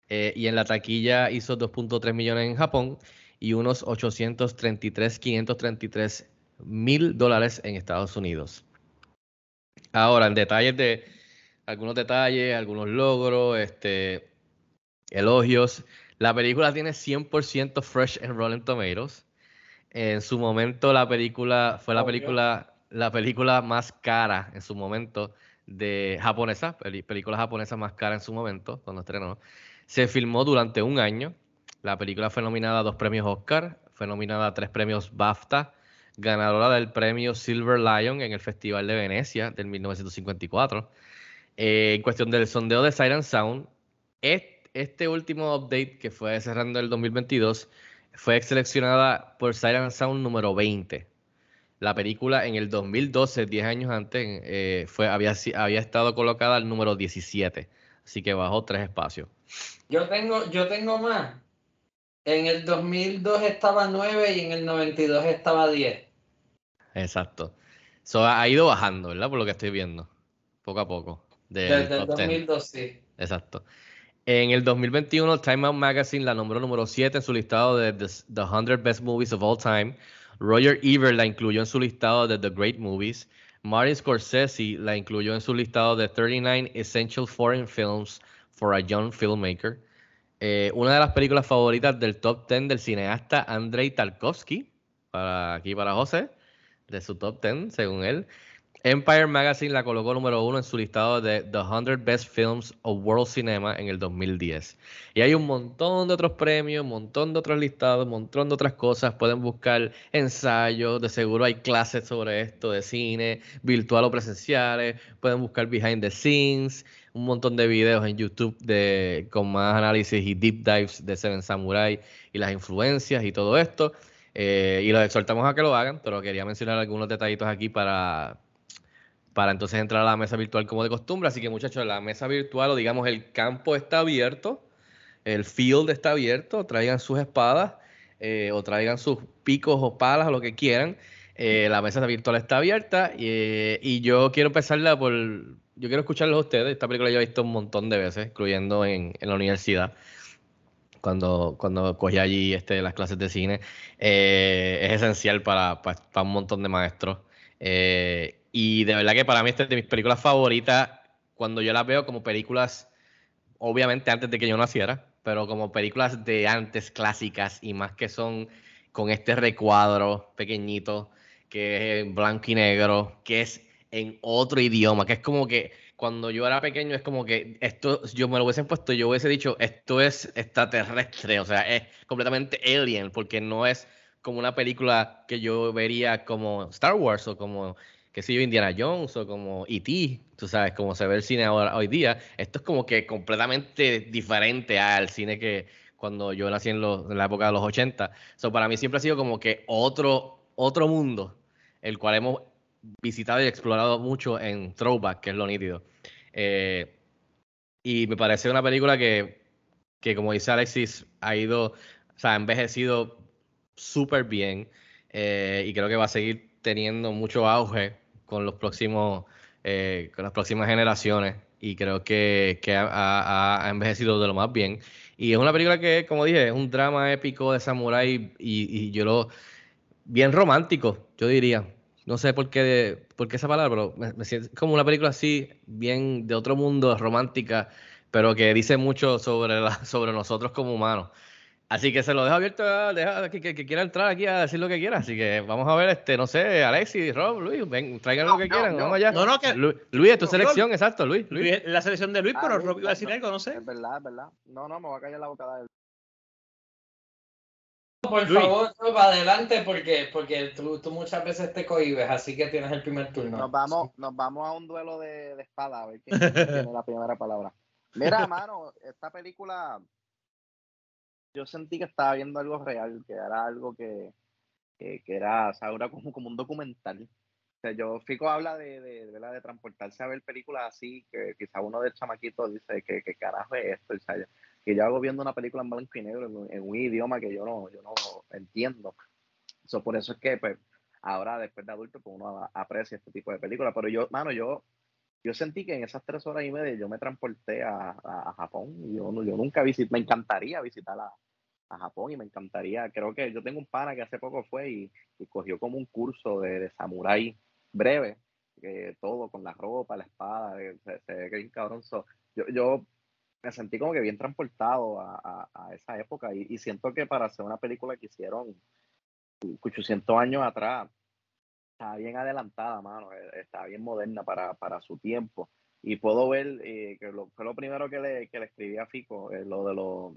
y 0.09 0.47
en 0.47 0.55
la 0.55 0.65
taquilla 0.65 1.29
hizo 1.31 1.57
2.3 1.57 2.13
millones 2.13 2.49
en 2.49 2.55
Japón 2.55 2.97
y 3.39 3.53
unos 3.53 3.83
833, 3.83 5.19
533 5.19 6.27
mil 6.59 7.17
dólares 7.17 7.61
en 7.63 7.75
Estados 7.75 8.15
Unidos. 8.15 8.65
Ahora, 9.91 10.27
en 10.27 10.35
detalles 10.35 10.77
de 10.77 11.05
algunos 11.65 11.95
detalles, 11.95 12.55
algunos 12.55 12.87
logros, 12.87 13.57
este, 13.59 14.29
elogios. 15.09 15.85
La 16.17 16.33
película 16.33 16.73
tiene 16.73 16.91
100% 16.91 17.81
fresh 17.81 18.19
en 18.21 18.35
Rotten 18.35 18.63
Tomatoes. 18.63 19.25
En 19.91 20.21
su 20.21 20.37
momento 20.37 20.93
la 20.93 21.07
película 21.07 21.79
fue 21.83 21.95
la 21.95 22.01
Obvio. 22.01 22.13
película 22.13 22.73
la 22.89 23.11
película 23.11 23.61
más 23.61 23.91
cara 23.91 24.51
en 24.53 24.61
su 24.61 24.75
momento 24.75 25.33
de 25.65 26.17
japonesa, 26.21 26.77
película 26.77 27.37
japonesa 27.37 27.77
más 27.77 27.93
cara 27.93 28.15
en 28.15 28.21
su 28.21 28.33
momento 28.33 28.81
cuando 28.83 29.01
estrenó. 29.01 29.39
Se 29.85 30.07
filmó 30.07 30.43
durante 30.43 30.81
un 30.81 30.99
año. 30.99 31.35
La 31.81 31.97
película 31.97 32.29
fue 32.29 32.43
nominada 32.43 32.79
a 32.79 32.83
dos 32.83 32.95
premios 32.95 33.25
Oscar, 33.25 33.79
fue 33.93 34.07
nominada 34.07 34.47
a 34.47 34.53
tres 34.53 34.69
premios 34.69 35.15
BAFTA, 35.15 35.73
ganadora 36.19 36.69
del 36.69 36.91
premio 36.91 37.33
Silver 37.35 37.79
Lion 37.79 38.21
en 38.21 38.31
el 38.33 38.39
Festival 38.39 38.87
de 38.87 38.95
Venecia 38.95 39.51
del 39.51 39.67
1954. 39.67 40.89
Eh, 41.57 41.93
en 41.95 42.01
cuestión 42.01 42.29
del 42.31 42.47
sondeo 42.47 42.81
de 42.83 42.91
Siren 42.91 43.23
Sound, 43.23 43.67
est- 44.21 44.67
este 44.73 45.07
último 45.07 45.55
update 45.55 45.97
que 45.97 46.11
fue 46.11 46.39
cerrando 46.41 46.79
el 46.79 46.89
2022 46.89 47.69
fue 48.13 48.41
seleccionada 48.41 49.37
por 49.39 49.55
Silent 49.55 49.91
Sound 49.91 50.21
número 50.21 50.53
20. 50.53 51.07
La 51.79 51.95
película 51.95 52.45
en 52.45 52.55
el 52.55 52.69
2012, 52.69 53.45
10 53.45 53.65
años 53.65 53.91
antes, 53.91 54.41
eh, 54.43 54.85
fue, 54.87 55.07
había, 55.07 55.33
había 55.55 55.79
estado 55.79 56.13
colocada 56.13 56.57
al 56.57 56.67
número 56.67 56.95
17. 56.95 57.69
Así 58.05 58.21
que 58.21 58.33
bajó 58.33 58.65
tres 58.65 58.81
espacios. 58.83 59.29
Yo 59.87 60.07
tengo, 60.09 60.49
yo 60.51 60.67
tengo 60.67 60.97
más. 60.97 61.35
En 62.25 62.45
el 62.47 62.65
2002 62.65 63.41
estaba 63.43 63.87
9 63.87 64.33
y 64.33 64.39
en 64.41 64.51
el 64.51 64.65
92 64.65 65.25
estaba 65.25 65.69
10. 65.69 66.08
Exacto. 66.93 67.55
So, 68.03 68.25
ha 68.25 68.47
ido 68.47 68.65
bajando, 68.65 69.09
¿verdad? 69.09 69.29
Por 69.29 69.39
lo 69.39 69.45
que 69.45 69.51
estoy 69.51 69.69
viendo. 69.69 70.09
Poco 70.63 70.79
a 70.79 70.87
poco. 70.87 71.23
Desde 71.49 71.97
el 71.97 72.07
2002, 72.07 72.63
sí. 72.67 72.99
Exacto. 73.17 73.63
En 74.25 74.51
el 74.51 74.63
2021, 74.63 75.39
Time 75.41 75.67
Out 75.67 75.75
Magazine 75.75 76.23
la 76.23 76.35
nombró 76.35 76.59
número 76.59 76.85
7 76.85 77.17
en 77.17 77.23
su 77.23 77.33
listado 77.33 77.77
de 77.77 77.93
The, 77.93 78.07
100 78.07 78.83
Best 78.83 79.01
Movies 79.01 79.33
of 79.33 79.41
All 79.41 79.57
Time. 79.57 79.95
Roger 80.39 80.79
Ebert 80.83 81.15
la 81.15 81.25
incluyó 81.25 81.61
en 81.61 81.65
su 81.65 81.79
listado 81.79 82.27
de 82.27 82.37
The 82.37 82.49
Great 82.49 82.77
Movies. 82.77 83.27
Martin 83.63 83.95
Scorsese 83.95 84.77
la 84.77 84.95
incluyó 84.95 85.33
en 85.33 85.41
su 85.41 85.53
listado 85.53 85.95
de 85.95 86.07
39 86.07 86.71
Essential 86.75 87.27
Foreign 87.27 87.67
Films 87.67 88.21
for 88.51 88.73
a 88.73 88.79
Young 88.79 89.11
Filmmaker. 89.11 89.79
Eh, 90.39 90.71
una 90.73 90.93
de 90.93 90.99
las 90.99 91.11
películas 91.11 91.45
favoritas 91.45 91.99
del 91.99 92.15
top 92.17 92.47
10 92.47 92.69
del 92.69 92.79
cineasta 92.79 93.43
Andrei 93.43 93.91
Tarkovsky, 93.91 94.71
para 95.11 95.55
aquí 95.55 95.75
para 95.75 95.93
José, 95.93 96.29
de 96.89 97.01
su 97.01 97.15
top 97.15 97.41
10, 97.41 97.73
según 97.73 98.03
él. 98.03 98.27
Empire 98.81 99.27
Magazine 99.27 99.73
la 99.73 99.83
colocó 99.83 100.13
número 100.13 100.41
uno 100.41 100.57
en 100.57 100.63
su 100.63 100.77
listado 100.77 101.19
de 101.19 101.41
The 101.41 101.63
100 101.63 102.05
Best 102.05 102.29
Films 102.33 102.73
of 102.83 102.99
World 103.03 103.27
Cinema 103.27 103.75
en 103.75 103.89
el 103.89 103.99
2010. 103.99 104.77
Y 105.15 105.19
hay 105.21 105.33
un 105.33 105.45
montón 105.45 106.07
de 106.07 106.13
otros 106.13 106.31
premios, 106.33 106.83
un 106.83 106.89
montón 106.89 107.33
de 107.33 107.39
otros 107.39 107.59
listados, 107.59 108.05
un 108.05 108.11
montón 108.11 108.47
de 108.47 108.53
otras 108.53 108.73
cosas. 108.75 109.15
Pueden 109.15 109.41
buscar 109.41 109.91
ensayos, 110.13 111.01
de 111.01 111.09
seguro 111.09 111.43
hay 111.43 111.55
clases 111.55 112.07
sobre 112.07 112.39
esto 112.39 112.71
de 112.71 112.81
cine, 112.81 113.41
virtual 113.63 114.05
o 114.05 114.11
presenciales. 114.11 114.95
Pueden 115.19 115.41
buscar 115.41 115.67
behind 115.67 116.01
the 116.01 116.09
scenes, 116.09 116.85
un 117.11 117.25
montón 117.25 117.57
de 117.57 117.67
videos 117.67 118.05
en 118.05 118.15
YouTube 118.15 118.57
de, 118.59 119.27
con 119.29 119.51
más 119.51 119.75
análisis 119.75 120.25
y 120.25 120.35
deep 120.35 120.63
dives 120.63 121.05
de 121.05 121.17
Seven 121.17 121.41
Samurai 121.41 121.99
y 122.31 122.37
las 122.37 122.53
influencias 122.53 123.25
y 123.25 123.33
todo 123.33 123.57
esto. 123.57 123.91
Eh, 124.41 124.83
y 124.85 124.91
los 124.93 125.03
exhortamos 125.03 125.45
a 125.45 125.53
que 125.53 125.61
lo 125.61 125.75
hagan, 125.75 125.99
pero 126.01 126.21
quería 126.21 126.45
mencionar 126.45 126.77
algunos 126.77 127.09
detallitos 127.09 127.45
aquí 127.45 127.67
para 127.67 128.39
para 129.33 129.51
entonces 129.51 129.81
entrar 129.81 130.01
a 130.01 130.05
la 130.05 130.15
mesa 130.15 130.37
virtual 130.37 130.65
como 130.65 130.81
de 130.81 130.89
costumbre. 130.89 131.27
Así 131.27 131.41
que 131.41 131.49
muchachos, 131.49 131.85
la 131.85 131.99
mesa 131.99 132.25
virtual 132.27 132.71
o 132.71 132.75
digamos 132.77 133.05
el 133.07 133.33
campo 133.33 133.75
está 133.75 133.99
abierto, 133.99 134.63
el 135.25 135.43
field 135.43 135.89
está 135.89 136.11
abierto, 136.11 136.65
traigan 136.65 136.99
sus 136.99 137.19
espadas 137.19 137.73
eh, 138.21 138.51
o 138.53 138.63
traigan 138.63 138.97
sus 138.97 139.17
picos 139.43 139.77
o 139.81 139.97
palas 139.97 140.29
o 140.29 140.31
lo 140.31 140.39
que 140.39 140.55
quieran. 140.55 140.95
Eh, 141.35 141.67
la 141.69 141.81
mesa 141.81 142.05
virtual 142.05 142.37
está 142.37 142.57
abierta 142.59 143.11
y, 143.17 143.99
yo 143.99 144.31
quiero 144.31 144.47
empezarla 144.47 144.97
por, 144.97 145.11
yo 145.11 145.89
quiero 145.89 145.99
escucharlos 145.99 146.37
a 146.37 146.39
ustedes. 146.39 146.71
Esta 146.71 146.87
película 146.87 147.09
yo 147.09 147.17
he 147.17 147.25
visto 147.25 147.41
un 147.41 147.51
montón 147.51 147.89
de 147.89 147.97
veces, 147.97 148.27
incluyendo 148.27 148.85
en, 148.85 149.13
la 149.19 149.35
universidad 149.35 149.93
cuando, 151.01 151.55
cuando 151.59 151.97
cogí 151.97 152.17
allí 152.17 152.53
este, 152.53 152.81
las 152.81 152.93
clases 152.93 153.17
de 153.17 153.29
cine, 153.29 153.61
eh, 153.97 154.79
es 154.83 154.93
esencial 154.93 155.41
para, 155.41 155.81
para, 155.81 156.21
un 156.21 156.31
montón 156.31 156.63
de 156.63 156.69
maestros. 156.69 157.19
Eh, 157.59 158.41
y 158.51 158.83
de 158.85 158.95
verdad 158.95 159.13
que 159.13 159.25
para 159.25 159.43
mí 159.43 159.49
esta 159.49 159.63
es 159.63 159.69
de 159.69 159.75
mis 159.75 159.85
películas 159.85 160.19
favoritas 160.21 160.89
cuando 161.35 161.61
yo 161.61 161.71
las 161.73 161.85
veo 161.85 162.05
como 162.05 162.23
películas, 162.23 162.89
obviamente 163.59 164.11
antes 164.11 164.29
de 164.29 164.39
que 164.39 164.47
yo 164.47 164.57
naciera, 164.57 165.07
pero 165.23 165.47
como 165.47 165.71
películas 165.71 166.25
de 166.25 166.47
antes 166.47 166.91
clásicas 166.91 167.59
y 167.61 167.73
más 167.73 167.93
que 167.93 168.09
son 168.09 168.49
con 168.91 169.09
este 169.09 169.35
recuadro 169.35 170.33
pequeñito, 170.35 171.11
que 171.47 172.01
es 172.01 172.13
blanco 172.13 172.51
y 172.51 172.55
negro, 172.55 173.21
que 173.23 173.41
es 173.41 173.61
en 173.91 174.19
otro 174.21 174.59
idioma, 174.59 175.05
que 175.05 175.13
es 175.13 175.19
como 175.19 175.47
que 175.47 175.71
cuando 175.99 176.31
yo 176.31 176.47
era 176.47 176.61
pequeño 176.61 176.95
es 176.95 177.01
como 177.01 177.25
que 177.25 177.57
esto, 177.61 178.01
yo 178.13 178.29
me 178.29 178.37
lo 178.37 178.45
hubiesen 178.45 178.65
puesto, 178.65 178.93
yo 178.93 179.09
hubiese 179.09 179.27
dicho, 179.29 179.57
esto 179.59 180.01
es 180.01 180.31
extraterrestre, 180.35 181.39
o 181.39 181.45
sea, 181.45 181.61
es 181.61 181.83
completamente 182.07 182.59
alien, 182.65 183.11
porque 183.11 183.41
no 183.41 183.67
es 183.67 183.87
como 184.21 184.39
una 184.39 184.55
película 184.55 185.25
que 185.27 185.39
yo 185.41 185.73
vería 185.73 186.25
como 186.25 186.69
Star 186.69 186.95
Wars 186.95 187.27
o 187.27 187.37
como 187.37 187.75
qué 188.13 188.21
sé 188.21 188.33
yo, 188.33 188.41
Indiana 188.41 188.73
Jones 188.77 189.15
o 189.17 189.27
como 189.27 189.65
E.T., 189.67 190.21
tú 190.35 190.47
sabes, 190.47 190.73
como 190.73 190.95
se 190.95 191.05
ve 191.05 191.15
el 191.15 191.23
cine 191.23 191.43
ahora, 191.45 191.75
hoy 191.75 191.87
día, 191.87 192.19
esto 192.37 192.59
es 192.59 192.65
como 192.65 192.85
que 192.85 193.05
completamente 193.05 193.99
diferente 193.99 194.79
al 194.79 195.09
cine 195.09 195.37
que 195.37 195.67
cuando 195.97 196.33
yo 196.33 196.49
nací 196.49 196.69
en, 196.69 196.81
la 196.81 197.25
época 197.25 197.47
de 197.47 197.51
los 197.51 197.61
80. 197.61 198.11
So, 198.35 198.51
para 198.51 198.67
mí 198.67 198.77
siempre 198.77 198.97
ha 198.97 199.01
sido 199.01 199.17
como 199.17 199.39
que 199.39 199.63
otro, 199.67 200.39
otro 200.55 200.87
mundo, 200.87 201.37
el 201.81 201.97
cual 201.97 202.15
hemos 202.15 202.41
visitado 203.01 203.41
y 203.41 203.47
explorado 203.47 203.99
mucho 203.99 204.39
en 204.39 204.73
Throwback, 204.73 205.21
que 205.21 205.29
es 205.31 205.35
lo 205.35 205.47
nítido. 205.47 205.83
Eh, 206.33 206.95
y 207.83 208.07
me 208.07 208.17
parece 208.17 208.49
una 208.49 208.63
película 208.63 208.97
que, 208.97 209.41
que, 209.99 210.15
como 210.15 210.33
dice 210.33 210.51
Alexis, 210.51 211.05
ha 211.21 211.35
ido, 211.35 211.67
o 211.67 212.19
sea, 212.19 212.33
ha 212.33 212.35
envejecido 212.35 213.17
súper 213.75 214.25
bien 214.25 214.69
eh, 215.11 215.63
y 215.67 215.73
creo 215.73 215.87
que 215.87 215.95
va 215.95 216.05
a 216.05 216.09
seguir 216.09 216.51
teniendo 216.61 217.11
mucho 217.11 217.47
auge 217.47 217.95
con 218.25 218.45
los 218.45 218.55
próximos, 218.55 219.25
eh, 219.63 220.11
con 220.15 220.23
las 220.23 220.33
próximas 220.33 220.67
generaciones 220.67 221.35
y 221.61 221.75
creo 221.75 222.03
que, 222.03 222.59
ha, 222.67 223.67
envejecido 223.69 224.19
de 224.19 224.27
lo 224.27 224.33
más 224.33 224.51
bien. 224.51 224.79
Y 225.17 225.33
es 225.33 225.37
una 225.37 225.51
película 225.51 225.79
que, 225.79 226.05
como 226.07 226.25
dije, 226.25 226.47
es 226.47 226.53
un 226.53 226.69
drama 226.69 227.11
épico 227.11 227.51
de 227.53 227.59
samurái 227.59 228.33
y, 228.39 228.91
yo 228.91 229.05
lo 229.05 229.29
bien 230.05 230.31
romántico, 230.31 231.09
yo 231.17 231.27
diría. 231.27 231.65
No 232.09 232.17
sé 232.17 232.33
por 232.33 232.49
qué, 232.49 233.05
por 233.15 233.27
qué 233.27 233.35
esa 233.35 233.47
palabra, 233.47 233.69
pero 233.69 233.93
me, 234.17 234.25
siento 234.25 234.49
como 234.57 234.73
una 234.73 234.83
película 234.83 235.09
así, 235.09 235.47
bien 235.67 236.25
de 236.25 236.33
otro 236.33 236.55
mundo, 236.55 236.97
romántica, 236.97 237.69
pero 238.09 238.33
que 238.33 238.51
dice 238.55 238.77
mucho 238.77 239.19
sobre, 239.19 239.61
la, 239.61 239.71
sobre 239.85 240.11
nosotros 240.11 240.51
como 240.51 240.73
humanos. 240.73 241.11
Así 241.69 241.93
que 241.93 242.01
se 242.01 242.15
lo 242.15 242.23
dejo 242.23 242.35
abierto 242.35 242.63
a 242.63 242.95
deja, 242.95 243.29
que, 243.29 243.39
que, 243.53 243.65
quiera 243.67 243.83
entrar 243.83 244.07
aquí 244.07 244.25
a 244.25 244.39
decir 244.39 244.59
lo 244.59 244.67
que 244.67 244.79
quiera. 244.79 244.97
Así 244.97 245.15
que 245.15 245.41
vamos 245.41 245.67
a 245.67 245.75
ver, 245.75 245.89
este, 245.89 246.17
no 246.17 246.25
sé, 246.25 246.63
Alexis, 246.63 247.13
Rob, 247.13 247.41
Luis, 247.41 247.69
ven, 247.69 247.99
traigan 247.99 248.25
lo 248.25 248.39
que 248.39 248.49
quieran, 248.49 248.75
vamos 248.75 248.95
allá. 248.95 249.11
No, 249.11 249.27
no, 249.27 249.37
que, 249.37 249.53
Luis, 249.53 250.11
es 250.11 250.17
tu 250.17 250.25
selección, 250.25 250.71
exacto, 250.71 251.05
Luis, 251.05 251.27
Luis. 251.29 251.61
La 251.65 251.83
selección 251.83 252.11
de 252.11 252.23
Luis, 252.23 252.33
ah, 252.37 252.39
pero 252.41 252.57
Rob 252.57 252.79
iba 252.79 252.89
a 252.89 252.93
decir 252.93 253.11
algo, 253.11 253.29
no 253.29 253.37
sé. 253.37 253.53
Es 253.53 253.63
verdad, 253.63 253.97
es 253.97 254.03
verdad. 254.03 254.29
No, 254.47 254.67
no, 254.67 254.79
me 254.79 254.87
voy 254.87 254.97
a 254.97 255.01
callar 255.01 255.19
la 255.19 255.27
boca 255.27 255.45
de 255.57 255.61
él. 255.61 255.67
Por 258.01 258.25
favor, 258.27 258.73
Rob, 258.79 258.97
adelante, 258.97 259.61
porque, 259.63 260.09
porque 260.13 260.53
tú, 260.55 260.79
tú, 260.79 260.89
muchas 260.91 261.23
veces 261.23 261.51
te 261.53 261.65
cohibes, 261.65 262.09
así 262.09 262.35
que 262.35 262.47
tienes 262.47 262.71
el 262.71 262.81
primer 262.81 263.11
turno. 263.11 263.37
Nos 263.37 263.51
vamos, 263.51 263.91
nos 263.97 264.15
vamos 264.15 264.47
a 264.47 264.53
un 264.53 264.67
duelo 264.67 264.99
de, 264.99 265.35
de 265.35 265.43
espada, 265.43 265.83
a 265.83 265.87
ver 265.87 266.01
quién 266.01 266.19
tiene 266.63 266.71
la 266.71 266.83
primera 266.83 267.15
palabra. 267.17 267.53
Mira, 267.95 268.25
mano, 268.25 268.73
esta 268.83 269.09
película 269.11 269.81
yo 271.33 271.45
sentí 271.45 271.77
que 271.77 271.85
estaba 271.85 272.15
viendo 272.15 272.39
algo 272.39 272.63
real, 272.63 273.03
que 273.05 273.13
era 273.13 273.45
algo 273.45 273.75
que, 273.75 274.13
que, 274.77 275.01
era, 275.05 275.49
o 275.49 275.53
sea, 275.53 275.71
era 275.71 275.89
como, 275.89 276.11
como 276.11 276.29
un 276.29 276.37
documental. 276.37 277.03
O 277.03 277.61
sea, 277.61 277.71
yo, 277.73 277.99
Fico 278.01 278.29
habla 278.29 278.57
de, 278.57 278.79
de, 278.79 279.05
de, 279.07 279.19
de 279.19 279.41
transportarse 279.41 280.01
a 280.01 280.07
ver 280.07 280.21
películas 280.23 280.73
así, 280.73 281.05
que 281.11 281.35
quizá 281.37 281.61
uno 281.61 281.81
del 281.81 281.93
chamaquito 281.93 282.47
dice 282.47 282.81
que, 282.81 283.01
que 283.03 283.15
carajo 283.15 283.55
es 283.55 283.79
esto, 283.79 283.93
o 283.93 283.99
sea, 283.99 284.15
que 284.65 284.75
yo 284.75 284.83
hago 284.83 284.99
viendo 284.99 285.21
una 285.21 285.33
película 285.33 285.63
en 285.63 285.69
blanco 285.69 285.97
y 285.97 286.01
negro 286.01 286.47
en, 286.49 286.61
un 286.61 286.75
idioma 286.75 287.19
que 287.19 287.33
yo 287.33 287.45
no, 287.45 287.69
yo 287.71 287.81
no 287.81 287.93
entiendo. 288.31 288.95
So, 289.65 289.83
por 289.83 289.95
eso 289.95 290.13
es 290.13 290.19
que, 290.19 290.37
pues, 290.37 290.57
ahora 291.01 291.37
después 291.37 291.65
de 291.65 291.71
adulto, 291.71 291.99
pues 291.99 292.15
uno 292.15 292.49
aprecia 292.53 292.97
este 292.97 293.11
tipo 293.11 293.31
de 293.31 293.39
películas. 293.39 293.73
Pero 293.73 293.87
yo, 293.87 294.07
mano, 294.11 294.31
yo, 294.31 294.63
yo 295.23 295.33
sentí 295.33 295.65
que 295.65 295.75
en 295.75 295.83
esas 295.83 296.03
tres 296.05 296.25
horas 296.27 296.43
y 296.43 296.51
media 296.51 296.73
yo 296.75 296.89
me 296.89 296.97
transporté 296.97 297.63
a, 297.63 297.91
a, 298.03 298.33
Japón. 298.33 298.75
Y 298.85 298.95
yo, 298.95 299.11
yo 299.23 299.37
nunca 299.37 299.63
visité, 299.63 299.89
me 299.91 299.99
encantaría 299.99 300.61
visitar 300.61 300.99
a, 300.99 301.11
a, 301.69 301.77
Japón 301.77 302.11
y 302.11 302.17
me 302.17 302.25
encantaría. 302.25 302.89
Creo 302.89 303.13
que 303.13 303.31
yo 303.31 303.43
tengo 303.43 303.59
un 303.59 303.65
pana 303.65 303.95
que 303.95 304.01
hace 304.01 304.19
poco 304.19 304.43
fue 304.45 304.69
y, 304.69 304.91
y 305.19 305.25
cogió 305.27 305.59
como 305.59 305.77
un 305.77 305.85
curso 305.85 306.41
de, 306.41 306.59
de 306.59 306.69
samurái 306.71 307.37
breve, 307.71 308.17
que 308.59 308.97
todo 308.99 309.29
con 309.29 309.43
la 309.43 309.53
ropa, 309.53 309.97
la 309.97 310.03
espada, 310.03 310.57
se, 310.57 311.13
ve 311.13 311.29
que 311.29 311.41
es 311.41 311.51
cabrón. 311.51 311.81
yo, 312.35 312.45
yo 312.51 312.85
me 313.41 313.51
sentí 313.51 313.79
como 313.79 313.93
que 313.93 314.01
bien 314.01 314.17
transportado 314.17 314.99
a, 314.99 315.19
a, 315.23 315.49
a 315.53 315.73
esa 315.73 315.99
época 315.99 316.33
y, 316.33 316.47
y, 316.49 316.57
siento 316.57 316.93
que 316.93 317.05
para 317.05 317.25
hacer 317.25 317.45
una 317.45 317.57
película 317.57 317.95
que 317.97 318.07
hicieron 318.07 318.55
800 319.61 320.17
años 320.17 320.43
atrás, 320.43 320.89
está 321.71 321.95
bien 321.95 322.17
adelantada, 322.17 322.81
mano, 322.81 323.13
eh, 323.13 323.41
está 323.41 323.65
bien 323.65 323.81
moderna 323.81 324.23
para, 324.23 324.53
para 324.55 324.81
su 324.81 324.97
tiempo. 324.97 325.49
Y 325.81 325.95
puedo 325.95 326.27
ver 326.27 326.59
eh, 326.63 326.97
que 326.99 327.11
lo, 327.11 327.29
fue 327.29 327.45
lo 327.45 327.55
primero 327.55 327.89
que 327.89 327.99
le, 327.99 328.27
que 328.27 328.39
le 328.39 328.45
escribí 328.47 328.77
a 328.77 328.85
Fico, 328.85 329.31
eh, 329.31 329.45
lo 329.45 329.65
de 329.65 329.73
los, 329.73 330.13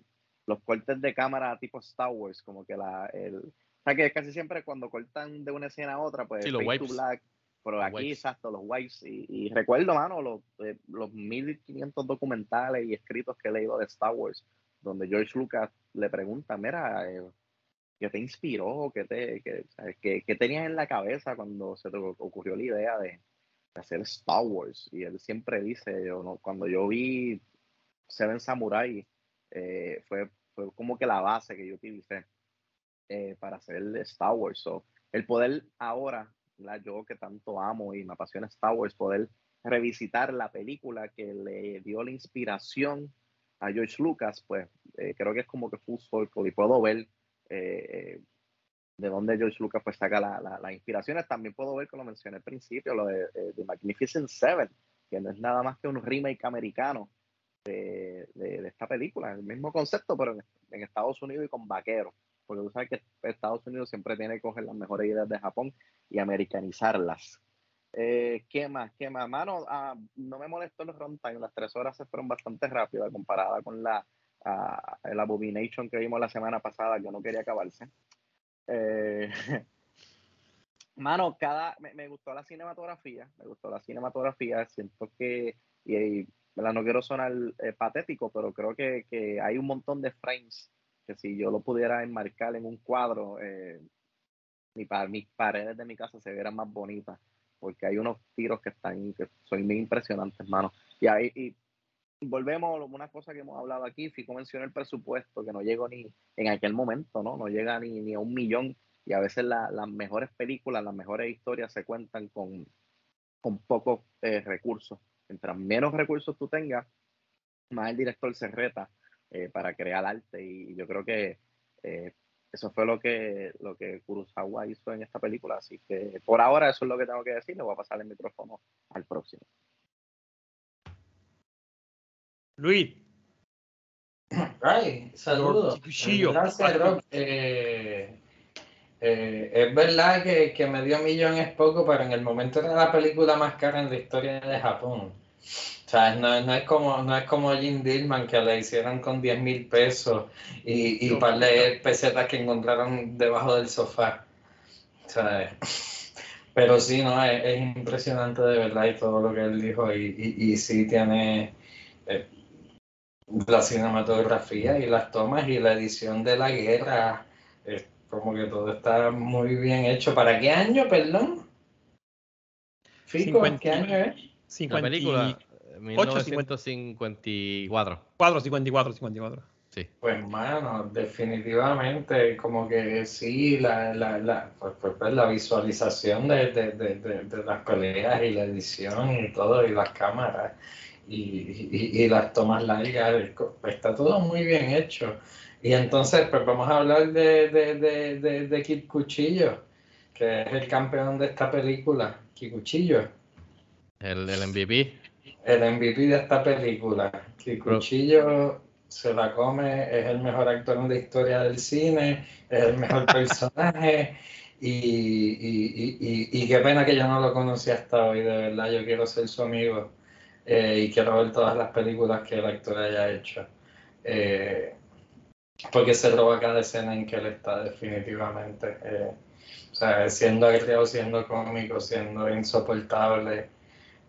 los 0.46 0.60
cortes 0.64 1.00
de 1.00 1.14
cámara 1.14 1.56
tipo 1.58 1.78
Star 1.78 2.10
Wars, 2.10 2.42
como 2.42 2.64
que 2.64 2.76
la, 2.76 3.06
el, 3.12 3.36
o 3.36 3.82
sea 3.84 3.94
que 3.94 4.12
casi 4.12 4.32
siempre 4.32 4.64
cuando 4.64 4.90
cortan 4.90 5.44
de 5.44 5.52
una 5.52 5.68
escena 5.68 5.94
a 5.94 6.00
otra, 6.00 6.26
pues 6.26 6.44
sí, 6.44 6.50
black, 6.50 7.22
pero 7.64 7.76
Los 7.78 7.86
aquí, 7.86 7.94
whites. 7.96 8.18
exacto, 8.18 8.50
los 8.50 8.60
whites. 8.64 9.02
Y, 9.04 9.26
y 9.28 9.48
recuerdo, 9.50 9.94
mano, 9.94 10.20
los, 10.22 10.42
eh, 10.58 10.78
los 10.88 11.12
1500 11.12 12.06
documentales 12.06 12.86
y 12.86 12.94
escritos 12.94 13.36
que 13.38 13.48
he 13.48 13.52
leído 13.52 13.78
de 13.78 13.84
Star 13.86 14.14
Wars, 14.14 14.44
donde 14.80 15.06
George 15.08 15.38
Lucas 15.38 15.70
le 15.94 16.10
pregunta, 16.10 16.56
mira, 16.56 17.10
eh, 17.10 17.22
¿qué 18.00 18.10
te 18.10 18.18
inspiró? 18.18 18.90
¿Qué, 18.94 19.04
te, 19.04 19.40
qué, 19.42 19.64
qué- 20.00 20.22
qué 20.26 20.34
tenías 20.36 20.66
en 20.66 20.76
la 20.76 20.86
cabeza 20.86 21.36
cuando 21.36 21.76
se 21.76 21.90
te 21.90 21.96
ocurrió 21.98 22.56
la 22.56 22.62
idea 22.64 22.98
de, 22.98 23.08
de 23.74 23.80
hacer 23.80 24.00
Star 24.02 24.42
Wars? 24.44 24.88
Y 24.92 25.04
él 25.04 25.18
siempre 25.20 25.62
dice, 25.62 26.04
yo, 26.06 26.22
no, 26.22 26.38
cuando 26.38 26.66
yo 26.66 26.88
vi 26.88 27.40
Seven 28.08 28.40
Samurai, 28.40 29.06
eh, 29.50 30.02
fue, 30.08 30.30
fue 30.54 30.72
como 30.74 30.98
que 30.98 31.06
la 31.06 31.20
base 31.20 31.56
que 31.56 31.66
yo 31.66 31.76
utilicé 31.76 32.24
eh, 33.08 33.36
para 33.38 33.56
hacer 33.56 33.82
Star 33.98 34.34
Wars. 34.34 34.58
So, 34.58 34.84
el 35.12 35.24
poder 35.26 35.64
ahora, 35.78 36.32
¿verdad? 36.62 36.82
yo 36.84 37.04
que 37.04 37.16
tanto 37.16 37.60
amo 37.60 37.94
y 37.94 38.04
me 38.04 38.14
apasiona 38.14 38.46
Star 38.46 38.74
Wars, 38.74 38.94
poder 38.94 39.28
revisitar 39.64 40.32
la 40.32 40.50
película 40.50 41.08
que 41.08 41.32
le 41.34 41.80
dio 41.80 42.02
la 42.02 42.10
inspiración 42.10 43.12
a 43.60 43.70
George 43.72 44.02
Lucas, 44.02 44.44
pues 44.46 44.68
eh, 44.98 45.14
creo 45.16 45.32
que 45.32 45.40
es 45.40 45.46
como 45.46 45.70
que 45.70 45.78
full 45.78 45.98
circle 46.00 46.48
y 46.48 46.50
puedo 46.52 46.80
ver 46.82 46.96
eh, 46.96 47.06
eh, 48.18 48.20
de 48.96 49.08
dónde 49.08 49.36
George 49.38 49.56
Lucas 49.60 49.82
pues 49.84 49.96
saca 49.96 50.20
la- 50.20 50.40
la- 50.40 50.58
las 50.58 50.72
inspiraciones. 50.72 51.28
También 51.28 51.54
puedo 51.54 51.74
ver, 51.76 51.86
como 51.88 52.02
lo 52.02 52.06
mencioné 52.08 52.38
al 52.38 52.42
principio, 52.42 52.94
lo 52.94 53.06
de, 53.06 53.26
de 53.54 53.64
Magnificent 53.64 54.28
Seven, 54.28 54.68
que 55.10 55.20
no 55.20 55.30
es 55.30 55.38
nada 55.38 55.62
más 55.62 55.78
que 55.78 55.88
un 55.88 56.02
remake 56.02 56.44
americano 56.44 57.08
de 57.64 58.26
esta 58.66 58.86
película, 58.88 59.32
el 59.32 59.42
mismo 59.42 59.72
concepto, 59.72 60.16
pero 60.16 60.32
en, 60.34 60.42
en 60.70 60.82
Estados 60.82 61.22
Unidos 61.22 61.44
y 61.44 61.48
con 61.48 61.66
vaqueros. 61.68 62.12
Porque 62.46 62.62
tú 62.62 62.70
sabes 62.70 62.88
que 62.88 63.02
Estados 63.22 63.66
Unidos 63.66 63.88
siempre 63.88 64.16
tiene 64.16 64.34
que 64.34 64.42
coger 64.42 64.64
las 64.64 64.74
mejores 64.74 65.08
ideas 65.08 65.28
de 65.28 65.38
Japón 65.38 65.74
y 66.08 66.18
americanizarlas. 66.18 67.40
Eh, 67.94 68.46
¿Qué 68.48 68.68
más? 68.68 68.92
¿Qué 68.98 69.10
más? 69.10 69.28
Mano, 69.28 69.64
ah, 69.68 69.94
no 70.16 70.38
me 70.38 70.48
molestó 70.48 70.82
el 70.82 70.94
runtime. 70.94 71.38
Las 71.38 71.52
tres 71.54 71.74
horas 71.76 71.96
se 71.96 72.06
fueron 72.06 72.28
bastante 72.28 72.66
rápido 72.68 73.10
comparada 73.12 73.60
con 73.62 73.82
la 73.82 74.06
ah, 74.44 74.98
Abomination 75.02 75.90
que 75.90 75.98
vimos 75.98 76.18
la 76.18 76.28
semana 76.28 76.60
pasada, 76.60 77.00
que 77.00 77.10
no 77.10 77.22
quería 77.22 77.40
acabarse. 77.40 77.88
Eh, 78.66 79.30
mano, 80.96 81.36
cada, 81.38 81.76
me, 81.80 81.92
me 81.94 82.08
gustó 82.08 82.32
la 82.32 82.44
cinematografía, 82.44 83.28
me 83.36 83.46
gustó 83.46 83.70
la 83.70 83.80
cinematografía. 83.80 84.64
Siento 84.66 85.10
que, 85.18 85.56
y, 85.84 85.96
y, 85.96 86.28
no 86.56 86.82
quiero 86.82 87.02
sonar 87.02 87.32
eh, 87.58 87.74
patético, 87.74 88.30
pero 88.30 88.54
creo 88.54 88.74
que, 88.74 89.06
que 89.10 89.40
hay 89.40 89.58
un 89.58 89.66
montón 89.66 90.00
de 90.00 90.12
frames 90.12 90.70
que 91.06 91.14
si 91.16 91.36
yo 91.36 91.50
lo 91.50 91.60
pudiera 91.60 92.02
enmarcar 92.02 92.56
en 92.56 92.64
un 92.66 92.76
cuadro, 92.78 93.38
eh, 93.40 93.80
mi 94.74 94.86
mis 95.08 95.28
paredes 95.36 95.76
de 95.76 95.84
mi 95.84 95.96
casa 95.96 96.20
se 96.20 96.32
vieran 96.32 96.56
más 96.56 96.72
bonitas, 96.72 97.18
porque 97.58 97.86
hay 97.86 97.98
unos 97.98 98.18
tiros 98.34 98.60
que 98.60 98.70
están, 98.70 99.12
que 99.14 99.28
son 99.44 99.66
muy 99.66 99.76
impresionantes, 99.78 100.48
mano. 100.48 100.72
Y 101.00 101.06
ahí, 101.06 101.30
y 101.34 101.56
volvemos 102.20 102.80
a 102.80 102.84
una 102.84 103.08
cosa 103.08 103.32
que 103.32 103.40
hemos 103.40 103.58
hablado 103.58 103.84
aquí, 103.84 104.10
Fico 104.10 104.34
mencionó 104.34 104.64
el 104.64 104.72
presupuesto, 104.72 105.44
que 105.44 105.52
no 105.52 105.60
llegó 105.62 105.88
ni 105.88 106.06
en 106.36 106.48
aquel 106.48 106.72
momento, 106.72 107.22
¿no? 107.22 107.36
No 107.36 107.46
llega 107.48 107.78
ni, 107.80 108.00
ni 108.00 108.14
a 108.14 108.18
un 108.20 108.32
millón, 108.34 108.76
y 109.04 109.12
a 109.12 109.20
veces 109.20 109.44
la- 109.44 109.70
las 109.70 109.88
mejores 109.88 110.30
películas, 110.36 110.84
las 110.84 110.94
mejores 110.94 111.30
historias 111.30 111.72
se 111.72 111.84
cuentan 111.84 112.28
con, 112.28 112.66
con 113.40 113.58
pocos 113.58 114.00
eh, 114.22 114.40
recursos. 114.40 114.98
Mientras 115.28 115.56
menos 115.56 115.92
recursos 115.92 116.36
tú 116.38 116.48
tengas, 116.48 116.86
más 117.70 117.90
el 117.90 117.96
director 117.96 118.34
se 118.34 118.48
reta 118.48 118.90
eh, 119.32 119.48
para 119.48 119.74
crear 119.74 120.04
arte, 120.04 120.42
y 120.42 120.74
yo 120.74 120.86
creo 120.86 121.04
que 121.04 121.38
eh, 121.82 122.12
eso 122.52 122.70
fue 122.70 122.84
lo 122.84 123.00
que, 123.00 123.52
lo 123.60 123.76
que 123.76 124.02
Kurosawa 124.02 124.66
hizo 124.66 124.92
en 124.92 125.02
esta 125.02 125.18
película. 125.18 125.56
Así 125.56 125.80
que 125.88 126.20
por 126.24 126.40
ahora 126.40 126.68
eso 126.68 126.84
es 126.84 126.88
lo 126.90 126.98
que 126.98 127.06
tengo 127.06 127.24
que 127.24 127.32
decir. 127.32 127.56
Le 127.56 127.62
voy 127.62 127.72
a 127.72 127.76
pasar 127.76 128.00
el 128.00 128.06
micrófono 128.06 128.60
al 128.90 129.04
próximo. 129.06 129.42
Luis. 132.56 132.94
Ay, 134.60 135.12
saludos. 135.14 135.80
Gracias, 135.80 136.78
Rob. 136.78 137.02
Eh, 137.10 138.20
eh, 139.00 139.50
es 139.54 139.74
verdad 139.74 140.22
que, 140.22 140.52
que 140.52 140.66
medio 140.66 140.98
millón 140.98 141.34
es 141.38 141.52
poco, 141.54 141.86
pero 141.86 142.04
en 142.04 142.12
el 142.12 142.20
momento 142.20 142.60
era 142.60 142.74
la 142.74 142.92
película 142.92 143.36
más 143.36 143.54
cara 143.54 143.80
en 143.80 143.88
la 143.88 143.96
historia 143.96 144.40
de 144.40 144.60
Japón. 144.60 145.21
O 145.86 145.90
sea, 145.92 146.14
no, 146.14 146.40
no 146.40 146.54
es 146.54 146.64
como, 146.64 147.02
no 147.02 147.16
es 147.16 147.24
como 147.24 147.54
Jim 147.54 147.82
Dillman 147.82 148.26
que 148.26 148.40
le 148.40 148.58
hicieron 148.60 149.00
con 149.00 149.20
10 149.20 149.40
mil 149.40 149.66
pesos 149.66 150.30
y, 150.64 151.06
y 151.06 151.10
un 151.10 151.18
par 151.18 151.38
de 151.38 151.80
pesetas 151.82 152.26
que 152.28 152.40
encontraron 152.40 153.18
debajo 153.18 153.56
del 153.56 153.68
sofá. 153.68 154.24
O 155.06 155.08
sea, 155.10 155.56
pero 156.54 156.80
sí, 156.80 157.02
no, 157.02 157.22
es, 157.24 157.44
es 157.44 157.76
impresionante 157.76 158.42
de 158.42 158.58
verdad 158.58 158.86
y 158.86 158.94
todo 158.94 159.20
lo 159.20 159.34
que 159.34 159.42
él 159.42 159.60
dijo 159.60 159.92
y, 159.92 160.36
y, 160.38 160.52
y 160.52 160.56
sí 160.56 160.86
tiene 160.86 161.54
eh, 162.06 162.26
la 163.46 163.62
cinematografía 163.62 164.78
y 164.78 164.86
las 164.86 165.10
tomas 165.10 165.48
y 165.48 165.58
la 165.58 165.72
edición 165.72 166.22
de 166.24 166.36
la 166.36 166.50
guerra, 166.50 167.26
es 167.64 167.86
como 168.08 168.34
que 168.34 168.44
todo 168.44 168.72
está 168.72 169.10
muy 169.10 169.56
bien 169.56 169.86
hecho. 169.86 170.14
¿Para 170.14 170.38
qué 170.38 170.50
año, 170.50 170.88
perdón? 170.88 171.48
Fico, 173.06 173.44
¿en 173.46 173.58
qué 173.58 173.70
año 173.70 173.96
es? 173.96 174.31
La 174.68 174.82
película, 174.82 175.38
eh, 175.38 175.78
58, 175.78 176.30
1954. 176.30 177.98
4, 178.16 178.40
54, 178.40 178.92
54. 178.92 179.42
Sí. 179.70 179.88
Pues, 180.00 180.22
mano, 180.28 180.90
definitivamente, 180.92 182.36
como 182.36 182.68
que 182.68 183.06
sí, 183.06 183.58
la, 183.58 183.94
la, 183.94 184.18
la, 184.18 184.50
pues, 184.58 184.74
pues, 184.80 184.92
pues, 184.98 185.14
la 185.14 185.26
visualización 185.26 186.28
de, 186.28 186.48
de, 186.52 186.72
de, 186.72 186.94
de, 186.96 187.24
de 187.24 187.44
las 187.44 187.62
peleas 187.62 188.22
y 188.22 188.30
la 188.32 188.44
edición 188.44 189.10
y 189.12 189.32
todo, 189.32 189.66
y 189.66 189.70
las 189.70 189.90
cámaras 189.90 190.52
y, 191.08 191.68
y, 191.72 192.02
y 192.02 192.08
las 192.08 192.32
tomas 192.32 192.62
largas, 192.64 193.30
está 193.66 193.94
todo 193.94 194.20
muy 194.20 194.44
bien 194.44 194.70
hecho. 194.70 195.16
Y 195.62 195.72
entonces, 195.72 196.28
pues 196.28 196.44
vamos 196.44 196.68
a 196.68 196.78
hablar 196.78 197.12
de, 197.12 197.48
de, 197.48 197.74
de, 197.76 198.20
de, 198.20 198.48
de 198.48 198.62
Kid 198.62 198.86
Cuchillo, 198.86 199.62
que 200.12 200.42
es 200.42 200.52
el 200.52 200.68
campeón 200.68 201.18
de 201.18 201.26
esta 201.26 201.50
película, 201.50 202.18
Kid 202.34 202.52
Cuchillo. 202.52 203.08
El, 204.02 204.28
el 204.28 204.48
MVP. 204.48 204.92
El 205.44 205.74
MVP 205.74 206.06
de 206.08 206.16
esta 206.16 206.42
película. 206.42 207.10
Kid 207.36 207.62
Cuchillo 207.62 208.60
se 208.88 209.14
la 209.14 209.32
come, 209.32 209.84
es 209.84 210.06
el 210.06 210.20
mejor 210.20 210.48
actor 210.48 210.76
en 210.76 210.88
la 210.88 210.96
historia 210.96 211.40
del 211.42 211.58
cine, 211.58 212.26
es 212.48 212.64
el 212.64 212.76
mejor 212.78 213.06
personaje. 213.12 214.18
Y, 214.60 214.68
y, 214.68 215.98
y, 215.98 215.98
y, 216.00 216.42
y 216.42 216.48
qué 216.48 216.58
pena 216.58 216.84
que 216.84 216.94
yo 216.94 217.06
no 217.08 217.20
lo 217.20 217.32
conocí 217.32 217.70
hasta 217.70 218.04
hoy, 218.04 218.20
de 218.20 218.36
verdad. 218.36 218.70
Yo 218.70 218.84
quiero 218.84 219.06
ser 219.06 219.26
su 219.28 219.42
amigo 219.42 219.90
eh, 220.46 220.86
y 220.86 220.92
quiero 220.92 221.16
ver 221.18 221.32
todas 221.32 221.56
las 221.56 221.70
películas 221.70 222.26
que 222.28 222.36
el 222.36 222.46
actor 222.46 222.78
haya 222.78 223.10
hecho. 223.10 223.46
Eh, 224.04 224.74
porque 225.72 225.94
se 225.94 226.10
roba 226.10 226.40
cada 226.40 226.60
escena 226.60 226.94
en 226.94 227.06
que 227.06 227.16
él 227.16 227.26
está, 227.26 227.64
definitivamente. 227.64 228.76
Eh, 228.84 229.10
o 229.70 229.74
sea, 229.74 230.08
siendo 230.08 230.46
agrio, 230.46 230.86
siendo 230.86 231.26
cómico, 231.26 231.80
siendo 231.80 232.28
insoportable 232.28 233.48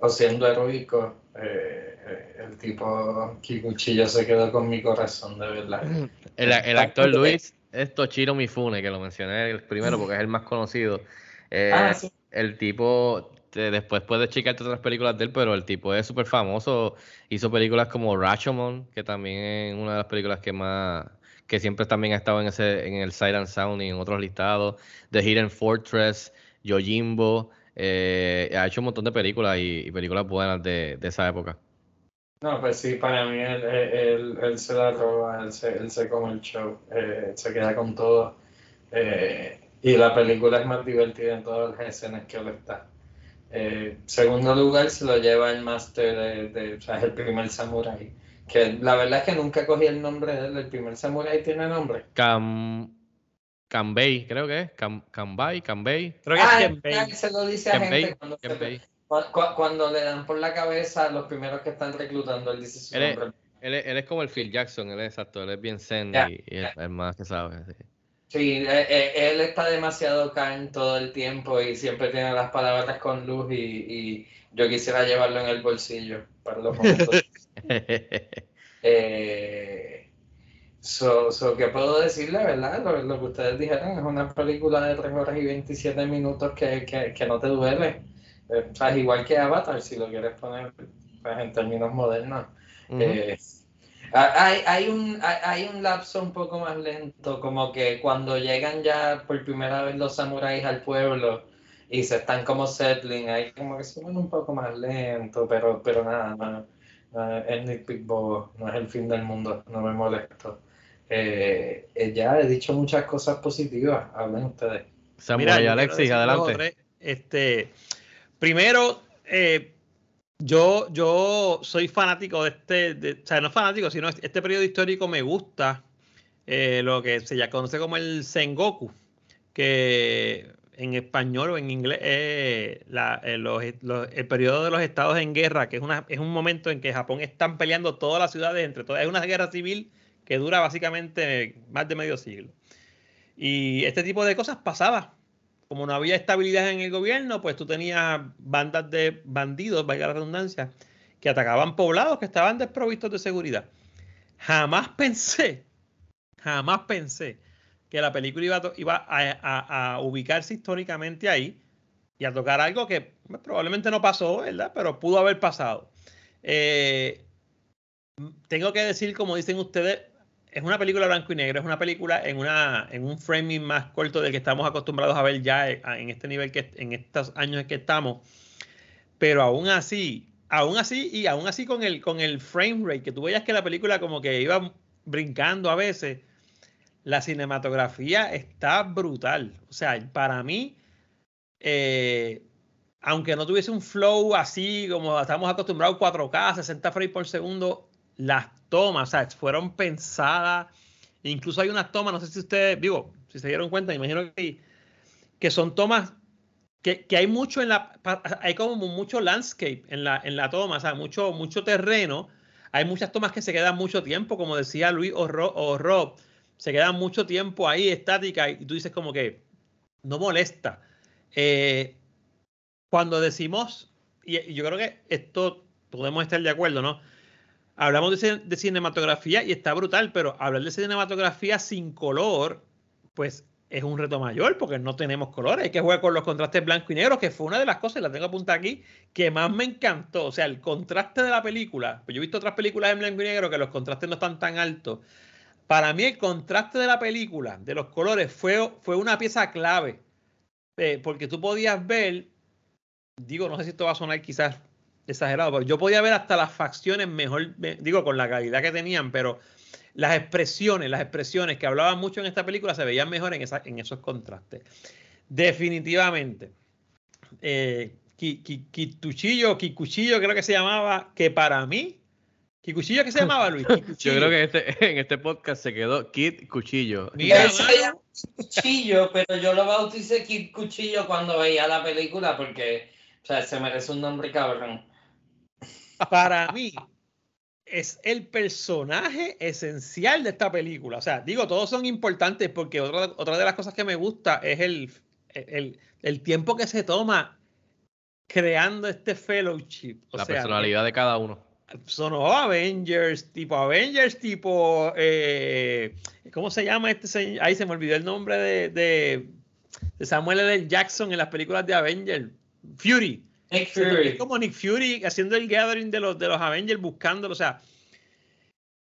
o 0.04 0.10
siendo 0.10 0.46
heroico. 0.46 1.16
Eh, 1.42 2.36
el 2.40 2.58
tipo 2.58 3.40
Kikuchillo 3.42 4.06
se 4.06 4.28
quedó 4.28 4.52
con 4.52 4.68
mi 4.68 4.82
corazón, 4.82 5.40
de 5.40 5.48
verdad. 5.48 5.82
El, 6.36 6.52
el 6.52 6.78
actor 6.78 7.08
Luis 7.10 7.54
es 7.72 7.94
Toshiro 7.96 8.36
Mifune, 8.36 8.82
que 8.82 8.90
lo 8.90 9.00
mencioné 9.00 9.52
el 9.52 9.64
primero 9.64 9.98
porque 9.98 10.16
es 10.16 10.20
el 10.20 10.28
más 10.28 10.42
conocido. 10.42 11.02
Eh, 11.50 11.72
Ah, 11.74 11.94
sí. 11.94 12.12
El 12.32 12.58
tipo, 12.58 13.32
te- 13.52 13.72
después 13.72 14.02
puedes 14.02 14.30
checarte 14.30 14.64
otras 14.64 14.80
películas 14.80 15.18
de 15.18 15.26
él, 15.26 15.32
pero 15.32 15.54
el 15.54 15.64
tipo 15.64 15.94
es 15.94 16.06
súper 16.06 16.26
famoso. 16.26 16.96
Hizo 17.30 17.50
películas 17.52 17.88
como 17.88 18.18
Rashomon, 18.18 18.88
que 18.94 19.04
también 19.04 19.38
es 19.38 19.76
una 19.76 19.92
de 19.92 19.98
las 19.98 20.08
películas 20.08 20.40
que 20.40 20.52
más, 20.52 21.06
que 21.48 21.60
siempre 21.60 21.86
también 21.86 22.14
ha 22.14 22.18
estado 22.18 22.42
en 22.42 22.48
ese, 22.48 22.88
en 22.88 22.96
el 22.96 23.14
and 23.36 23.48
Sound 23.48 23.82
y 23.82 23.88
en 23.90 23.96
otros 23.96 24.20
listados. 24.20 24.82
The 25.12 25.22
Hidden 25.24 25.50
Fortress, 25.50 26.34
Yojimbo. 26.64 27.52
Eh, 27.76 28.52
ha 28.58 28.68
hecho 28.68 28.82
un 28.82 28.86
montón 28.86 29.06
de 29.06 29.12
películas 29.12 29.58
y, 29.60 29.88
y 29.88 29.92
películas 29.92 30.28
buenas 30.28 30.62
de, 30.64 30.98
de 31.00 31.08
esa 31.08 31.28
época. 31.28 31.58
No, 32.42 32.60
pues 32.60 32.78
sí, 32.78 32.96
para 32.96 33.26
mí 33.26 33.40
él, 33.40 33.64
él- 33.64 34.38
él 34.42 34.60
se 34.60 34.74
la 34.74 34.92
roba, 34.92 35.42
él 35.44 35.52
se, 35.54 35.78
él 35.78 35.90
se 35.90 36.10
come 36.10 36.34
el 36.34 36.42
show, 36.42 36.78
eh, 36.92 37.32
se 37.36 37.54
queda 37.54 37.76
con 37.76 37.96
todo. 37.96 38.38
eh, 38.92 39.60
y 39.82 39.98
la 39.98 40.14
película 40.16 40.60
es 40.62 40.66
más 40.68 40.86
divertida 40.86 41.36
en 41.36 41.44
todas 41.44 41.78
las 41.78 41.88
escenas 41.90 42.26
que 42.28 42.38
él 42.38 42.50
está. 42.50 42.88
Eh, 43.52 44.00
segundo 44.08 44.56
lugar 44.56 44.90
se 44.92 45.06
lo 45.06 45.18
lleva 45.18 45.52
el 45.52 45.64
máster 45.64 46.18
de, 46.18 46.50
de- 46.50 46.76
o 46.76 46.82
sea, 46.82 47.00
el 47.02 47.14
primer 47.14 47.50
samurai. 47.50 48.14
Que 48.48 48.74
la 48.82 48.96
verdad 48.96 49.20
es 49.22 49.26
que 49.26 49.36
nunca 49.42 49.66
cogí 49.68 49.86
el 49.88 50.02
nombre 50.02 50.34
de 50.36 50.48
él, 50.48 50.58
el 50.58 50.70
primer 50.70 50.98
samurai 50.98 51.44
tiene 51.44 51.68
nombre. 51.70 52.06
Cam, 52.16 52.96
Cambay, 53.74 54.28
creo 54.28 54.46
que 54.46 54.60
es. 54.60 54.72
Cam, 54.74 55.02
Cambay, 55.10 55.62
Cambay. 55.62 56.14
Creo 56.24 56.38
Ah, 56.40 56.60
él 56.62 57.16
se 57.16 57.32
lo 57.32 57.48
dice 57.48 57.72
a 57.72 57.80
Kenbei, 57.80 58.04
gente 58.04 58.18
cuando, 58.18 58.38
se- 58.38 58.48
Kenbei. 58.48 58.82
cu- 59.08 59.32
cu- 59.32 59.56
cuando 59.56 59.90
le 59.92 60.04
dan 60.04 60.28
por 60.28 60.38
la 60.38 60.54
cabeza 60.54 61.06
a 61.08 61.10
los 61.10 61.26
primeros 61.26 61.62
que 61.62 61.72
están 61.72 61.98
reclutando, 61.98 62.52
él 62.52 62.60
dice 62.62 62.80
su 62.80 62.96
Él 62.96 63.02
es, 63.02 63.18
nombre. 63.18 63.32
él, 63.62 63.74
es, 63.74 63.86
él 63.88 63.98
es 63.98 64.06
como 64.06 64.22
el 64.22 64.30
Phil 64.30 64.52
Jackson, 64.52 64.92
él 64.92 65.00
es 65.00 65.08
exacto, 65.08 65.42
él 65.42 65.50
es 65.50 65.60
bien 65.60 65.80
zen 65.80 66.14
Ya, 66.14 66.30
y, 66.30 66.34
y 66.46 66.58
es 66.60 66.70
el 66.78 66.90
más 66.90 67.16
que 67.16 67.26
sabe. 67.26 67.66
sí. 67.66 67.74
Sí, 68.28 68.52
eh, 68.68 68.86
eh, 68.90 69.32
él 69.32 69.42
está 69.42 69.68
demasiado 69.70 70.34
calm 70.34 70.72
todo 70.72 70.98
el 70.98 71.12
tiempo 71.12 71.60
y 71.60 71.76
siempre 71.76 72.10
tiene 72.10 72.32
las 72.32 72.52
palabras 72.52 73.00
con 73.00 73.26
luz 73.26 73.52
y, 73.52 73.56
y 73.56 74.28
yo 74.52 74.70
quisiera 74.70 75.04
llevarlo 75.04 75.40
en 75.40 75.48
el 75.48 75.64
bolsillo 75.64 76.26
para 76.44 76.60
los 76.60 76.78
momentos. 76.78 77.24
eh, 78.84 79.93
so, 80.84 81.32
so, 81.32 81.56
¿Qué 81.56 81.70
puedo 81.70 82.02
decirle, 82.02 82.40
verdad? 82.40 82.84
Lo, 82.84 83.02
lo, 83.04 83.20
que 83.20 83.26
ustedes 83.26 83.58
dijeron 83.58 83.98
es 83.98 84.04
una 84.04 84.30
película 84.30 84.82
de 84.86 84.96
3 84.96 85.14
horas 85.14 85.38
y 85.38 85.46
27 85.46 86.06
minutos 86.06 86.52
que, 86.54 86.86
que, 86.86 87.14
que 87.14 87.26
no 87.26 87.40
te 87.40 87.48
duele. 87.48 88.02
Eh, 88.50 88.70
o 88.72 88.76
sea, 88.76 88.90
es 88.90 88.98
igual 88.98 89.26
que 89.26 89.38
Avatar, 89.38 89.82
si 89.82 89.96
lo 89.96 90.10
quieres 90.10 90.38
poner 90.40 90.74
pues, 90.74 91.38
en 91.40 91.54
términos 91.54 91.94
modernos. 91.94 92.48
Uh 92.90 92.96
-huh. 92.96 93.02
eh, 93.02 93.38
hay, 94.12 94.62
hay, 94.68 94.90
un, 94.90 95.20
hay, 95.24 95.38
hay, 95.44 95.70
un 95.74 95.82
lapso 95.82 96.22
un 96.22 96.34
poco 96.34 96.60
más 96.60 96.78
lento, 96.78 97.40
como 97.40 97.72
que 97.72 98.02
cuando 98.02 98.38
llegan 98.38 98.84
ya 98.84 99.24
por 99.26 99.44
primera 99.46 99.84
vez 99.84 99.96
los 99.96 100.16
samuráis 100.16 100.66
al 100.66 100.84
pueblo 100.84 101.46
y 101.90 102.04
se 102.04 102.18
están 102.18 102.44
como 102.46 102.68
settling, 102.68 103.30
hay 103.30 103.54
como 103.54 103.78
que 103.78 103.84
se 103.84 104.04
van 104.04 104.18
un 104.18 104.30
poco 104.30 104.54
más 104.54 104.78
lento, 104.78 105.48
pero, 105.48 105.82
pero 105.82 106.04
nada, 106.04 106.36
no, 106.36 106.66
no, 107.14 107.38
es 107.38 107.66
no 108.60 108.68
es 108.68 108.76
el 108.76 108.88
fin 108.90 109.08
del 109.08 109.24
mundo, 109.24 109.64
no 109.70 109.82
me 109.82 109.94
molesto. 109.94 110.60
Eh, 111.16 112.12
ya 112.16 112.40
he 112.40 112.48
dicho 112.48 112.74
muchas 112.74 113.06
cosas 113.06 113.38
positivas, 113.38 114.08
hablen 114.16 114.46
ustedes. 114.46 114.84
Samurai 115.18 115.60
Mira, 115.60 115.74
Alexis, 115.74 116.10
adelante. 116.10 116.76
Este, 117.00 117.72
primero, 118.40 119.04
eh, 119.26 119.76
yo, 120.40 120.88
yo 120.92 121.60
soy 121.62 121.88
fanático 121.88 122.44
de 122.44 122.50
este, 122.50 122.96
de, 122.96 123.12
o 123.12 123.28
sea, 123.28 123.42
no 123.42 123.52
fanático, 123.52 123.92
sino 123.92 124.10
este 124.10 124.42
periodo 124.42 124.64
histórico 124.64 125.08
me 125.08 125.22
gusta 125.22 125.84
eh, 126.48 126.82
lo 126.84 127.04
que 127.04 127.20
se 127.20 127.38
ya 127.38 127.52
conoce 127.52 127.78
como 127.78 127.96
el 127.96 128.24
Sengoku, 128.24 128.92
que 129.54 130.52
en 130.76 130.96
español 130.96 131.52
o 131.52 131.58
en 131.60 131.70
inglés 131.70 132.00
eh, 132.02 132.84
la, 132.90 133.22
eh, 133.24 133.38
los, 133.38 133.64
los, 133.82 134.10
el 134.12 134.28
periodo 134.28 134.64
de 134.64 134.72
los 134.72 134.82
estados 134.82 135.20
en 135.20 135.36
guerra, 135.36 135.70
que 135.70 135.78
es, 135.78 135.84
una, 135.84 136.06
es 136.10 136.18
un 136.18 136.32
momento 136.32 136.72
en 136.72 136.82
que 136.82 136.92
Japón 136.92 137.22
están 137.22 137.60
peleando 137.60 138.00
todas 138.00 138.20
las 138.20 138.32
ciudades 138.32 138.66
entre 138.66 138.84
todas, 138.84 139.04
es 139.04 139.08
una 139.08 139.22
guerra 139.22 139.52
civil 139.52 139.92
que 140.26 140.38
dura 140.38 140.60
básicamente 140.60 141.56
más 141.72 141.88
de 141.88 141.96
medio 141.96 142.18
siglo. 142.18 142.52
Y 143.36 143.86
este 143.86 144.04
tipo 144.04 144.24
de 144.26 144.36
cosas 144.36 144.58
pasaba 144.58 145.16
como 145.74 145.88
no 145.88 145.94
había 145.96 146.16
estabilidad 146.16 146.70
en 146.70 146.82
el 146.82 146.92
gobierno, 146.92 147.42
pues 147.42 147.56
tú 147.56 147.66
tenías 147.66 148.22
bandas 148.38 148.92
de 148.92 149.24
bandidos, 149.26 149.88
valga 149.88 150.06
la 150.06 150.14
redundancia, 150.14 150.72
que 151.20 151.30
atacaban 151.30 151.76
poblados 151.76 152.20
que 152.20 152.26
estaban 152.26 152.60
desprovistos 152.60 153.10
de 153.10 153.18
seguridad. 153.18 153.66
Jamás 154.38 154.90
pensé, 154.90 155.66
jamás 156.38 156.82
pensé 156.82 157.40
que 157.90 158.02
la 158.02 158.12
película 158.12 158.46
iba, 158.46 158.58
a, 158.58 158.74
iba 158.78 159.06
a, 159.10 160.00
ubicarse 160.02 160.54
históricamente 160.54 161.28
ahí 161.28 161.60
y 162.20 162.26
a 162.26 162.34
tocar 162.34 162.62
algo 162.62 162.86
que 162.86 163.16
probablemente 163.44 163.90
no 163.90 164.00
pasó, 164.00 164.42
¿verdad? 164.42 164.74
Pero 164.76 165.00
pudo 165.00 165.18
haber 165.18 165.40
pasado. 165.40 165.90
Eh, 166.44 167.26
tengo 168.48 168.74
que 168.74 168.82
decir, 168.82 169.16
como 169.16 169.36
dicen 169.36 169.58
ustedes, 169.58 170.02
es 170.54 170.62
una 170.62 170.78
película 170.78 171.08
blanco 171.08 171.34
y 171.34 171.36
negro, 171.36 171.60
es 171.60 171.66
una 171.66 171.80
película 171.80 172.22
en, 172.24 172.38
una, 172.38 172.88
en 172.92 173.04
un 173.04 173.18
framing 173.18 173.64
más 173.64 173.86
corto 173.86 174.22
del 174.22 174.32
que 174.32 174.38
estamos 174.38 174.68
acostumbrados 174.68 175.18
a 175.18 175.24
ver 175.24 175.42
ya 175.42 175.68
en 175.70 176.12
este 176.12 176.28
nivel, 176.28 176.52
que 176.52 176.72
en 176.76 176.94
estos 176.94 177.34
años 177.36 177.62
en 177.62 177.68
que 177.68 177.76
estamos. 177.76 178.22
Pero 179.18 179.42
aún 179.42 179.68
así, 179.68 180.30
aún 180.50 180.78
así 180.78 181.10
y 181.12 181.26
aún 181.26 181.48
así 181.48 181.66
con 181.66 181.82
el, 181.82 182.02
con 182.02 182.20
el 182.20 182.40
frame 182.40 182.84
rate, 182.86 183.02
que 183.02 183.12
tú 183.12 183.24
veías 183.24 183.42
que 183.42 183.52
la 183.52 183.64
película 183.64 184.00
como 184.00 184.22
que 184.22 184.42
iba 184.42 184.72
brincando 185.06 185.72
a 185.72 185.76
veces, 185.76 186.20
la 187.04 187.22
cinematografía 187.22 188.32
está 188.32 188.84
brutal. 188.84 189.54
O 189.70 189.74
sea, 189.74 190.00
para 190.14 190.44
mí, 190.44 190.78
eh, 191.62 192.44
aunque 193.02 193.36
no 193.36 193.48
tuviese 193.48 193.72
un 193.72 193.82
flow 193.82 194.36
así 194.36 194.88
como 194.92 195.20
estamos 195.20 195.50
acostumbrados 195.50 195.98
4K, 195.98 196.56
60 196.56 196.92
frames 196.92 197.12
por 197.12 197.28
segundo, 197.28 197.90
las 198.18 198.48
tomas, 198.74 199.10
o 199.10 199.12
sea, 199.12 199.30
fueron 199.30 199.76
pensadas. 199.76 200.66
Incluso 201.22 201.62
hay 201.62 201.70
unas 201.70 201.92
tomas, 201.92 202.12
no 202.12 202.20
sé 202.20 202.26
si 202.26 202.40
ustedes, 202.40 202.82
digo, 202.82 203.14
si 203.30 203.38
se 203.38 203.48
dieron 203.48 203.70
cuenta, 203.70 203.94
imagino 203.94 204.34
que, 204.34 204.60
que 205.38 205.52
son 205.52 205.76
tomas 205.76 206.14
que, 206.82 207.06
que, 207.06 207.18
hay 207.18 207.28
mucho 207.28 207.62
en 207.62 207.70
la, 207.70 208.00
hay 208.42 208.56
como 208.56 208.76
mucho 208.88 209.22
landscape 209.22 209.84
en 209.90 210.04
la, 210.04 210.20
en 210.24 210.36
la 210.36 210.50
toma, 210.50 210.78
o 210.78 210.80
sea, 210.80 210.96
mucho, 210.96 211.32
mucho 211.34 211.64
terreno. 211.64 212.30
Hay 212.72 212.86
muchas 212.86 213.12
tomas 213.12 213.32
que 213.32 213.44
se 213.44 213.54
quedan 213.54 213.76
mucho 213.76 214.02
tiempo, 214.02 214.38
como 214.38 214.58
decía 214.58 214.92
Luis 214.92 215.14
o 215.16 215.28
Rob, 215.28 215.54
o 215.56 215.78
Rob 215.78 216.16
se 216.58 216.72
quedan 216.72 216.96
mucho 216.96 217.28
tiempo 217.28 217.70
ahí 217.70 217.90
estática 217.90 218.50
y 218.50 218.66
tú 218.66 218.74
dices 218.74 218.92
como 218.92 219.14
que 219.14 219.44
no 220.02 220.18
molesta. 220.18 220.82
Eh, 221.36 221.96
cuando 222.90 223.22
decimos, 223.22 223.94
y, 224.26 224.52
yo 224.56 224.66
creo 224.66 224.80
que 224.80 225.00
esto 225.10 225.64
podemos 225.92 226.24
estar 226.24 226.42
de 226.42 226.50
acuerdo, 226.50 226.82
¿no? 226.82 227.13
Hablamos 227.76 228.20
de, 228.20 228.58
cinematografía 228.58 229.44
y 229.44 229.52
está 229.52 229.74
brutal, 229.74 230.12
pero 230.12 230.36
hablar 230.40 230.64
de 230.64 230.72
cinematografía 230.72 231.60
sin 231.60 231.92
color, 231.94 232.64
pues 233.14 233.46
es 233.70 233.84
un 233.84 233.98
reto 233.98 234.20
mayor 234.20 234.58
porque 234.58 234.78
no 234.78 234.96
tenemos 234.96 235.30
colores. 235.30 235.66
Hay 235.66 235.72
que 235.72 235.82
jugar 235.82 236.00
con 236.00 236.14
los 236.14 236.24
contrastes 236.24 236.64
blanco 236.64 236.92
y 236.92 236.96
negro, 236.96 237.18
que 237.18 237.32
fue 237.32 237.48
una 237.48 237.60
de 237.60 237.66
las 237.66 237.78
cosas, 237.78 238.04
la 238.04 238.12
tengo 238.12 238.26
apuntada 238.26 238.58
aquí, 238.58 238.84
que 239.14 239.32
más 239.32 239.52
me 239.52 239.64
encantó. 239.64 240.26
O 240.26 240.32
sea, 240.32 240.46
el 240.46 240.62
contraste 240.62 241.24
de 241.24 241.32
la 241.32 241.42
película. 241.42 242.04
Pues 242.06 242.14
yo 242.16 242.20
he 242.20 242.22
visto 242.22 242.38
otras 242.38 242.54
películas 242.54 242.92
en 242.92 243.00
blanco 243.00 243.22
y 243.22 243.26
negro 243.26 243.50
que 243.50 243.58
los 243.58 243.70
contrastes 243.70 244.08
no 244.08 244.16
están 244.16 244.38
tan 244.38 244.60
altos. 244.60 245.00
Para 245.66 245.94
mí, 245.94 246.04
el 246.04 246.18
contraste 246.18 246.78
de 246.78 246.88
la 246.88 247.00
película, 247.00 247.58
de 247.58 247.74
los 247.74 247.88
colores, 247.88 248.32
fue, 248.32 248.72
fue 248.82 248.96
una 248.96 249.18
pieza 249.18 249.52
clave. 249.52 250.02
Eh, 250.78 251.00
porque 251.02 251.28
tú 251.28 251.40
podías 251.42 251.86
ver, 251.86 252.28
digo, 253.18 253.50
no 253.50 253.58
sé 253.58 253.64
si 253.64 253.70
esto 253.72 253.86
va 253.86 253.92
a 253.92 253.96
sonar 253.96 254.22
quizás 254.22 254.60
exagerado, 255.08 255.52
pero 255.52 255.64
yo 255.64 255.78
podía 255.78 256.02
ver 256.02 256.14
hasta 256.14 256.36
las 256.36 256.52
facciones 256.52 257.08
mejor, 257.08 257.56
digo, 257.80 258.04
con 258.04 258.18
la 258.18 258.30
calidad 258.30 258.62
que 258.62 258.72
tenían, 258.72 259.12
pero 259.12 259.40
las 259.94 260.16
expresiones, 260.16 260.90
las 260.90 261.02
expresiones 261.02 261.58
que 261.58 261.68
hablaban 261.68 262.00
mucho 262.00 262.20
en 262.20 262.26
esta 262.26 262.46
película 262.46 262.74
se 262.74 262.86
veían 262.86 263.10
mejor 263.10 263.34
en, 263.34 263.42
esa, 263.42 263.62
en 263.66 263.80
esos 263.80 264.00
contrastes. 264.00 264.64
Definitivamente. 265.30 266.52
Eh, 267.42 267.96
Kituchillo, 268.16 269.58
Kikuchillo 269.58 270.20
creo 270.20 270.34
que 270.34 270.44
se 270.44 270.54
llamaba, 270.54 271.12
que 271.16 271.30
para 271.30 271.66
mí, 271.66 272.00
Kikuchillo 272.62 273.04
que 273.04 273.12
se 273.12 273.20
llamaba 273.20 273.50
Luis. 273.50 273.68
Yo 274.00 274.16
creo 274.16 274.30
que 274.30 274.44
este, 274.44 274.92
en 274.92 274.98
este 274.98 275.18
podcast 275.18 275.62
se 275.64 275.74
quedó 275.74 276.12
Kit 276.12 276.48
Cuchillo. 276.48 277.12
Mira, 277.16 277.46
Cuchillo, 278.38 279.10
pero 279.12 279.42
yo 279.42 279.54
lo 279.54 279.66
bauticé 279.66 280.24
Kit 280.24 280.52
Cuchillo 280.52 281.08
cuando 281.08 281.40
veía 281.40 281.68
la 281.68 281.84
película 281.84 282.38
porque 282.38 282.94
o 283.24 283.26
sea, 283.26 283.42
se 283.42 283.60
merece 283.60 283.92
un 283.92 284.02
nombre 284.02 284.32
cabrón 284.32 284.86
para 286.10 286.52
mí 286.52 286.74
es 287.66 288.00
el 288.04 288.28
personaje 288.28 289.38
esencial 289.40 290.24
de 290.24 290.30
esta 290.30 290.52
película. 290.52 290.98
O 290.98 291.02
sea, 291.02 291.22
digo, 291.22 291.48
todos 291.48 291.70
son 291.70 291.86
importantes 291.86 292.50
porque 292.50 292.82
otra, 292.82 293.14
otra 293.18 293.38
de 293.38 293.46
las 293.46 293.54
cosas 293.54 293.74
que 293.74 293.84
me 293.84 293.96
gusta 293.96 294.36
es 294.44 294.60
el, 294.60 294.92
el, 295.34 295.80
el 296.02 296.22
tiempo 296.22 296.56
que 296.56 296.68
se 296.68 296.84
toma 296.84 297.40
creando 298.28 298.88
este 298.88 299.16
fellowship. 299.16 299.98
O 300.12 300.18
la 300.18 300.26
sea, 300.26 300.36
personalidad 300.36 300.84
de 300.84 300.94
cada 300.94 301.18
uno. 301.18 301.40
Sonó 301.86 302.32
Avengers, 302.32 303.32
tipo 303.32 303.56
Avengers, 303.56 304.20
tipo. 304.20 304.94
Eh, 304.96 305.96
¿Cómo 306.32 306.52
se 306.52 306.66
llama 306.66 306.92
este 306.92 307.08
señor? 307.08 307.44
Ahí 307.44 307.56
se 307.56 307.66
me 307.66 307.72
olvidó 307.72 307.96
el 307.96 308.06
nombre 308.06 308.38
de, 308.38 308.70
de, 308.70 309.28
de 309.98 310.06
Samuel 310.06 310.40
L. 310.40 310.68
Jackson 310.68 311.12
en 311.12 311.18
las 311.18 311.30
películas 311.30 311.66
de 311.66 311.74
Avengers. 311.74 312.30
Fury. 312.78 313.24
Nick 313.54 313.70
Fury. 313.70 314.08
Es 314.10 314.16
como 314.16 314.38
Nick 314.38 314.54
Fury 314.54 315.04
haciendo 315.06 315.36
el 315.36 315.48
gathering 315.48 315.92
de 315.92 316.00
los, 316.00 316.18
de 316.20 316.28
los 316.28 316.42
Avengers, 316.42 316.82
buscándolo, 316.82 317.34
o 317.34 317.36
sea. 317.36 317.62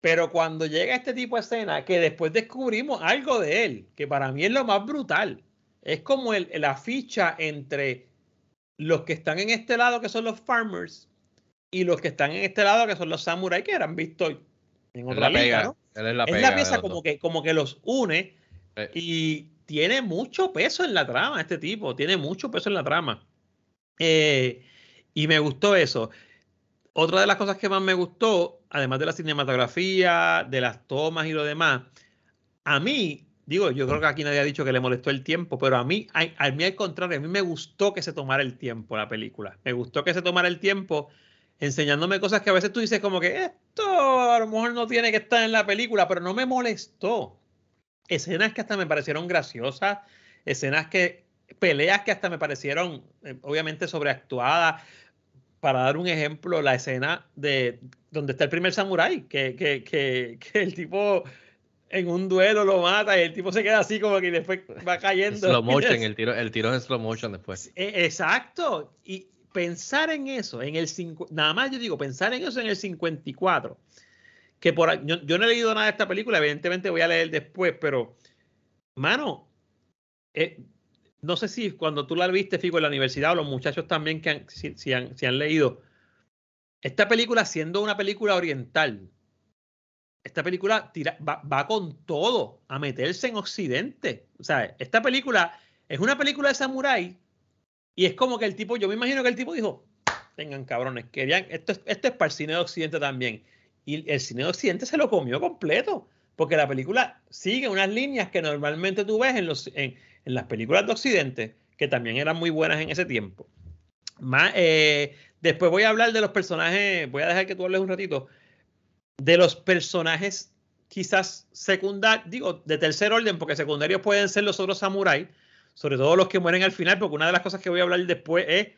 Pero 0.01 0.33
cuando 0.33 0.67
llega 0.67 0.97
este 0.97 1.15
tipo 1.15 1.37
de 1.37 1.43
escena, 1.43 1.85
que 1.85 2.01
después 2.01 2.33
descubrimos 2.33 3.01
algo 3.03 3.39
de 3.39 3.65
él, 3.65 3.87
que 3.95 4.09
para 4.09 4.33
mí 4.33 4.45
es 4.45 4.51
lo 4.51 4.65
más 4.65 4.85
brutal, 4.85 5.43
es 5.83 6.01
como 6.01 6.35
el, 6.35 6.51
la 6.55 6.77
ficha 6.77 7.37
entre 7.39 8.09
los 8.79 9.03
que 9.03 9.13
están 9.13 9.39
en 9.39 9.51
este 9.51 9.77
lado, 9.77 10.01
que 10.01 10.09
son 10.09 10.25
los 10.25 10.41
farmers, 10.41 11.09
y 11.71 11.85
los 11.85 12.01
que 12.01 12.09
están 12.09 12.33
en 12.33 12.43
este 12.43 12.65
lado, 12.65 12.87
que 12.89 12.97
son 12.97 13.09
los 13.09 13.23
samuráis, 13.23 13.65
que 13.65 13.73
eran 13.73 13.95
vistos 13.95 14.35
en 14.95 15.09
otra 15.09 15.31
la 15.31 15.41
liga, 15.41 15.65
¿no? 15.65 15.77
es 15.95 16.15
la, 16.15 16.25
es 16.25 16.43
la 16.43 16.55
pieza 16.55 16.81
como 16.81 17.03
que, 17.03 17.19
como 17.19 17.43
que 17.43 17.53
los 17.55 17.79
une 17.83 18.35
Eh. 18.77 18.91
y 18.95 19.43
tiene 19.67 20.03
mucho 20.03 20.53
peso 20.53 20.85
en 20.85 20.95
la 20.95 21.07
trama, 21.07 21.41
este 21.41 21.59
tipo, 21.59 21.95
tiene 21.95 22.17
mucho 22.17 22.51
peso 22.51 22.69
en 22.69 22.75
la 22.75 22.85
trama. 22.85 23.27
Eh, 23.99 24.65
y 25.15 25.29
me 25.29 25.39
gustó 25.39 25.77
eso. 25.77 26.11
Otra 26.93 27.21
de 27.21 27.27
las 27.27 27.37
cosas 27.37 27.57
que 27.57 27.69
más 27.69 27.83
me 27.83 27.95
gustó, 27.95 28.61
además 28.71 28.99
de 28.99 29.07
la 29.07 29.13
cinematografía, 29.13 30.47
de 30.49 30.61
las 30.61 30.87
tomas 30.87 31.27
y 31.27 31.33
lo 31.33 31.45
demás, 31.45 31.83
a 32.65 32.81
mí, 32.81 33.27
digo, 33.47 33.71
yo 33.71 33.87
creo 33.87 34.01
que 34.01 34.07
aquí 34.07 34.25
nadie 34.25 34.41
ha 34.41 34.45
dicho 34.45 34.65
que 34.65 34.73
le 34.73 34.81
molestó 34.81 35.11
el 35.11 35.25
tiempo, 35.25 35.59
pero 35.59 35.77
a 35.77 35.85
mí, 35.85 36.07
a, 36.13 36.25
a 36.37 36.51
mí 36.51 36.65
al 36.65 36.75
contrario, 36.75 37.19
a 37.19 37.21
mí 37.21 37.29
me 37.29 37.41
gustó 37.41 37.95
que 37.95 38.03
se 38.03 38.13
tomara 38.13 38.43
el 38.43 38.59
tiempo 38.59 38.97
la 38.97 39.09
película. 39.09 39.59
Me 39.65 39.73
gustó 39.73 40.05
que 40.05 40.15
se 40.15 40.23
tomara 40.23 40.49
el 40.49 40.59
tiempo 40.61 41.09
enseñándome 41.63 42.19
cosas 42.19 42.43
que 42.43 42.51
a 42.51 42.55
veces 42.55 42.73
tú 42.73 42.81
dices 42.81 42.99
como 42.99 43.21
que 43.21 43.45
esto 43.45 44.33
a 44.33 44.39
lo 44.41 44.49
mejor 44.49 44.75
no 44.75 44.89
tiene 44.89 45.13
que 45.13 45.19
estar 45.19 45.45
en 45.45 45.53
la 45.53 45.65
película, 45.65 46.09
pero 46.09 46.21
no 46.21 46.35
me 46.35 46.45
molestó. 46.45 47.39
escenas 48.09 48.53
que 48.53 48.61
hasta 48.61 48.77
me 48.77 48.87
parecieron 48.87 49.29
graciosas, 49.29 49.99
escenas 50.45 50.89
que, 50.89 51.25
peleas 51.59 52.03
que 52.03 52.13
hasta 52.13 52.31
me 52.31 52.39
parecieron 52.39 53.03
eh, 53.25 53.37
obviamente 53.43 53.89
sobreactuadas. 53.89 54.83
Para 55.61 55.83
dar 55.83 55.97
un 55.97 56.09
ejemplo, 56.09 56.61
la 56.61 56.75
escena 56.75 57.25
de 57.37 57.79
donde 58.11 58.33
está 58.33 58.45
el 58.45 58.51
primer 58.51 58.73
samurái, 58.73 59.23
que, 59.23 59.55
que, 59.55 59.85
que, 59.85 60.39
que 60.41 60.61
el 60.61 60.75
tipo 60.75 61.23
en 61.93 62.09
un 62.09 62.29
duelo 62.29 62.65
lo 62.65 62.81
mata 62.83 63.17
y 63.19 63.23
el 63.23 63.33
tipo 63.33 63.53
se 63.53 63.63
queda 63.63 63.79
así 63.79 64.01
como 64.01 64.21
que 64.21 64.31
después 64.31 64.61
va 64.87 64.99
cayendo. 64.99 65.49
Slow 65.49 65.63
motion, 65.63 66.03
el 66.03 66.17
tiro, 66.17 66.35
el 66.35 66.51
tiro 66.51 66.75
en 66.75 66.81
slow 66.81 66.99
motion 66.99 67.33
después. 67.33 67.71
E, 67.77 68.05
exacto. 68.05 68.97
Y 69.05 69.29
pensar 69.53 70.11
en 70.11 70.27
eso, 70.29 70.63
en 70.63 70.77
el 70.77 70.89
cinco, 70.89 71.29
nada 71.31 71.53
más 71.55 71.71
yo 71.71 71.79
digo, 71.79 71.99
pensar 71.99 72.33
en 72.33 72.43
eso 72.43 72.61
en 72.61 72.69
el 72.69 72.77
54, 72.77 73.79
que 74.59 74.73
por 74.73 75.05
yo, 75.05 75.21
yo 75.23 75.39
no 75.39 75.45
he 75.45 75.49
leído 75.49 75.75
nada 75.75 75.87
de 75.87 75.93
esta 75.93 76.09
película, 76.09 76.39
evidentemente 76.39 76.89
voy 76.91 77.03
a 77.03 77.09
leer 77.09 77.31
después, 77.31 77.75
pero, 77.79 78.17
mano, 78.95 79.47
eh, 80.33 80.59
no 81.23 81.37
sé 81.37 81.49
si 81.49 81.71
cuando 81.71 82.07
tú 82.07 82.17
la 82.17 82.27
viste, 82.29 82.59
Fico, 82.59 82.79
en 82.79 82.83
la 82.83 82.89
universidad, 82.89 83.33
o 83.33 83.37
los 83.37 83.47
muchachos 83.47 83.87
también 83.87 84.21
que 84.21 84.31
han, 84.31 84.47
si, 84.49 84.93
han, 84.93 85.17
si 85.17 85.27
han 85.27 85.39
leído, 85.39 85.81
esta 86.83 87.09
película 87.09 87.45
siendo 87.45 87.81
una 87.81 87.97
película 87.97 88.35
oriental, 88.35 89.09
esta 90.25 90.43
película 90.43 90.93
tira, 90.93 91.17
va, 91.27 91.41
va, 91.43 91.67
con 91.67 91.97
todo 92.05 92.61
a 92.69 92.79
meterse 92.79 93.29
en 93.29 93.37
Occidente. 93.37 94.27
O 94.39 94.45
sea, 94.45 94.77
esta 94.79 95.01
película 95.01 95.59
es 95.89 96.01
una 96.01 96.19
película 96.19 96.49
de 96.49 96.55
samurái 96.55 97.19
y 97.95 98.07
es 98.07 98.15
como 98.15 98.39
que 98.39 98.45
el 98.45 98.57
tipo, 98.57 98.77
yo 98.77 98.89
me 98.89 98.95
imagino 98.95 99.23
que 99.23 99.29
el 99.29 99.37
tipo 99.37 99.53
dijo, 99.53 99.85
tengan 100.35 100.65
cabrones, 100.65 101.07
querían, 101.11 101.47
esto 101.51 101.73
es, 101.73 101.81
esto 101.87 102.09
es 102.09 102.15
para 102.15 102.27
el 102.29 102.33
cine 102.33 102.53
de 102.55 102.59
Occidente 102.59 102.99
también. 102.99 103.45
Y 103.85 104.11
el 104.11 104.21
cine 104.21 104.45
de 104.45 104.51
Occidente 104.51 104.87
se 104.87 104.97
lo 104.97 105.11
comió 105.11 105.41
completo, 105.41 106.09
porque 106.37 106.57
la 106.57 106.69
película 106.69 107.21
sigue 107.31 107.69
unas 107.69 107.89
líneas 107.89 108.31
que 108.31 108.43
normalmente 108.43 109.05
tú 109.05 109.19
ves 109.19 109.37
en, 109.37 109.47
los, 109.47 109.71
en 110.25 110.35
las 110.35 110.45
películas 110.45 110.87
de 110.87 110.93
Occidente, 110.93 111.57
que 111.77 111.89
también 111.89 112.17
eran 112.17 112.37
muy 112.37 112.51
buenas 112.51 112.81
en 112.81 112.91
ese 112.91 113.05
tiempo. 113.05 113.49
Más, 114.21 114.53
eh, 114.55 115.17
después 115.41 115.71
voy 115.71 115.83
a 115.83 115.89
hablar 115.89 116.13
de 116.13 116.21
los 116.21 116.31
personajes, 116.31 117.11
voy 117.11 117.23
a 117.23 117.29
dejar 117.29 117.47
que 117.47 117.55
tú 117.55 117.65
hables 117.65 117.81
un 117.81 117.89
ratito, 117.89 118.29
de 119.19 119.37
los 119.37 119.57
personajes 119.57 120.53
quizás 120.89 121.49
secundarios, 121.53 122.29
digo, 122.29 122.63
de 122.65 122.79
tercer 122.79 123.13
orden, 123.13 123.39
porque 123.39 123.57
secundarios 123.57 124.01
pueden 124.03 124.29
ser 124.29 124.45
los 124.45 124.61
otros 124.61 124.79
samuráis, 124.79 125.27
sobre 125.75 125.97
todo 125.97 126.17
los 126.17 126.29
que 126.29 126.39
mueren 126.39 126.63
al 126.63 126.73
final, 126.73 126.99
porque 126.99 127.15
una 127.15 127.27
de 127.27 127.33
las 127.33 127.41
cosas 127.41 127.61
que 127.61 127.71
voy 127.71 127.81
a 127.81 127.85
hablar 127.85 128.05
después 128.07 128.45
es, 128.49 128.69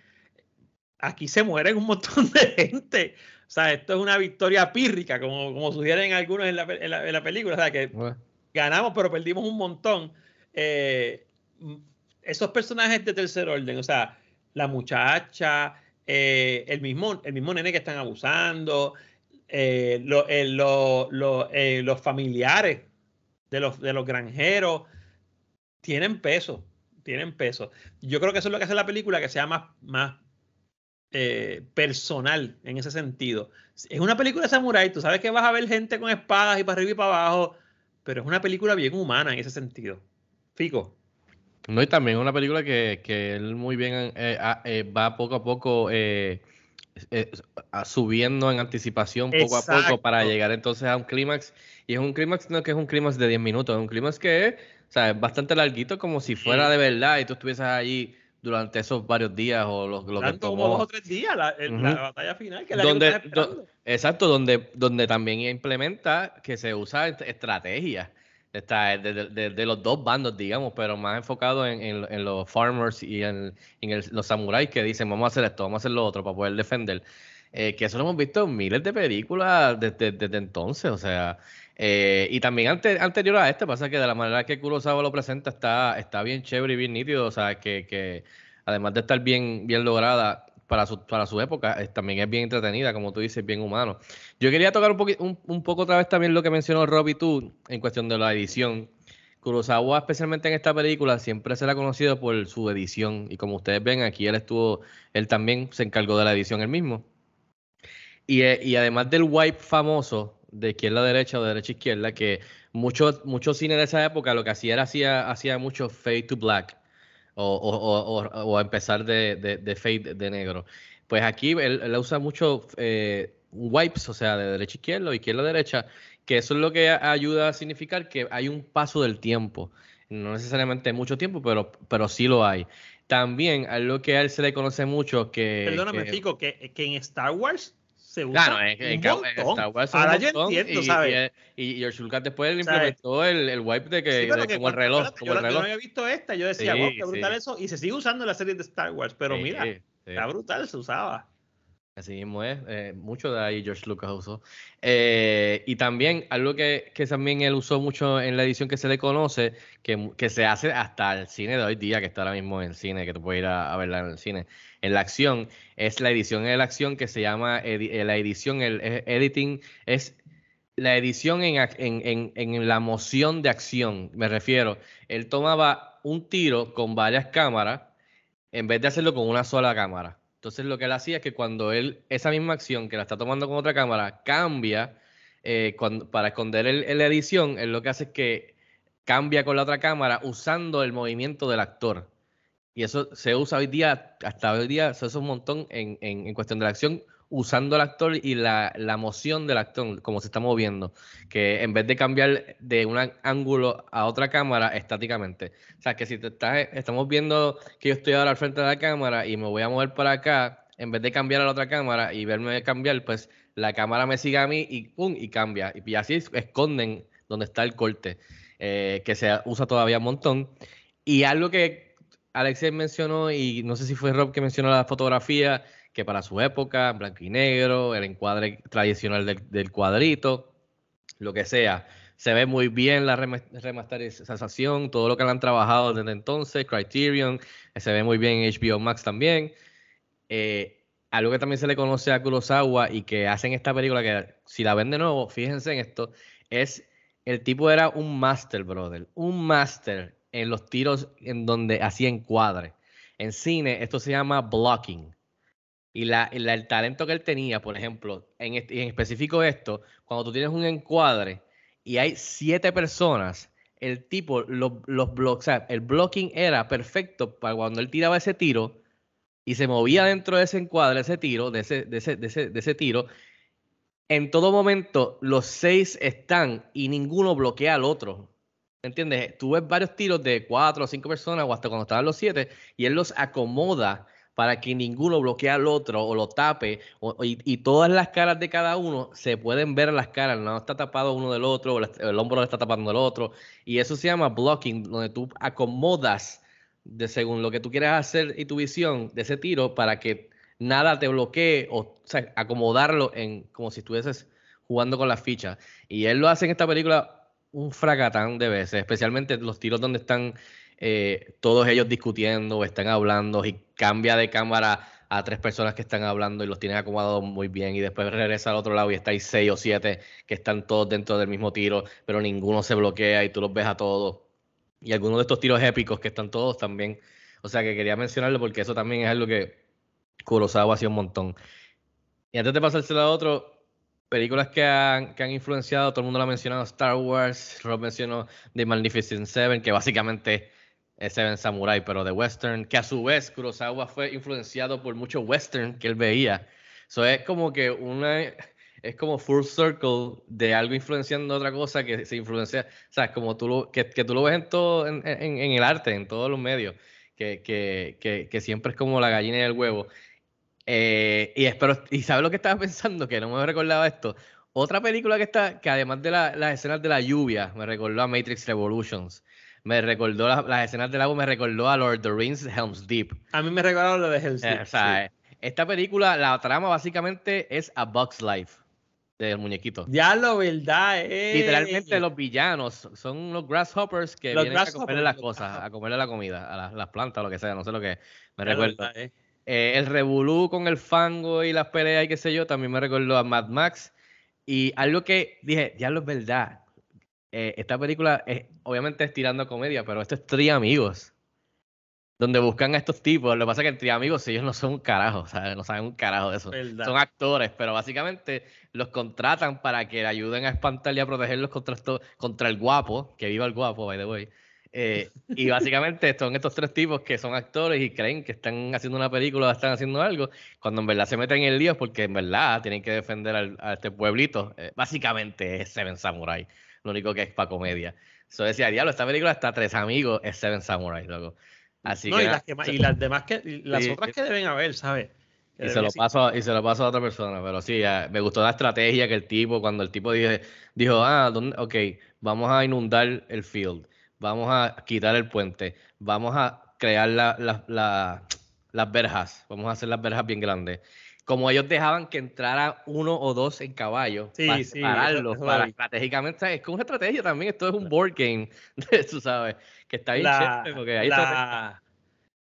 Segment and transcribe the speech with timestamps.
[0.99, 3.15] aquí se mueren un montón de gente.
[3.47, 7.07] O sea, esto es una victoria pírrica, como, como sugieren algunos en la, en la,
[7.07, 7.57] en la película.
[7.57, 8.17] O sea, que bueno.
[8.53, 10.13] ganamos, pero perdimos un montón.
[10.53, 11.27] Eh,
[12.23, 14.19] esos personajes de tercer orden, o sea,
[14.55, 15.75] la muchacha,
[16.07, 18.95] eh, el, mismo, el mismo nene que están abusando,
[19.49, 22.83] eh, eh, lo, lo, los familiares
[23.51, 24.83] de los, granjeros
[25.81, 26.65] tienen peso,
[27.03, 27.71] tienen peso.
[28.01, 30.17] Yo creo que eso es lo que hace la película, que sea más, más
[31.75, 33.51] personal en ese sentido.
[33.89, 36.65] Es una película de samurai, tú sabes que vas a ver gente con espadas y
[36.65, 37.57] para arriba y para abajo,
[38.03, 40.01] pero es una película bien humana en ese sentido.
[40.55, 40.97] Fico.
[41.69, 45.43] No, y también es una película que, que él muy bien eh, va poco a
[45.43, 46.43] poco eh,
[47.11, 47.31] eh,
[47.85, 49.73] subiendo en anticipación poco Exacto.
[49.73, 51.55] a poco para llegar entonces a un clímax.
[51.87, 54.19] Y es un clímax no que es un clímax de 10 minutos, es un clímax
[54.19, 56.73] que es, o sea, es bastante larguito, como si fuera sí.
[56.73, 60.69] de verdad y tú estuvieses allí durante esos varios días o lo, lo que tomó.
[60.69, 61.95] dos o tres días la, uh -huh.
[61.95, 67.09] la batalla final que donde, la do, exacto donde donde también implementa que se usa
[67.09, 68.13] estrategia
[68.55, 72.49] está de, de, de, los dos bandos digamos pero más enfocado en, en, en los
[72.51, 75.91] farmers y en, en los samuráis que dicen vamos a hacer esto vamos a hacer
[75.91, 77.03] lo otro para poder defender
[77.53, 81.39] eh, que eso lo hemos visto en miles de películas desde, desde entonces o sea
[81.77, 85.11] eh, y también ante, anterior a este, pasa que de la manera que Kurosawa lo
[85.11, 88.25] presenta está, está bien chévere y bien nítido, o sea, que, que
[88.65, 92.93] además de estar bien, bien lograda para su, para su época, también es bien entretenida,
[92.93, 93.99] como tú dices, bien humano.
[94.41, 97.09] Yo quería tocar un, poqu un, un poco otra vez también lo que mencionó Rob
[97.09, 98.91] y tú en cuestión de la edición.
[99.41, 103.27] Kurosawa, especialmente en esta película, siempre se le ha conocido por su edición.
[103.31, 104.81] Y como ustedes ven, aquí él estuvo,
[105.13, 107.05] él también se encargó de la edición él mismo.
[108.27, 111.77] Y, eh, y además del wipe famoso, de izquierda a derecha o de derecha a
[111.77, 112.41] izquierda, que
[112.73, 116.37] muchos mucho cine de esa época lo que hacía era hacía, hacía mucho fade to
[116.37, 116.79] black
[117.35, 120.65] o, o, o, o empezar de, de, de, fade de negro.
[121.07, 125.15] Pues aquí él, él usa mucho eh, wipes, o sea, de derecha a izquierda o
[125.15, 125.87] izquierda a derecha,
[126.25, 129.71] que eso es lo que ayuda a significar que hay un paso del tiempo.
[130.09, 132.67] No necesariamente mucho tiempo, pero, pero sí lo hay.
[133.07, 135.65] También a lo que a él se le conoce mucho que...
[135.69, 139.69] Perdóname, que, Fico, que, que en Star Wars se usa claro, en, en, en Star
[139.69, 141.33] Wars Ahora yo entiendo, y, ¿sabes?
[141.57, 144.69] Y, y, George Lucas después implementó el, el, wipe de que, sí, de, que como
[144.69, 145.11] el reloj.
[145.19, 145.61] Como yo, el reloj.
[145.61, 147.39] no había visto esta, yo decía, sí, wow, qué brutal sí.
[147.39, 147.57] eso.
[147.59, 149.65] Y se sigue usando en la serie de Star Wars, pero mira,
[150.05, 151.27] está brutal, se usaba.
[151.97, 154.43] Así mismo es, eh, mucho de ahí George Lucas usó.
[154.83, 158.89] Eh, y también algo que, que, también él usó mucho en la edición que se
[158.89, 159.53] le conoce,
[159.83, 162.71] que, que, se hace hasta el cine de hoy día, que está ahora mismo en
[162.71, 164.47] el cine, que tú puedes ir a, verla en el cine,
[164.83, 168.61] en la acción, es la edición en la acción que se llama, eh, la edición,
[168.61, 170.17] el editing, es
[170.75, 174.79] la edición en, en, en, en la moción de acción, me refiero.
[175.07, 177.83] Él tomaba un tiro con varias cámaras
[178.53, 180.19] en vez de hacerlo con una sola cámara.
[180.45, 183.17] Entonces lo que él hacía es que cuando él, esa misma acción que la está
[183.17, 184.99] tomando con otra cámara, cambia
[185.43, 185.75] eh,
[186.11, 188.55] para esconder la edición, él lo que hace es que
[189.07, 192.11] cambia con la otra cámara usando el movimiento del actor.
[192.75, 196.27] Y eso se usa hoy día, hasta hoy día se usa un montón en, en,
[196.27, 197.03] en cuestión de la acción,
[197.35, 200.93] usando el actor y la, la, moción del actor, como se está moviendo,
[201.29, 205.53] que en vez de cambiar de un ángulo a otra cámara estáticamente.
[205.79, 208.69] O sea, que si te estás, estamos viendo que yo estoy ahora al frente de
[208.69, 211.51] la cámara y me voy a mover para acá, en vez de cambiar a la
[211.51, 215.29] otra cámara y verme cambiar, pues la cámara me sigue a mí y pum, y
[215.29, 215.73] cambia.
[215.85, 218.19] Y así esconden donde está el corte.
[218.61, 220.49] eh, que se usa todavía un montón.
[221.05, 221.97] Y algo que
[222.33, 225.65] Alexei mencionó, y no sé si fue Rob que mencionó la fotografía,
[225.95, 230.53] que para su época, blanco y negro, el encuadre tradicional del, del cuadrito,
[231.19, 231.87] lo que sea.
[232.17, 237.41] Se ve muy bien la rem- remasterización, todo lo que han trabajado desde entonces, Criterion,
[237.77, 239.53] se ve muy bien en HBO Max también.
[240.29, 244.35] Eh, algo que también se le conoce a Kurosawa y que hacen esta película, que
[244.47, 246.13] si la ven de nuevo, fíjense en esto,
[246.51, 246.85] es
[247.25, 252.75] el tipo era un master, brother, un master en los tiros en donde hacía encuadre.
[253.19, 255.14] En cine, esto se llama blocking.
[255.95, 260.25] Y la, el talento que él tenía, por ejemplo, en, este- en específico esto, cuando
[260.25, 261.43] tú tienes un encuadre
[261.85, 265.11] y hay siete personas, el tipo, los, los
[265.69, 268.83] el blocking era perfecto para cuando él tiraba ese tiro
[269.45, 272.51] y se movía dentro de ese encuadre, ese tiro, de ese, de ese, de ese,
[272.51, 273.07] de ese tiro,
[274.09, 278.31] en todo momento los seis están y ninguno bloquea al otro.
[278.83, 279.39] ¿Entiendes?
[279.39, 282.49] Tú ves varios tiros de cuatro o cinco personas o hasta cuando estaban los siete
[282.77, 286.81] y él los acomoda para que ninguno bloquee al otro o lo tape
[287.23, 291.13] y, todas las caras de cada uno se pueden ver las caras, no está tapado
[291.13, 293.33] uno del otro o el hombro le está tapando el otro
[293.65, 296.43] y eso se llama blocking, donde tú acomodas
[296.85, 300.31] de según lo que tú quieras hacer y tu visión de ese tiro para que
[300.59, 304.29] nada te bloquee o, o sea, acomodarlo en como si estuvieses
[304.67, 305.59] jugando con las fichas.
[305.89, 309.99] Y él lo hace en esta película un fracatán de veces, especialmente los tiros donde
[309.99, 310.35] están
[310.87, 315.81] eh, todos ellos discutiendo o están hablando y cambia de cámara a tres personas que
[315.81, 318.95] están hablando y los tiene acomodados muy bien y después regresa al otro lado y
[318.95, 322.75] está ahí seis o siete que están todos dentro del mismo tiro, pero ninguno se
[322.75, 324.19] bloquea y tú los ves a todos.
[324.83, 327.01] Y algunos de estos tiros épicos que están todos también.
[327.41, 329.57] O sea que quería mencionarlo porque eso también es algo que
[330.23, 331.35] Kurosawa hacía un montón.
[332.31, 333.65] Y antes de pasárselo a otro,
[334.11, 337.81] películas que han, que han influenciado, todo el mundo lo ha mencionado, Star Wars, Rob
[337.81, 340.53] mencionó The Magnificent Seven, que básicamente
[341.11, 345.79] Seven Samurai, pero de western, que a su vez Kurosawa fue influenciado por mucho western
[345.79, 346.49] que él veía.
[346.89, 348.21] Eso es como que una,
[348.83, 353.37] es como full circle de algo influenciando otra cosa que se influencia, o sea, como
[353.37, 356.07] tú lo, que, que tú lo ves en todo, en, en- en el arte, en
[356.07, 356.75] todos los medios,
[357.17, 359.87] que, que, que, que siempre es como la gallina y el huevo.
[360.67, 364.17] Eh, y espero, y sabes lo que estaba pensando, que no me recordaba esto.
[364.53, 368.03] Otra película que está, que además de la- las escenas de la lluvia, me recordó
[368.03, 369.25] a Matrix Revolutions.
[369.65, 372.87] Me recordó la- las escenas del agua, me recordó a Lord of the Rings Helm's
[372.87, 373.13] Deep.
[373.33, 375.35] A mí me regalaron lo de Hell's Eh, Deep, o sea, sí.
[375.41, 378.61] esta película, la trama básicamente es A Bug's Life
[379.19, 379.87] del muñequito.
[379.89, 381.37] Ya lo verdad es.
[381.37, 385.71] Literalmente los villanos son los grasshoppers que Los vienen a comerle grasshoppers, las cosas, a
[385.71, 387.99] comerle la comida, a las, las plantas, lo que sea, no sé lo que
[388.37, 389.13] me verdad es.
[389.47, 392.81] Eh, el revolú con el fango y las peleas y qué sé yo, también me
[392.81, 393.95] recordó a Mad Max.
[394.45, 396.64] Y algo que dije, ya lo es verdad.
[397.37, 401.13] Eh, esta película es, obviamente es tirando comedia, pero esto es Tri Amigos.
[402.17, 403.37] Donde buscan a estos tipos.
[403.37, 405.65] Lo que pasa es que Tri Amigos ellos no son un carajo, o sea, no
[405.65, 406.51] saben un carajo de eso.
[406.51, 406.85] Verdad.
[406.85, 411.51] Son actores, pero básicamente los contratan para que le ayuden a espantar y a protegerlos
[411.51, 414.29] contra, esto- contra el guapo, que viva el guapo, by the way.
[414.77, 418.97] Eh, y básicamente son estos tres tipos que son actores y creen que están haciendo
[418.97, 420.31] una película o están haciendo algo,
[420.61, 423.35] cuando en verdad se meten en el lío es porque en verdad tienen que defender
[423.35, 424.55] al- a este pueblito.
[424.57, 426.47] Eh, básicamente es Seven Samurai,
[426.85, 427.97] lo único que es para comedia.
[428.31, 431.37] Eso decía, diablo, esta película está tres amigos, es Seven Samurai, loco.
[431.83, 433.43] Así No, que y las, que, y las demás que.
[433.45, 435.11] y las Sí, otras que deben haber, ¿sabes?
[435.61, 438.09] Y se, lo paso, a- y se lo paso a otra persona, pero sí, ya,
[438.11, 440.43] me gustó la estrategia que el tipo, cuando el tipo dije,
[440.75, 441.57] dijo, ah, ¿dónde?
[441.59, 441.75] ok,
[442.21, 443.87] vamos a inundar el field,
[444.19, 448.27] vamos a quitar el puente, vamos a crear la- la- la-
[448.73, 450.81] las verjas, vamos a hacer las verjas bien grandes.
[451.25, 455.65] Como ellos dejaban que entrara uno o dos en caballo Sí, para sí, lo para
[455.67, 458.49] estratégicamente, es como una estrategia también, esto es un board game,
[459.11, 459.57] tú sabes,
[459.89, 461.83] que está bien La- chévere, porque hay la- estrategia.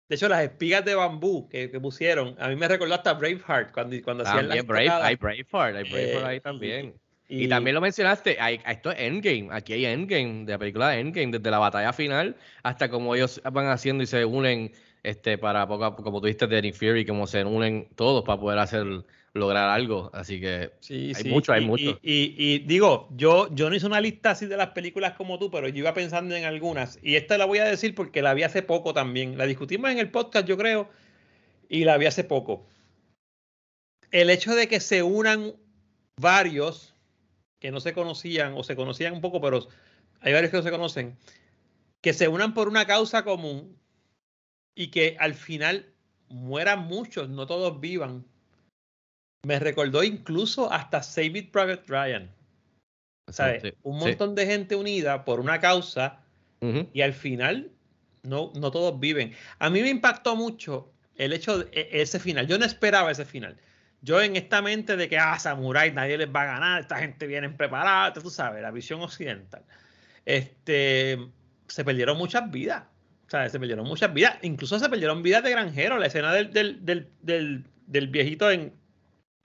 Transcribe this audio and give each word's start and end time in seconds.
De 0.09 0.15
hecho, 0.15 0.27
las 0.27 0.43
espigas 0.43 0.83
de 0.83 0.93
bambú 0.93 1.47
que, 1.47 1.71
que 1.71 1.79
pusieron, 1.79 2.35
a 2.37 2.49
mí 2.49 2.55
me 2.57 2.67
recordó 2.67 2.93
hasta 2.95 3.13
Braveheart 3.13 3.71
cuando, 3.71 3.95
cuando 4.03 4.23
hacían 4.23 4.49
las 4.49 4.67
Brave, 4.67 4.89
hay 4.89 5.15
Braveheart, 5.15 5.75
hay 5.77 5.83
Braveheart 5.85 6.25
Eh, 6.25 6.27
ahí 6.27 6.39
también. 6.41 6.95
Y, 7.29 7.45
y- 7.45 7.47
también 7.47 7.75
lo 7.75 7.81
mencionaste, 7.81 8.37
hay, 8.37 8.59
esto 8.67 8.91
es 8.91 8.99
Endgame, 8.99 9.47
aquí 9.51 9.71
hay 9.71 9.85
Endgame, 9.85 10.43
de 10.45 10.51
la 10.51 10.59
película 10.59 10.97
Endgame, 10.97 11.31
desde 11.31 11.49
la 11.49 11.59
batalla 11.59 11.93
final 11.93 12.35
hasta 12.61 12.89
como 12.89 13.15
ellos 13.15 13.41
van 13.53 13.67
haciendo 13.67 14.03
y 14.03 14.07
se 14.07 14.25
unen 14.25 14.73
este 15.03 15.37
para 15.37 15.67
poco 15.67 15.85
a 15.85 15.91
poco, 15.91 16.03
como 16.03 16.19
tú 16.21 16.27
dijiste 16.27 16.61
Nick 16.61 16.75
Fury, 16.75 17.05
como 17.05 17.25
se 17.27 17.43
unen 17.43 17.89
todos 17.95 18.23
para 18.23 18.39
poder 18.39 18.59
hacer 18.59 18.85
lograr 19.33 19.69
algo. 19.69 20.09
Así 20.13 20.39
que 20.41 20.71
Sí, 20.79 21.13
hay 21.15 21.23
sí, 21.23 21.29
mucho, 21.29 21.53
hay 21.53 21.63
y- 21.63 21.65
mucho. 21.65 21.99
Y, 22.03 22.13
y- 22.13 22.35
y 22.37 22.59
digo, 22.59 23.07
yo, 23.15 23.47
yo 23.53 23.69
no 23.69 23.75
hice 23.75 23.85
una 23.87 24.01
lista 24.01 24.31
así 24.31 24.45
de 24.45 24.57
las 24.57 24.69
películas 24.71 25.13
como 25.13 25.39
tú, 25.39 25.49
pero 25.49 25.67
yo 25.69 25.77
iba 25.79 25.93
pensando 25.93 26.35
en 26.35 26.43
algunas. 26.45 26.99
Y 27.01 27.15
esta 27.15 27.37
la 27.37 27.45
voy 27.45 27.59
a 27.59 27.63
decir 27.65 27.95
porque 27.95 28.21
la 28.21 28.33
vi 28.33 28.43
hace 28.43 28.61
poco 28.61 28.93
también. 28.93 29.37
La 29.37 29.45
discutimos 29.45 29.89
en 29.89 29.99
el 29.99 30.11
podcast, 30.11 30.45
yo 30.47 30.57
creo, 30.57 30.89
y 31.69 31.85
la 31.85 31.97
vi 31.97 32.05
hace 32.07 32.23
poco. 32.23 32.67
El 34.11 34.29
hecho 34.29 34.53
de 34.55 34.67
que 34.67 34.79
se 34.81 35.03
unan 35.03 35.53
varios 36.19 36.93
que 37.59 37.71
no 37.71 37.79
se 37.79 37.93
conocían 37.93 38.53
o 38.57 38.63
se 38.63 38.75
conocían 38.75 39.13
un 39.13 39.21
poco, 39.21 39.39
pero 39.39 39.65
hay 40.19 40.33
varios 40.33 40.51
que 40.51 40.57
no 40.57 40.63
se 40.63 40.71
conocen, 40.71 41.17
que 42.01 42.11
se 42.13 42.27
unan 42.27 42.53
por 42.53 42.67
una 42.67 42.85
causa 42.85 43.23
común 43.23 43.77
y 44.75 44.87
que 44.87 45.17
al 45.19 45.33
final 45.33 45.85
mueran 46.29 46.87
muchos, 46.87 47.29
no 47.29 47.45
todos 47.45 47.79
vivan. 47.79 48.25
Me 49.45 49.59
recordó 49.59 50.03
incluso 50.03 50.71
hasta 50.71 51.01
Save 51.01 51.39
It 51.39 51.51
Private 51.51 51.83
Ryan. 51.87 52.31
¿sabes? 53.31 53.61
Sí, 53.63 53.73
Un 53.83 53.99
sí. 53.99 54.05
montón 54.05 54.35
de 54.35 54.45
gente 54.45 54.75
unida 54.75 55.25
por 55.25 55.39
una 55.39 55.59
causa 55.59 56.19
y 56.93 57.01
al 57.01 57.13
final 57.13 57.71
no, 58.21 58.51
no 58.55 58.69
todos 58.69 58.99
viven. 58.99 59.33
A 59.57 59.71
mí 59.71 59.81
me 59.81 59.89
impactó 59.89 60.35
mucho 60.35 60.91
el 61.15 61.33
hecho 61.33 61.57
de 61.59 61.71
e- 61.71 62.01
ese 62.01 62.19
final. 62.19 62.45
Yo 62.45 62.59
no 62.59 62.65
esperaba 62.65 63.09
ese 63.09 63.25
final. 63.25 63.57
Yo 64.01 64.21
en 64.21 64.35
esta 64.35 64.61
mente 64.61 64.95
de 64.95 65.09
que, 65.09 65.17
ah, 65.17 65.39
Samurai, 65.39 65.91
nadie 65.91 66.19
les 66.19 66.27
va 66.29 66.43
a 66.43 66.45
ganar, 66.45 66.81
esta 66.81 66.97
gente 66.97 67.25
viene 67.25 67.49
preparada, 67.49 68.13
tú 68.13 68.29
sabes, 68.29 68.61
la 68.61 68.69
visión 68.69 69.01
occidental. 69.01 69.63
Este, 70.25 71.17
se 71.67 71.83
perdieron 71.83 72.17
muchas 72.17 72.49
vidas. 72.51 72.83
O 73.31 73.37
sea, 73.37 73.47
se 73.47 73.59
perdieron 73.61 73.87
muchas 73.87 74.13
vidas. 74.13 74.37
Incluso 74.41 74.77
se 74.77 74.89
perdieron 74.89 75.23
vidas 75.23 75.41
de 75.41 75.51
granjero. 75.51 75.97
La 75.97 76.07
escena 76.07 76.33
del, 76.33 76.51
del, 76.51 76.85
del, 76.85 77.07
del, 77.21 77.63
del 77.87 78.07
viejito 78.09 78.51
en, 78.51 78.73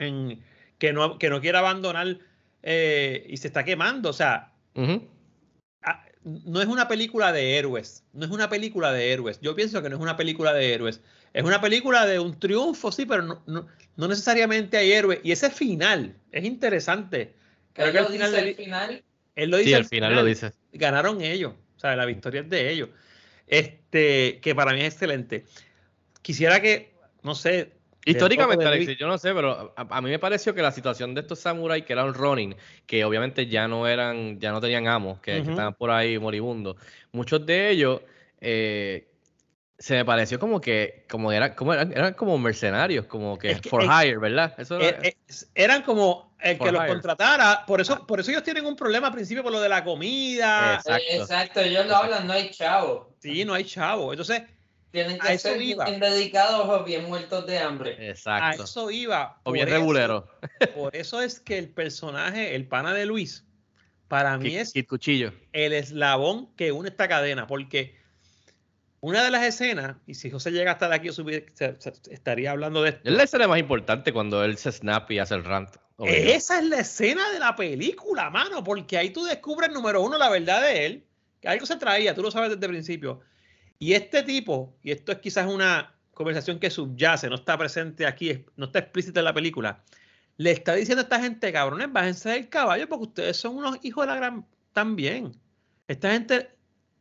en 0.01 0.43
que, 0.79 0.93
no, 0.93 1.21
que 1.21 1.31
no 1.31 1.41
quiere 1.41 1.57
abandonar 1.59 2.19
eh, 2.65 3.25
y 3.29 3.37
se 3.37 3.47
está 3.47 3.65
quemando. 3.65 4.11
O 4.11 4.13
sea, 4.13 4.53
ah, 5.85 6.05
no 6.25 6.61
es 6.61 6.67
una 6.67 6.89
película 6.89 7.31
de 7.31 7.59
héroes. 7.59 8.03
No 8.13 8.25
es 8.25 8.33
una 8.33 8.49
película 8.49 8.93
de 8.93 9.13
héroes. 9.13 9.39
Yo 9.41 9.55
pienso 9.55 9.81
que 9.81 9.89
no 9.89 9.95
es 9.95 10.03
una 10.03 10.17
película 10.17 10.53
de 10.53 10.75
héroes. 10.75 11.01
Es 11.33 11.45
una 11.45 11.61
película 11.61 12.07
de 12.07 12.19
un 12.19 12.41
triunfo, 12.41 12.91
sí, 12.91 13.07
pero 13.07 13.23
no, 13.23 13.45
no, 13.47 13.69
no 13.95 14.09
necesariamente 14.09 14.79
hay 14.79 14.91
héroes. 14.91 15.21
Y 15.23 15.31
ese 15.31 15.49
final 15.49 16.17
es 16.33 16.45
interesante. 16.45 17.37
Creo 17.73 17.93
que 17.93 17.99
Él 17.99 17.99
al 17.99 18.05
lo 18.07 18.11
final, 18.11 18.31
dice 18.33 18.49
al 18.49 18.55
final. 18.57 19.05
él 19.37 19.51
lo 19.51 19.57
dice 19.59 19.69
Sí, 19.69 19.75
al 19.75 19.85
final 19.85 20.15
lo 20.17 20.25
dice. 20.25 20.53
Ganaron 20.73 21.21
ellos. 21.21 21.53
O 21.77 21.79
sea, 21.79 21.95
la 21.95 22.05
victoria 22.05 22.41
es 22.41 22.51
de 22.51 22.73
ellos. 22.73 22.89
Este, 23.47 24.41
que 24.41 24.55
para 24.55 24.73
mí 24.73 24.81
es 24.81 24.93
excelente. 24.95 25.45
Quisiera 26.23 26.61
que, 26.61 26.95
no 27.23 27.35
sé. 27.35 27.73
Históricamente, 28.05 28.65
Alexis, 28.65 28.97
yo 28.99 29.09
no 29.09 29.19
sé, 29.19 29.35
pero 29.35 29.75
a, 29.77 29.87
a 29.97 30.01
mí 30.01 30.11
me 30.11 30.19
pareció 30.21 30.55
que 30.55 30.63
la 30.63 30.71
situación 30.71 31.13
de 31.15 31.23
estos 31.23 31.41
samuráis 31.41 31.85
que 31.85 31.93
eran 31.93 32.15
Ronin, 32.15 32.55
que 32.87 33.05
obviamente 33.05 33.49
ya 33.49 33.67
no 33.67 33.89
eran, 33.89 34.39
ya 34.39 34.53
no 34.53 34.61
tenían 34.61 34.87
amos, 34.87 35.19
que, 35.21 35.39
estaban 35.39 35.75
por 35.75 35.91
ahí 35.91 36.17
moribundos, 36.17 36.77
muchos 37.11 37.45
de 37.45 37.71
ellos 37.71 38.03
eh, 38.41 39.09
se 39.77 39.95
me 39.95 40.05
pareció 40.05 40.39
como 40.39 40.61
que, 40.61 41.05
como 41.09 41.33
eran, 41.33 41.55
como 41.55 41.75
eran, 41.75 41.91
eran 41.93 42.15
como 42.15 42.39
mercenarios, 42.39 43.07
como 43.07 43.39
que, 43.39 43.51
Es 43.51 43.61
que- 43.61 43.69
for 43.69 43.83
es- 43.83 43.91
hire, 43.91 44.19
¿verdad? 44.19 44.55
Eso 44.57 44.81
era- 44.81 45.01
eh, 45.03 45.17
eran 45.57 45.83
como 45.83 46.26
el 46.41 46.59
que 46.59 46.73
los 46.73 46.83
hire. 46.83 46.89
contratara. 46.93 47.65
Por 47.67 47.81
eso, 47.81 48.07
por 48.07 48.21
eso 48.21 48.31
ellos 48.31 48.43
tienen 48.43 48.67
un 48.67 48.77
problema 48.77 49.09
al 49.09 49.13
principio 49.15 49.43
por 49.43 49.53
lo 49.53 49.61
de 49.61 49.69
la 49.69 49.83
comida. 49.85 50.75
Exacto. 50.77 51.05
Exacto, 51.11 51.61
ellos 51.61 51.87
lo 51.87 51.97
hablan, 51.97 52.27
no 52.27 52.33
hay 52.33 52.51
chavo. 52.51 53.15
Sí, 53.21 53.45
no 53.45 53.55
hay 53.55 53.65
chavo. 53.65 54.13
Entonces, 54.13 54.43
Tienen 54.91 55.21
a 55.21 55.27
que 55.27 55.33
eso 55.35 55.49
ser 55.51 55.61
iba. 55.63 55.85
bien 55.85 56.01
dedicados 56.01 56.69
o 56.69 56.85
bien 56.85 57.05
muertos 57.05 57.47
de 57.47 57.59
hambre. 57.59 57.97
a 57.99 58.11
Exacto. 58.11 58.65
eso 58.65 58.91
iba. 58.91 59.41
o 59.45 59.53
bien 59.53 59.67
Por 59.67 59.73
eso- 59.73 59.79
regulero. 59.81 60.29
Por 60.75 60.97
eso 60.97 61.21
es 61.23 61.41
que 61.41 61.59
el 61.59 61.69
personaje, 61.71 62.55
el 62.55 62.67
pana 62.69 62.95
de 62.95 63.07
Luis, 63.07 63.45
para 64.09 64.39
mí 64.39 64.51
Kit, 64.51 64.59
es 64.61 64.73
Kit 64.73 64.87
Cuchillo. 64.89 65.33
el 65.53 65.73
eslabón 65.73 66.55
que 66.57 66.71
une 66.73 66.89
esta 66.91 67.09
cadena, 67.09 67.47
porque 67.47 67.97
una 69.07 69.23
de 69.25 69.31
las 69.31 69.43
escenas, 69.45 69.97
y 70.07 70.15
si 70.15 70.31
José 70.31 70.51
llega 70.51 70.73
hasta 70.73 70.89
de 70.89 70.95
aquí, 70.97 71.07
yo 71.07 71.13
subi- 71.13 71.45
se- 71.55 71.77
se- 71.81 71.93
estaría 72.13 72.51
hablando 72.51 72.83
de 72.83 72.91
esto. 72.91 73.09
Es 73.09 73.15
la 73.15 73.23
escena 73.23 73.47
más 73.49 73.59
importante 73.59 74.13
cuando 74.13 74.43
él 74.45 74.57
se 74.59 74.73
snap 74.73 75.11
y 75.11 75.19
hace 75.19 75.35
el 75.35 75.45
rant. 75.45 75.71
obligado. 75.99 76.29
Esa 76.35 76.59
es 76.59 76.65
la 76.67 76.81
escena 76.81 77.31
de 77.31 77.39
la 77.39 77.57
película, 77.57 78.29
mano, 78.29 78.63
porque 78.63 78.99
ahí 78.99 79.11
tú 79.11 79.25
descubres, 79.25 79.71
número 79.71 80.03
uno, 80.03 80.19
la 80.19 80.29
verdad 80.29 80.61
de 80.61 80.85
él, 80.85 81.05
que 81.41 81.49
algo 81.49 81.65
se 81.65 81.77
traía, 81.77 82.15
tú 82.15 82.21
lo 82.23 82.31
sabes 82.31 82.51
desde 82.51 82.67
el 82.67 82.73
principio. 82.73 83.21
Y 83.79 83.95
este 83.95 84.23
tipo, 84.23 84.77
y 84.83 84.91
esto 84.91 85.13
es 85.13 85.19
quizás 85.19 85.47
una 85.47 85.95
conversación 86.13 86.59
que 86.59 86.69
subyace, 86.71 87.29
no 87.31 87.37
está 87.37 87.57
presente 87.57 88.07
aquí, 88.07 88.45
no 88.57 88.67
está 88.67 88.81
explícita 88.81 89.21
en 89.21 89.25
la 89.25 89.33
película, 89.33 89.83
le 90.37 90.51
está 90.51 90.75
diciendo 90.75 91.01
a 91.01 91.05
esta 91.05 91.19
gente, 91.21 91.51
cabrones, 91.53 91.91
bájense 91.91 92.29
del 92.31 92.49
caballo 92.51 92.87
porque 92.89 93.05
ustedes 93.05 93.37
son 93.39 93.57
unos 93.57 93.79
hijos 93.83 94.05
de 94.05 94.13
la 94.13 94.17
gran 94.17 94.47
también. 94.75 95.33
Esta 95.89 96.11
gente 96.13 96.51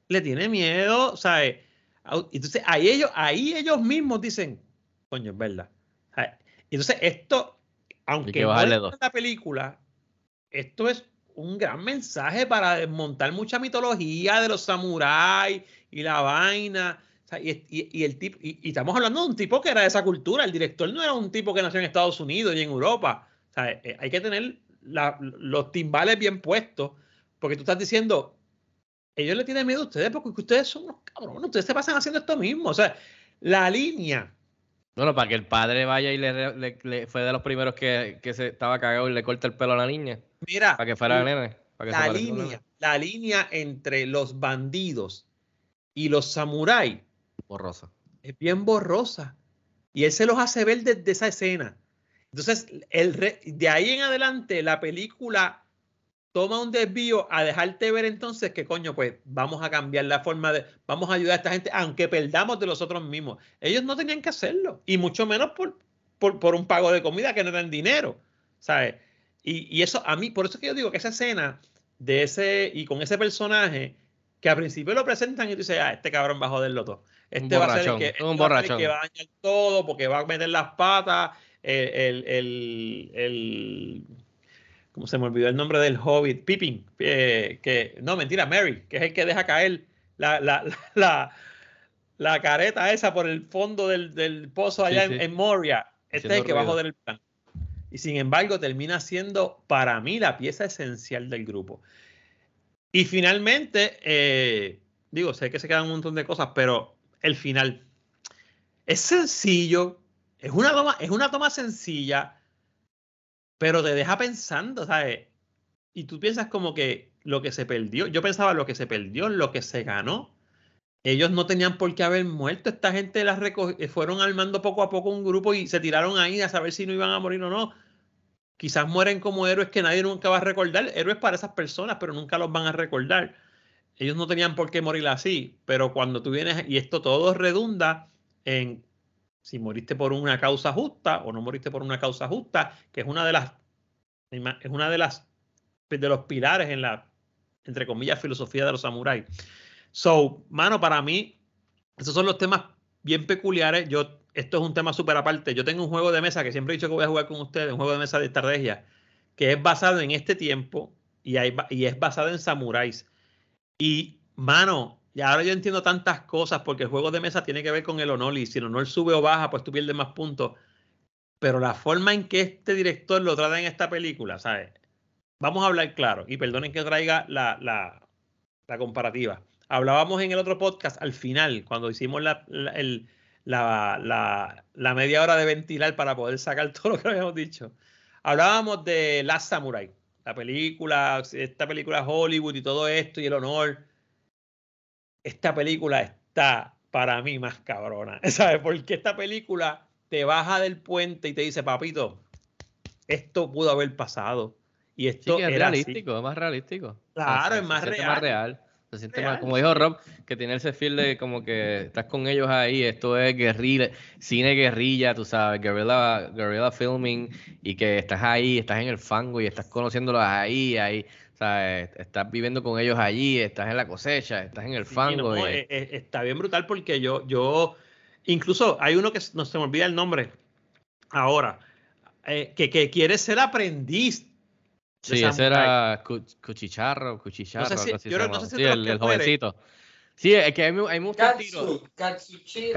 le 0.08 0.22
tiene 0.22 0.48
miedo, 0.48 1.18
¿sabes? 1.18 1.58
Entonces, 2.32 2.62
ahí 2.66 2.90
ellos, 2.90 3.10
ahí 3.16 3.54
ellos 3.56 3.82
mismos 3.82 4.22
dicen, 4.22 4.60
coño, 5.10 5.32
es 5.32 5.38
verdad. 5.38 5.70
Entonces, 6.72 6.98
esto, 7.02 7.58
aunque 8.06 8.32
que 8.32 8.42
no 8.92 8.98
la 9.02 9.10
película, 9.12 9.80
esto 10.50 10.90
es 10.90 11.06
un 11.36 11.58
gran 11.58 11.84
mensaje 11.84 12.46
para 12.48 12.76
desmontar 12.78 13.32
mucha 13.32 13.60
mitología 13.60 14.42
de 14.42 14.48
los 14.50 14.62
samuráis 14.62 15.62
y 15.92 16.02
la 16.02 16.22
vaina. 16.22 17.00
O 17.24 17.28
sea, 17.28 17.40
y, 17.40 17.66
y- 17.70 17.90
y 17.92 18.04
el 18.04 18.18
tipo, 18.18 18.38
y, 18.42 18.60
y 18.62 18.70
estamos 18.70 18.96
hablando 18.96 19.22
de 19.24 19.28
un 19.30 19.36
tipo 19.36 19.62
que 19.62 19.70
era 19.70 19.82
de 19.82 19.88
esa 19.88 20.04
cultura. 20.04 20.44
El 20.44 20.52
director 20.52 20.92
no 20.94 21.02
era 21.04 21.14
un 21.14 21.32
tipo 21.32 21.54
que 21.54 21.62
nació 21.62 21.80
en 21.80 21.86
Estados 21.86 22.20
Unidos 22.20 22.56
y 22.56 22.62
en 22.62 22.70
Europa. 22.70 23.28
O 23.52 23.54
sea, 23.54 23.72
eh, 23.72 23.98
hay 24.00 24.10
que 24.10 24.22
tener 24.22 24.58
la- 24.84 25.18
los 25.20 25.72
timbales 25.72 26.18
bien 26.20 26.42
puestos. 26.42 26.92
Porque 27.40 27.56
tú 27.56 27.62
estás 27.64 27.78
diciendo, 27.80 28.35
ellos 29.16 29.38
le 29.38 29.44
tienen 29.44 29.66
miedo 29.68 29.82
a 29.82 29.86
ustedes 29.86 30.10
porque 30.12 30.30
ustedes 30.42 30.68
son 30.68 30.84
unos 30.86 30.98
cabrones. 31.04 31.46
Ustedes 31.46 31.66
se 31.66 31.74
pasan 31.74 31.96
haciendo 31.98 32.20
esto 32.20 32.36
mismo. 32.38 32.70
O 32.70 32.74
sea, 32.74 32.96
la 33.42 33.70
línea 33.70 34.34
Bueno, 34.96 35.14
para 35.16 35.28
que 35.30 35.36
el 35.36 35.46
padre 35.48 35.86
vaya 35.86 36.12
y 36.12 36.18
le, 36.18 36.56
le- 36.56 36.80
le- 36.84 37.08
fue 37.08 37.22
de 37.22 37.32
los 37.32 37.42
primeros 37.42 37.74
que, 37.76 38.20
que 38.22 38.34
se 38.34 38.48
estaba 38.48 38.80
cagado 38.80 39.10
y 39.10 39.14
le 39.14 39.24
corta 39.24 39.48
el 39.48 39.54
pelo 39.54 39.74
a 39.74 39.78
la 39.78 39.88
niña. 39.88 40.20
Mira, 40.48 40.78
Para 40.78 40.88
que 40.88 40.96
fuera 40.96 41.24
nene. 41.24 41.56
Para 41.78 41.92
que 41.92 41.98
la 41.98 42.14
línea, 42.14 42.62
la 42.80 42.98
línea 42.98 43.48
entre 43.52 44.06
los 44.06 44.40
bandidos 44.40 45.28
y 45.94 46.10
los 46.10 46.32
samuráis. 46.32 47.00
Borrosa. 47.48 47.92
es 48.24 48.38
bien 48.40 48.64
borrosa. 48.66 49.36
Y 49.94 50.06
él 50.06 50.12
se 50.14 50.26
los 50.26 50.38
hace 50.40 50.64
ver 50.66 50.84
desde 50.84 51.12
esa 51.12 51.28
escena. 51.28 51.78
Entonces, 52.32 52.66
el 52.90 53.14
re- 53.14 53.40
de 53.46 53.70
ahí 53.70 53.90
en 53.92 54.02
adelante, 54.02 54.62
la 54.64 54.80
película 54.80 55.65
toma 56.36 56.62
un 56.62 56.70
desvío 56.70 57.30
a 57.32 57.46
dejarte 57.46 57.94
ver 57.94 58.04
entonces 58.04 58.52
que 58.52 58.66
coño, 58.66 58.94
pues 58.94 59.14
vamos 59.24 59.64
a 59.64 59.70
cambiar 59.70 60.04
la 60.04 60.20
forma 60.20 60.52
de, 60.52 60.66
vamos 60.86 61.10
a 61.10 61.14
ayudar 61.14 61.32
a 61.32 61.36
esta 61.38 61.52
gente, 61.52 61.70
aunque 61.72 62.10
perdamos 62.10 62.60
de 62.60 62.66
los 62.66 62.82
otros 62.82 63.02
mismos. 63.02 63.38
Ellos 63.62 63.84
no 63.86 63.96
tenían 63.96 64.22
que 64.22 64.28
hacerlo, 64.28 64.82
y 64.86 64.98
mucho 64.98 65.26
menos 65.26 65.52
por, 65.52 65.80
por, 66.20 66.38
por 66.42 66.54
un 66.54 66.66
pago 66.68 66.92
de 66.92 67.02
comida 67.02 67.34
que 67.34 67.42
no 67.46 67.52
eran 67.52 67.70
dinero, 67.72 68.20
¿sabes? 68.60 68.96
Y, 69.44 69.74
y 69.74 69.82
eso 69.82 70.04
a 70.06 70.18
mí, 70.18 70.30
por 70.30 70.46
eso 70.46 70.56
es 70.58 70.60
que 70.60 70.68
yo 70.68 70.74
digo 70.74 70.92
que 70.92 70.98
esa 70.98 71.08
escena 71.08 71.62
de 72.00 72.24
ese, 72.24 72.70
y 72.74 72.84
con 72.84 73.02
ese 73.02 73.18
personaje, 73.18 73.96
que 74.42 74.50
al 74.50 74.58
principio 74.58 74.94
lo 74.94 75.06
presentan 75.06 75.48
y 75.48 75.54
tú 75.54 75.60
dices, 75.60 75.80
ah, 75.80 75.94
este 75.94 76.12
cabrón 76.12 76.42
va 76.42 76.48
a 76.48 76.50
joderlo 76.50 76.84
todo. 76.84 77.04
Este 77.32 77.58
va 77.58 77.68
a 77.68 77.70
ser 77.78 77.84
el 77.94 78.14
que, 78.18 78.24
un 78.26 78.32
este 78.32 78.42
va 78.44 78.60
el 78.60 78.68
que 78.78 78.88
va 78.88 78.96
a 78.96 79.08
dañar 79.08 79.28
todo 79.40 79.86
porque 79.86 80.08
va 80.08 80.20
a 80.20 80.26
meter 80.26 80.50
las 80.50 80.74
patas. 80.74 81.32
El, 81.64 81.88
el, 81.88 82.24
el, 82.28 83.12
el- 83.16 84.04
¿cómo 84.96 85.08
se 85.08 85.18
me 85.18 85.26
olvidó 85.26 85.50
el 85.50 85.58
nombre 85.58 85.78
del 85.80 86.00
hobbit? 86.02 86.46
Pippin, 86.46 86.86
eh, 87.00 87.60
que, 87.62 88.00
no, 88.02 88.16
mentira, 88.16 88.46
Mary, 88.46 88.84
que 88.88 88.96
es 88.96 89.04
el 89.04 89.14
que 89.14 89.26
deja 89.26 89.46
caer 89.46 89.84
la, 90.16 90.40
la, 90.40 90.64
la, 90.96 91.36
la, 92.18 92.42
careta 92.42 92.94
esa 92.94 93.14
por 93.14 93.28
el 93.28 93.42
fondo 93.42 93.90
del, 93.90 94.16
del 94.16 94.48
pozo 94.48 94.86
allá 94.86 95.06
Sí, 95.06 95.14
en, 95.14 95.20
sí. 95.20 95.26
en 95.26 95.34
Moria. 95.34 95.88
Este 96.10 96.30
es 96.30 96.34
el 96.36 96.46
que 96.46 96.54
va 96.54 96.62
a 96.62 96.66
joder 96.66 96.86
el 96.86 96.94
plan. 96.94 97.20
Y 97.92 97.98
sin 97.98 98.16
embargo, 98.16 98.58
termina 98.58 99.02
siendo 99.02 99.62
para 99.68 100.00
mí 100.00 100.18
la 100.18 100.38
pieza 100.38 100.64
esencial 100.64 101.30
del 101.30 101.44
grupo. 101.44 101.82
Y 102.94 103.04
finalmente, 103.04 104.00
eh, 104.02 104.80
digo, 105.12 105.34
sé 105.34 105.52
que 105.52 105.60
se 105.60 105.68
quedan 105.68 105.84
un 105.84 105.90
montón 105.90 106.16
de 106.16 106.24
cosas, 106.24 106.52
pero 106.56 106.96
el 107.22 107.36
final 107.36 107.84
es 108.86 109.02
sencillo, 109.02 110.00
es 110.40 110.52
una 110.52 110.72
toma, 110.72 110.96
es 111.02 111.10
una 111.10 111.30
toma 111.32 111.50
sencilla, 111.50 112.38
pero 113.58 113.84
te 113.84 113.94
deja 113.96 114.18
pensando, 114.18 114.86
¿sabes? 114.86 115.28
Y 115.94 116.06
tú 116.06 116.20
piensas 116.20 116.48
como 116.48 116.74
que 116.74 117.12
lo 117.24 117.42
que 117.42 117.52
se 117.52 117.66
perdió, 117.66 118.08
yo 118.08 118.22
pensaba 118.22 118.54
lo 118.54 118.66
que 118.66 118.76
se 118.76 118.88
perdió, 118.88 119.30
lo 119.30 119.52
que 119.52 119.62
se 119.62 119.84
ganó. 119.84 120.36
Ellos 121.04 121.32
no 121.32 121.46
tenían 121.46 121.78
por 121.78 121.94
qué 121.96 122.04
haber 122.04 122.26
muerto. 122.26 122.70
Esta 122.70 122.92
gente 122.92 123.24
las 123.24 123.40
eh, 123.42 123.88
fueron 123.88 124.22
armando 124.22 124.62
poco 124.62 124.82
a 124.82 124.90
poco 124.90 125.12
un 125.12 125.24
grupo 125.24 125.54
y 125.54 125.68
se 125.68 125.80
tiraron 125.80 126.18
ahí 126.18 126.42
a 126.42 126.50
saber 126.50 126.72
si 126.74 126.86
no 126.88 126.94
iban 126.94 127.12
a 127.12 127.20
morir 127.20 127.44
o 127.44 127.50
no. 127.50 127.74
Quizás 128.58 128.88
mueren 128.88 129.20
como 129.20 129.48
héroes 129.48 129.70
que 129.70 129.84
nadie 129.84 130.02
nunca 130.02 130.30
va 130.30 130.38
a 130.38 130.42
recordar. 130.42 130.92
Héroes 130.96 131.18
para 131.18 131.36
esas 131.36 131.52
personas, 131.52 131.98
pero 132.00 132.14
nunca 132.14 132.38
los 132.40 132.52
van 132.52 132.66
a 132.66 132.72
recordar. 132.72 133.36
Ellos 133.98 134.18
no 134.18 134.28
tenían 134.28 134.56
por 134.56 134.72
qué 134.72 134.82
morir 134.82 135.08
así. 135.08 135.60
Pero 135.66 135.94
cuando 135.94 136.24
tú 136.24 136.32
vienes, 136.32 136.66
y 136.68 136.78
esto 136.78 137.02
todo 137.02 137.34
redunda 137.36 138.10
en 138.46 138.84
si 139.46 139.60
moriste 139.60 139.96
por 139.96 140.12
una 140.12 140.40
causa 140.40 140.74
justa 140.74 141.20
o 141.20 141.32
no 141.32 141.40
moriste 141.40 141.70
por 141.70 141.84
una 141.84 142.00
causa 142.00 142.28
justa, 142.28 142.76
que 142.92 143.02
es 143.02 143.08
una 143.08 143.24
de 143.24 143.32
las 143.32 143.52
es 144.32 144.72
una 144.72 144.90
de 144.90 144.98
las 144.98 145.28
de 145.88 146.10
los 146.10 146.22
pilares 146.22 146.72
en 146.72 146.82
la 146.82 147.06
entre 147.64 147.86
comillas 147.86 148.20
filosofía 148.20 148.66
de 148.66 148.72
los 148.72 148.82
samuráis. 148.82 149.26
So, 149.92 150.44
mano, 150.50 150.82
para 150.82 151.00
mí 151.04 151.40
esos 151.96 152.16
son 152.16 152.26
los 152.26 152.40
temas 152.40 152.64
bien 153.04 153.28
peculiares. 153.28 153.88
Yo 153.88 154.20
esto 154.34 154.58
es 154.58 154.64
un 154.64 154.74
tema 154.74 154.94
súper 154.94 155.16
aparte. 155.16 155.54
Yo 155.54 155.64
tengo 155.64 155.84
un 155.84 155.90
juego 155.90 156.12
de 156.12 156.22
mesa 156.22 156.44
que 156.44 156.52
siempre 156.52 156.74
he 156.74 156.78
dicho 156.78 156.88
que 156.88 156.96
voy 156.96 157.04
a 157.04 157.08
jugar 157.08 157.28
con 157.28 157.40
ustedes, 157.40 157.72
un 157.72 157.78
juego 157.78 157.92
de 157.92 158.00
mesa 158.00 158.18
de 158.18 158.26
estrategia 158.26 158.84
que 159.36 159.52
es 159.52 159.62
basado 159.62 160.00
en 160.00 160.10
este 160.10 160.34
tiempo 160.34 160.92
y, 161.22 161.38
hay, 161.38 161.56
y 161.70 161.86
es 161.86 162.00
basado 162.00 162.30
en 162.30 162.40
samuráis. 162.40 163.06
Y, 163.78 164.22
mano, 164.34 165.00
y 165.16 165.22
ahora 165.22 165.44
yo 165.44 165.54
entiendo 165.54 165.82
tantas 165.82 166.22
cosas 166.22 166.62
porque 166.62 166.84
el 166.84 166.90
juego 166.90 167.10
de 167.10 167.22
mesa 167.22 167.44
tiene 167.44 167.64
que 167.64 167.72
ver 167.72 167.84
con 167.84 168.00
el 168.02 168.12
honor 168.12 168.38
y 168.38 168.46
si 168.46 168.60
el 168.60 168.66
honor 168.66 168.86
sube 168.86 169.14
o 169.14 169.22
baja, 169.22 169.50
pues 169.50 169.64
tú 169.64 169.72
pierdes 169.72 169.96
más 169.96 170.10
puntos. 170.10 170.52
Pero 171.40 171.60
la 171.60 171.74
forma 171.74 172.14
en 172.14 172.28
que 172.28 172.42
este 172.42 172.76
director 172.76 173.22
lo 173.22 173.36
trata 173.36 173.60
en 173.60 173.66
esta 173.66 173.90
película, 173.90 174.40
¿sabes? 174.40 174.72
vamos 175.40 175.64
a 175.64 175.68
hablar 175.68 175.96
claro, 175.96 176.26
y 176.28 176.38
perdonen 176.38 176.72
que 176.72 176.84
traiga 176.84 177.26
la, 177.30 177.58
la, 177.62 178.08
la 178.68 178.78
comparativa. 178.78 179.42
Hablábamos 179.70 180.22
en 180.22 180.32
el 180.32 180.38
otro 180.38 180.58
podcast 180.58 181.02
al 181.02 181.14
final, 181.14 181.64
cuando 181.66 181.90
hicimos 181.90 182.22
la, 182.22 182.46
el, 182.76 183.08
la 183.46 184.94
media 184.96 185.24
hora 185.24 185.36
de 185.38 185.46
ventilar 185.46 185.96
para 185.96 186.16
poder 186.16 186.40
sacar 186.40 186.74
todo 186.74 186.94
lo 186.94 187.02
que 187.02 187.08
habíamos 187.08 187.36
dicho. 187.36 187.72
Hablábamos 188.24 188.84
de 188.86 189.24
Last 189.24 189.50
Samurai, 189.50 189.92
la 190.26 190.36
película, 190.36 191.22
esta 191.32 191.68
película 191.68 192.04
Hollywood 192.06 192.56
y 192.56 192.62
todo 192.62 192.88
esto 192.88 193.22
y 193.22 193.28
el 193.28 193.34
honor. 193.34 193.86
Esta 195.26 195.56
película 195.56 196.02
está 196.02 196.76
para 196.92 197.22
mí 197.22 197.40
más 197.40 197.56
cabrona, 197.60 198.20
¿sabes? 198.30 198.60
Porque 198.60 198.94
esta 198.94 199.18
película 199.18 199.88
te 200.08 200.24
baja 200.24 200.60
del 200.60 200.78
puente 200.78 201.28
y 201.30 201.34
te 201.34 201.42
dice, 201.42 201.64
papito, 201.64 202.22
esto 203.08 203.52
pudo 203.52 203.72
haber 203.72 203.96
pasado. 203.96 204.56
Y 204.96 205.08
esto 205.08 205.38
Sí, 205.38 205.44
es 205.44 205.50
era 205.50 205.70
realístico, 205.70 206.12
así. 206.12 206.18
es 206.20 206.24
más 206.24 206.38
realístico. 206.38 206.96
Claro, 207.14 207.56
es 207.56 207.64
más 207.64 207.84
se 207.84 207.90
real. 207.90 208.08
más 208.08 208.20
real. 208.22 208.62
Se 208.92 209.00
siente 209.00 209.20
Real, 209.20 209.32
más, 209.34 209.40
como 209.42 209.58
dijo 209.58 209.74
Rob, 209.74 209.98
que 210.26 210.38
tiene 210.38 210.54
ese 210.56 210.72
feel 210.72 210.96
de 210.96 211.18
como 211.18 211.44
que 211.44 211.82
estás 211.88 212.06
con 212.06 212.28
ellos 212.28 212.48
ahí, 212.48 212.84
esto 212.84 213.18
es 213.20 213.36
guerrilla, 213.36 213.90
cine 214.20 214.52
guerrilla, 214.54 215.14
tú 215.14 215.26
sabes, 215.26 215.60
guerrilla, 215.60 216.30
guerrilla 216.30 216.72
filming, 216.72 217.30
y 217.62 217.76
que 217.76 217.98
estás 217.98 218.22
ahí, 218.24 218.60
estás 218.60 218.80
en 218.82 218.88
el 218.88 218.98
fango 219.00 219.42
y 219.42 219.48
estás 219.48 219.66
conociéndolos 219.66 220.22
ahí, 220.22 220.78
ahí, 220.78 221.06
sabes, 221.38 221.90
estás 221.98 222.32
viviendo 222.32 222.64
con 222.64 222.80
ellos 222.80 222.98
allí, 222.98 223.40
estás 223.40 223.70
en 223.70 223.78
la 223.78 223.88
cosecha, 223.88 224.44
estás 224.44 224.66
en 224.66 224.74
el 224.74 224.86
Sí, 224.86 224.96
fango. 224.96 225.36
no, 225.36 225.50
y- 225.50 225.54
eh, 225.54 225.68
eh, 225.70 225.90
está 225.92 226.22
bien 226.24 226.38
brutal 226.38 226.66
porque 226.66 227.00
yo, 227.00 227.26
yo, 227.28 227.76
incluso 228.26 228.78
hay 228.82 228.96
uno 228.96 229.12
que 229.12 229.20
no 229.34 229.46
se 229.46 229.58
me 229.58 229.66
olvida 229.66 229.86
el 229.86 229.96
nombre 229.96 230.32
ahora, 231.10 231.60
eh, 232.26 232.54
que, 232.56 232.70
que 232.70 232.90
quiere 232.90 233.18
ser 233.18 233.40
aprendiz. 233.40 234.28
Sí, 235.02 235.24
ese 235.24 235.46
era 235.46 236.02
Cu- 236.04 236.26
Cuchicharro, 236.44 237.20
Cuchicharro, 237.20 237.68
si- 237.68 237.74
algo 237.80 237.96
así 237.96 238.10
yo 238.10 238.18
se 238.18 238.28
no- 238.28 238.34
no 238.34 238.40
sé 238.40 238.50
si 238.50 238.56
Sí, 238.56 238.64
el, 238.64 238.84
que 238.86 238.92
el 238.92 239.00
muere. 239.00 239.18
jovencito. 239.18 239.56
Sí, 240.16 240.34
es 240.34 240.54
que 240.54 240.66
el 240.68 240.76
tiro. 240.76 241.14
Katsu, 241.14 241.84
algo 242.66 242.72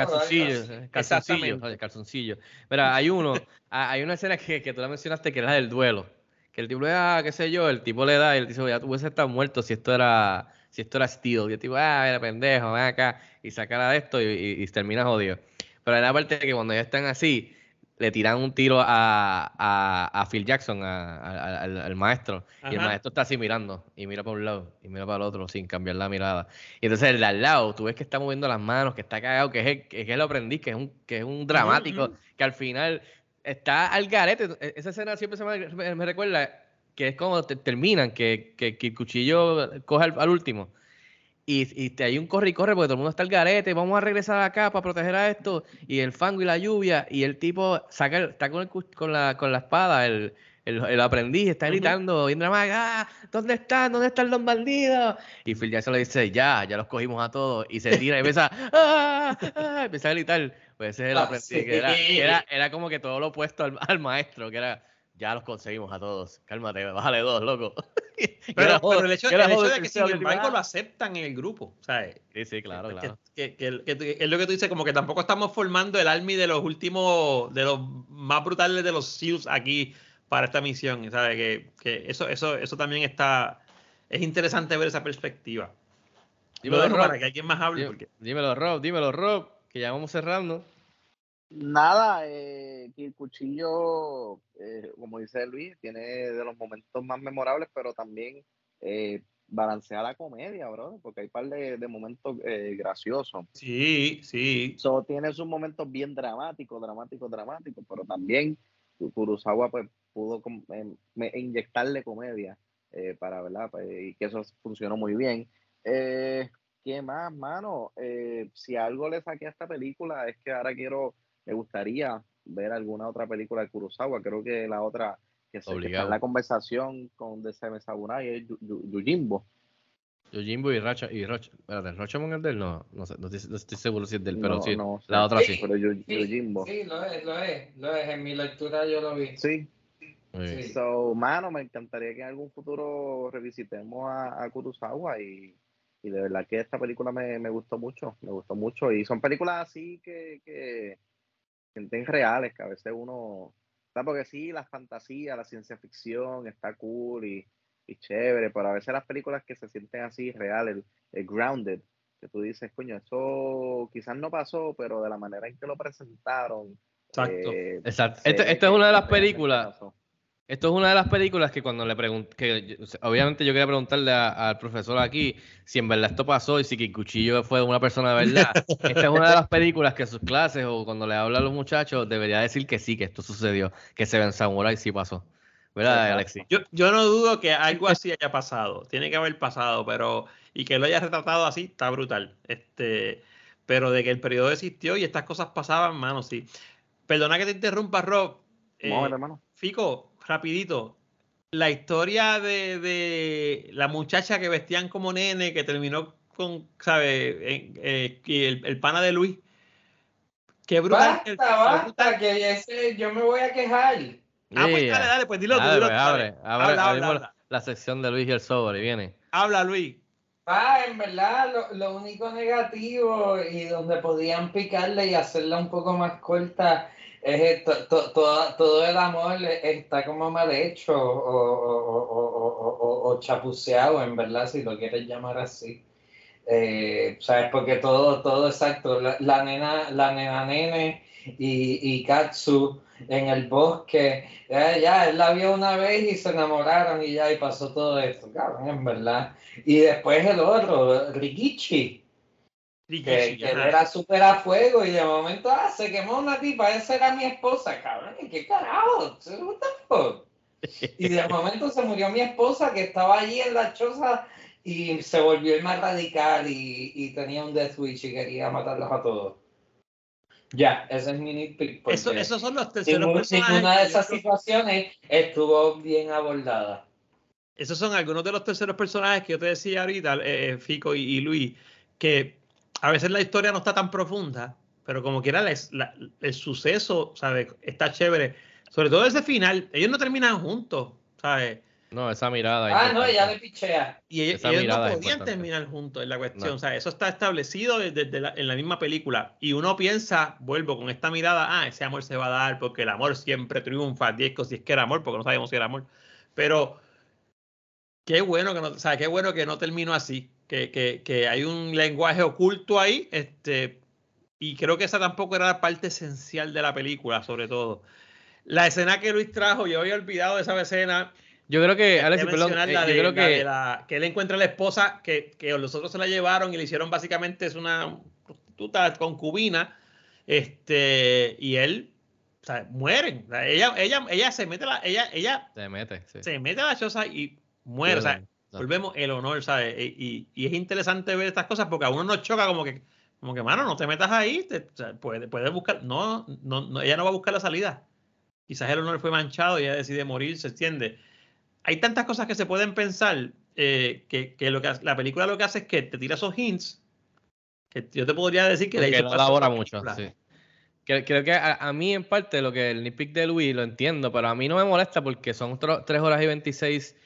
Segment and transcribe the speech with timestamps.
[0.90, 2.36] Calzoncillo, eh, calzoncillo.
[2.68, 3.32] Mira, hay uno,
[3.70, 6.17] hay una escena que, que tú la mencionaste que era la del duelo.
[6.58, 8.68] Que el tipo le da, qué sé yo, el tipo le da y el tipo
[8.68, 11.48] ya tú hubiese estado muerto si esto era, si esto era Steel.
[11.50, 14.66] Y el tipo, ah, mira, pendejo, ven acá y sacara de esto y, y, y
[14.66, 15.38] termina jodido.
[15.84, 17.54] Pero hay la parte de que cuando ya están así,
[17.98, 22.74] le tiran un tiro a, a, a Phil Jackson, a- a- al, al maestro, y
[22.74, 22.88] el Ajá.
[22.88, 25.68] maestro está así mirando, y mira para un lado, y mira para el otro, sin
[25.68, 26.48] cambiar la mirada.
[26.80, 29.20] Y entonces el de al lado, tú ves que está moviendo las manos, que está
[29.20, 32.04] cagado, que es el, que es el aprendiz, que es un, que es un dramático,
[32.06, 32.16] ujú.
[32.36, 33.02] que al final
[33.44, 34.48] está al garete.
[34.60, 36.62] E- Esa escena siempre se me, recuerda
[36.94, 40.68] que es como te- terminan, que, que, que el cuchillo coge al, al último.
[41.46, 43.72] Y, y te, hay un corre y corre porque todo el mundo está al garete,
[43.72, 47.22] vamos a regresar acá para proteger a esto, y el fango y la lluvia, y
[47.22, 50.34] el tipo saca el- está con, el con, la, con la espada, el,
[50.66, 53.08] el, el aprendiz está gritando, bien dramático, ¡ah!
[53.32, 53.92] ¿Dónde están?
[53.92, 55.14] ¿Dónde están los bandidos?
[55.46, 58.18] Y Phil Jackson le dice, ya, ya los cogimos a todos, y se tira y
[58.18, 59.34] empieza, ¡ah!
[59.56, 59.82] ¡ah!
[59.86, 60.54] Empieza a gritar.
[60.78, 61.64] Pues ese es el Ah, aprendiz, sí.
[61.64, 64.84] que era, que era, era como que todo lo opuesto al, al maestro, que era,
[65.16, 67.74] ya los conseguimos a todos, cálmate, bájale dos, loco.
[68.56, 71.74] Pero, el hecho, el hecho de que, sin embargo, lo aceptan en el grupo.
[71.80, 72.20] ¿sabes?
[72.32, 73.18] Sí, sí, claro, que, claro.
[73.34, 76.62] que- es lo que tú dices, como que tampoco estamos formando el army de los
[76.64, 79.94] últimos, de los más brutales de los SEALs aquí
[80.28, 81.08] para esta misión.
[81.10, 81.36] ¿sabes?
[81.36, 83.60] Que, que eso, eso, eso también está,
[84.08, 85.72] es interesante ver esa perspectiva.
[86.62, 87.06] Dímelo, Lo dejo Rob.
[87.06, 87.86] para que alguien más hable.
[87.86, 88.08] Porque...
[88.18, 90.64] Dímelo, Rob, dímelo, Rob, que ya vamos cerrando.
[91.50, 97.94] Nada, eh, el cuchillo, eh, como dice Luis, tiene de los momentos más memorables, pero
[97.94, 98.44] también
[98.80, 103.46] eh, balancea la comedia, bro, porque hay un par de, de momentos eh, graciosos.
[103.54, 104.74] Sí, sí.
[104.78, 108.58] So, tiene sus momentos bien dramáticos, dramáticos, dramáticos, pero también
[109.14, 110.96] Kurosawa pues, pudo em,
[111.34, 112.58] inyectarle comedia
[112.92, 113.70] eh, para, ¿verdad?
[113.70, 115.48] Pues, y que eso funcionó muy bien.
[115.84, 116.50] Eh,
[116.88, 117.92] ¿Qué más, mano?
[117.96, 121.12] Eh, si algo le saqué a esta película es que ahora quiero,
[121.44, 124.22] me gustaría ver alguna otra película de Kurosawa.
[124.22, 125.18] Creo que la otra
[125.52, 129.44] que, se, que está en la conversación con The Seven Samurai es Yu- Yu- Yojimbo.
[130.32, 132.58] Yojimbo y Racha, y Rocha, espérate, ¿Rochamon es del?
[132.58, 135.02] No, no sé, no estoy, no estoy seguro si es del, pero No, sí, no
[135.08, 135.58] la otra sí.
[135.60, 136.64] Pero Sí, Yojimbo.
[136.64, 138.08] sí, lo es, lo es, lo es.
[138.08, 139.36] En mi lectura yo lo vi.
[139.36, 139.68] Sí.
[140.72, 145.54] So, mano, me encantaría que en algún futuro revisitemos a, a Kurosawa y,
[146.08, 149.20] y de verdad que esta película me, me gustó mucho, me gustó mucho y son
[149.20, 150.98] películas así que, que
[151.72, 153.52] sienten reales, que a veces uno,
[153.92, 154.06] ¿sabes?
[154.06, 157.46] porque sí, la fantasía, la ciencia ficción está cool y,
[157.86, 161.80] y chévere, pero a veces las películas que se sienten así reales, el, el grounded,
[162.20, 165.76] que tú dices, coño, eso quizás no pasó, pero de la manera en que lo
[165.76, 166.78] presentaron.
[167.08, 167.52] Exacto.
[167.52, 168.20] eh, Exacto.
[168.22, 169.78] se Esta, ve esta es una de las películas.
[170.48, 174.48] Esto es una de las películas que cuando le pregunté, obviamente yo quería preguntarle a-
[174.48, 178.26] al profesor aquí si en verdad esto pasó y si Kikuchillo fue una persona de
[178.26, 178.52] verdad.
[178.80, 181.42] Esta es una de las películas que en sus clases o cuando le habla a
[181.42, 185.24] los muchachos debería decir que sí, que esto sucedió, que Seven Samurai sí pasó.
[185.74, 186.14] ¿Verdad, Exacto.
[186.14, 186.40] Alexi?
[186.48, 188.82] Yo, yo no dudo que algo así haya pasado.
[188.90, 190.24] Tiene que haber pasado, pero.
[190.52, 192.34] Y que lo haya retratado así, está brutal.
[192.48, 193.22] Este.
[193.64, 196.46] Pero de que el periodo existió y estas cosas pasaban, mano, sí.
[197.06, 198.38] Perdona que te interrumpa, Rob.
[198.80, 199.40] Eh, hermano.
[199.54, 200.96] Fico, rapidito.
[201.50, 207.36] La historia de, de la muchacha que vestían como nene, que terminó con, ¿sabes?
[207.40, 209.38] el, el pana de Luis.
[210.66, 211.08] Qué brutal.
[211.08, 212.18] Basta, qué basta, brutal.
[212.18, 213.96] que ese, yo me voy a quejar.
[214.54, 217.06] Ah, pues dale, dale, pues dilo tú, dilo tú, abre, abre, Habla, abrimos habla, la-
[217.06, 217.34] habla.
[217.48, 219.14] la sección de Luis y el sobre, viene.
[219.30, 219.96] Habla, Luis.
[220.44, 225.94] Ah, en verdad, lo, lo único negativo y donde podían picarle y hacerla un poco
[225.94, 226.90] más corta
[227.22, 233.20] es esto, to- toda- todo el amor está como mal hecho o, o- o- o-
[233.20, 235.82] chapuceado, en verdad, si lo quieres llamar así.
[236.46, 237.50] Eh, ¿Sabes?
[237.50, 239.00] Porque todo, todo exacto.
[239.00, 241.02] La, la nena, la nena nene
[241.38, 244.24] y, y Katsu en el bosque.
[244.48, 247.98] Ya, ya, él la vio una vez y se enamoraron y ya, y pasó todo
[247.98, 249.32] esto, cabrón, en verdad.
[249.66, 252.04] Y después el otro, Rikichi.
[252.88, 256.70] Que, que él era súper a fuego y de momento, ah, se quemó una tipa,
[256.74, 259.18] esa era mi esposa, cabrón, ¿qué carajo?
[259.26, 260.24] What the fuck?
[260.98, 264.26] Y de momento se murió mi esposa que estaba allí en la choza
[264.64, 268.90] y se volvió el más radical y, y tenía un death wish y quería matarlos
[268.90, 269.34] a todos.
[270.52, 271.86] Ya, ese es mi nitpick.
[271.88, 273.54] Eso, esos son los terceros ningún- personajes.
[273.54, 276.86] Ninguna de esas creo- situaciones estuvo bien abordada.
[277.54, 280.94] Esos son algunos de los terceros personajes que yo te decía ahorita, eh, eh, Fico
[280.94, 281.52] y, y Luis,
[281.98, 282.37] que
[282.80, 287.12] a veces la historia no está tan profunda, pero como quiera la- la- el suceso,
[287.16, 287.48] ¿sabes?
[287.62, 288.34] Está chévere.
[288.70, 291.60] Sobre todo ese final, ellos no terminan juntos, ¿sabes?
[291.90, 292.68] No, esa mirada.
[292.70, 294.02] Ah, no, ella le pichea.
[294.10, 295.24] Y ellos, ellos no es podían importante.
[295.32, 296.50] terminar juntos en la cuestión.
[296.50, 296.54] No.
[296.56, 299.36] O sea, eso está establecido desde, la- en la misma película.
[299.40, 302.82] Y uno piensa, vuelvo con esta mirada, ah, ese amor se va a dar porque
[302.82, 304.12] el amor siempre triunfa.
[304.12, 305.86] Diez si es que era amor, porque no sabemos si era amor.
[306.34, 306.78] Pero
[308.04, 310.30] qué bueno que no, o sea, qué bueno que no terminó así.
[310.48, 313.08] Que, que, que hay un lenguaje oculto ahí.
[313.12, 313.78] Este,
[314.40, 317.82] y creo que esa tampoco era la parte esencial de la película, sobre todo.
[318.44, 321.12] La escena que Luis trajo, yo había olvidado de esa escena.
[321.48, 324.36] Yo creo que, Alex, perdón, eh, yo de- creo la que la- que él encuentra
[324.36, 327.54] a la esposa que, que los otros se la llevaron y le hicieron básicamente es
[327.54, 329.76] una prostituta concubina
[330.26, 331.90] este y él
[332.42, 335.68] o sea, mueren O sea, ella ella ella se mete a la ella ella se
[335.68, 336.22] mete, sí.
[336.22, 338.22] se mete a la choza y muere o sea
[338.52, 339.74] Volvemos el honor ¿sabes?
[339.78, 342.82] Y, y- y es interesante ver estas cosas porque a uno nos choca como que
[343.20, 346.68] como que mano no te metas ahí te, o sea, puedes, puedes buscar no, no
[346.68, 347.86] no ella no va a buscar la salida
[348.46, 350.98] quizás el honor fue manchado y ella decide morir se extiende
[351.64, 355.36] hay tantas cosas que se pueden pensar eh, que, que lo que la película lo
[355.36, 356.82] que hace es que te tira esos hints
[357.68, 360.10] que yo te podría decir que le no elabora la mucho, sí.
[360.84, 363.62] Creo, creo que a, a mí en parte lo que el nitpick de Luis lo
[363.62, 366.96] entiendo, pero a mí no me molesta porque son 3 horas y 26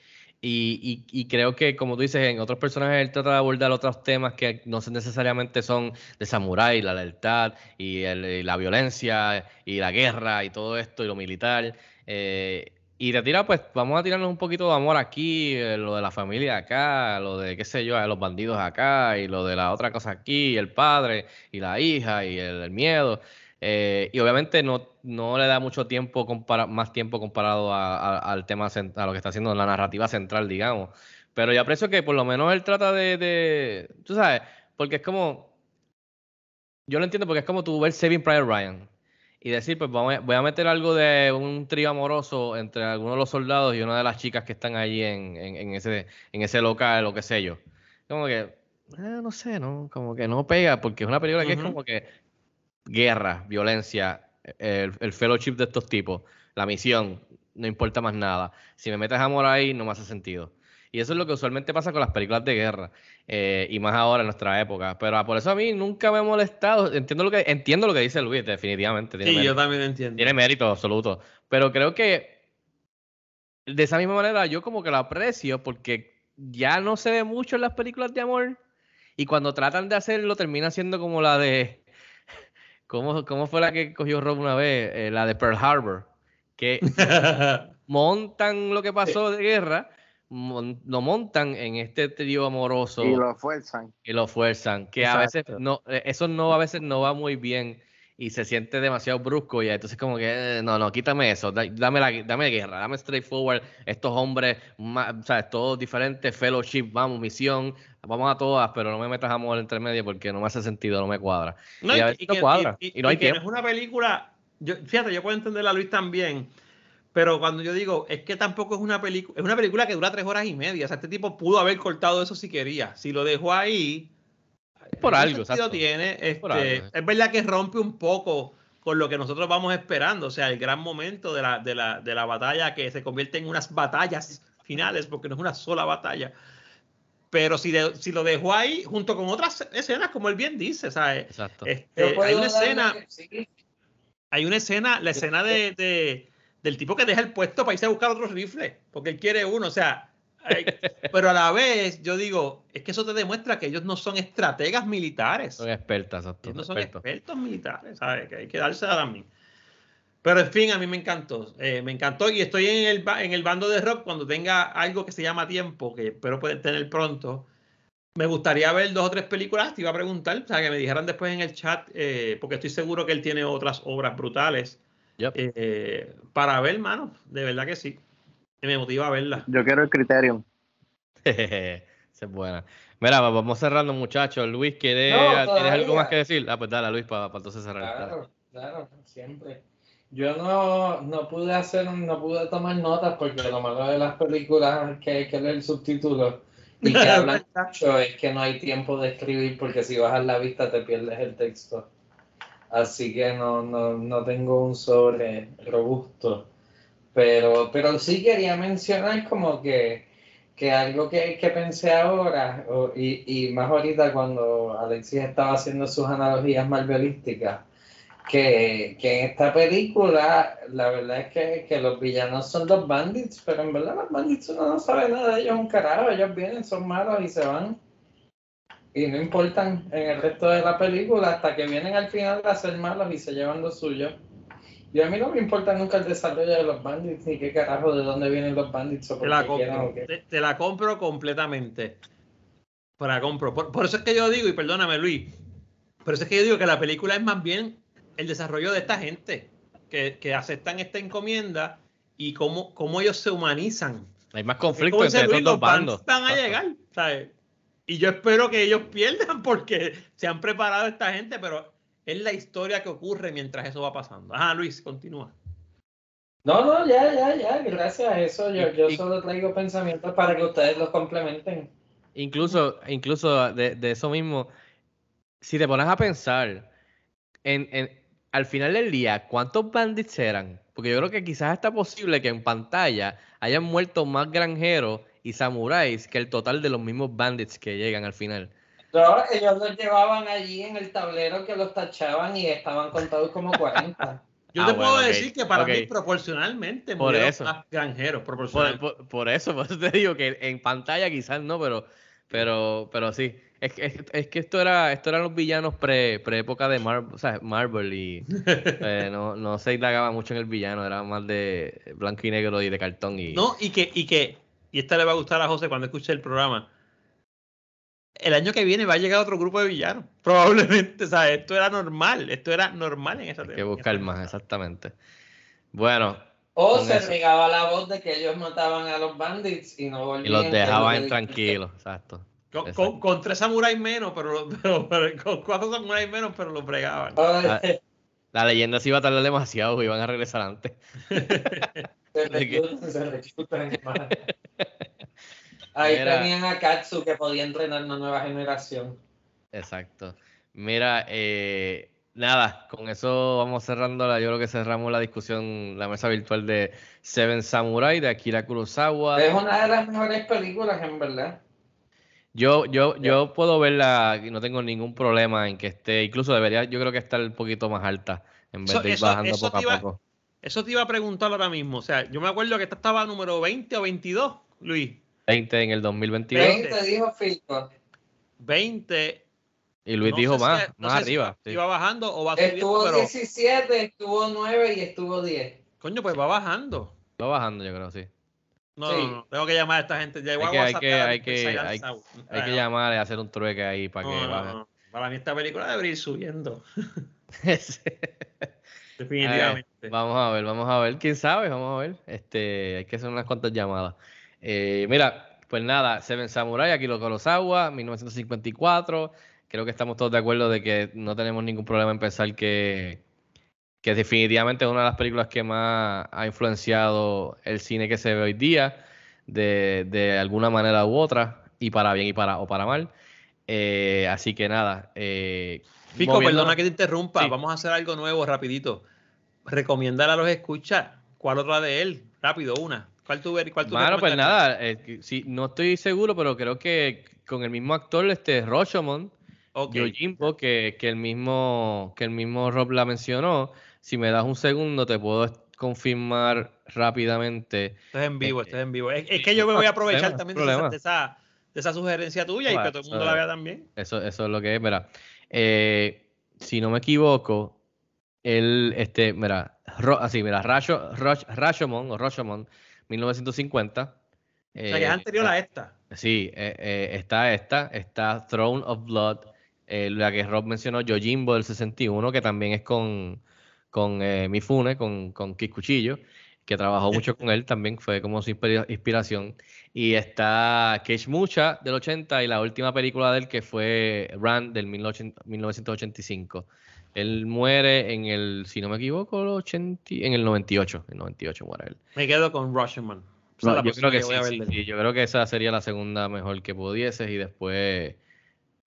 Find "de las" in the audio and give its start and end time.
43.96-44.16, 193.90-194.16, 359.62-359.88, 414.80-414.96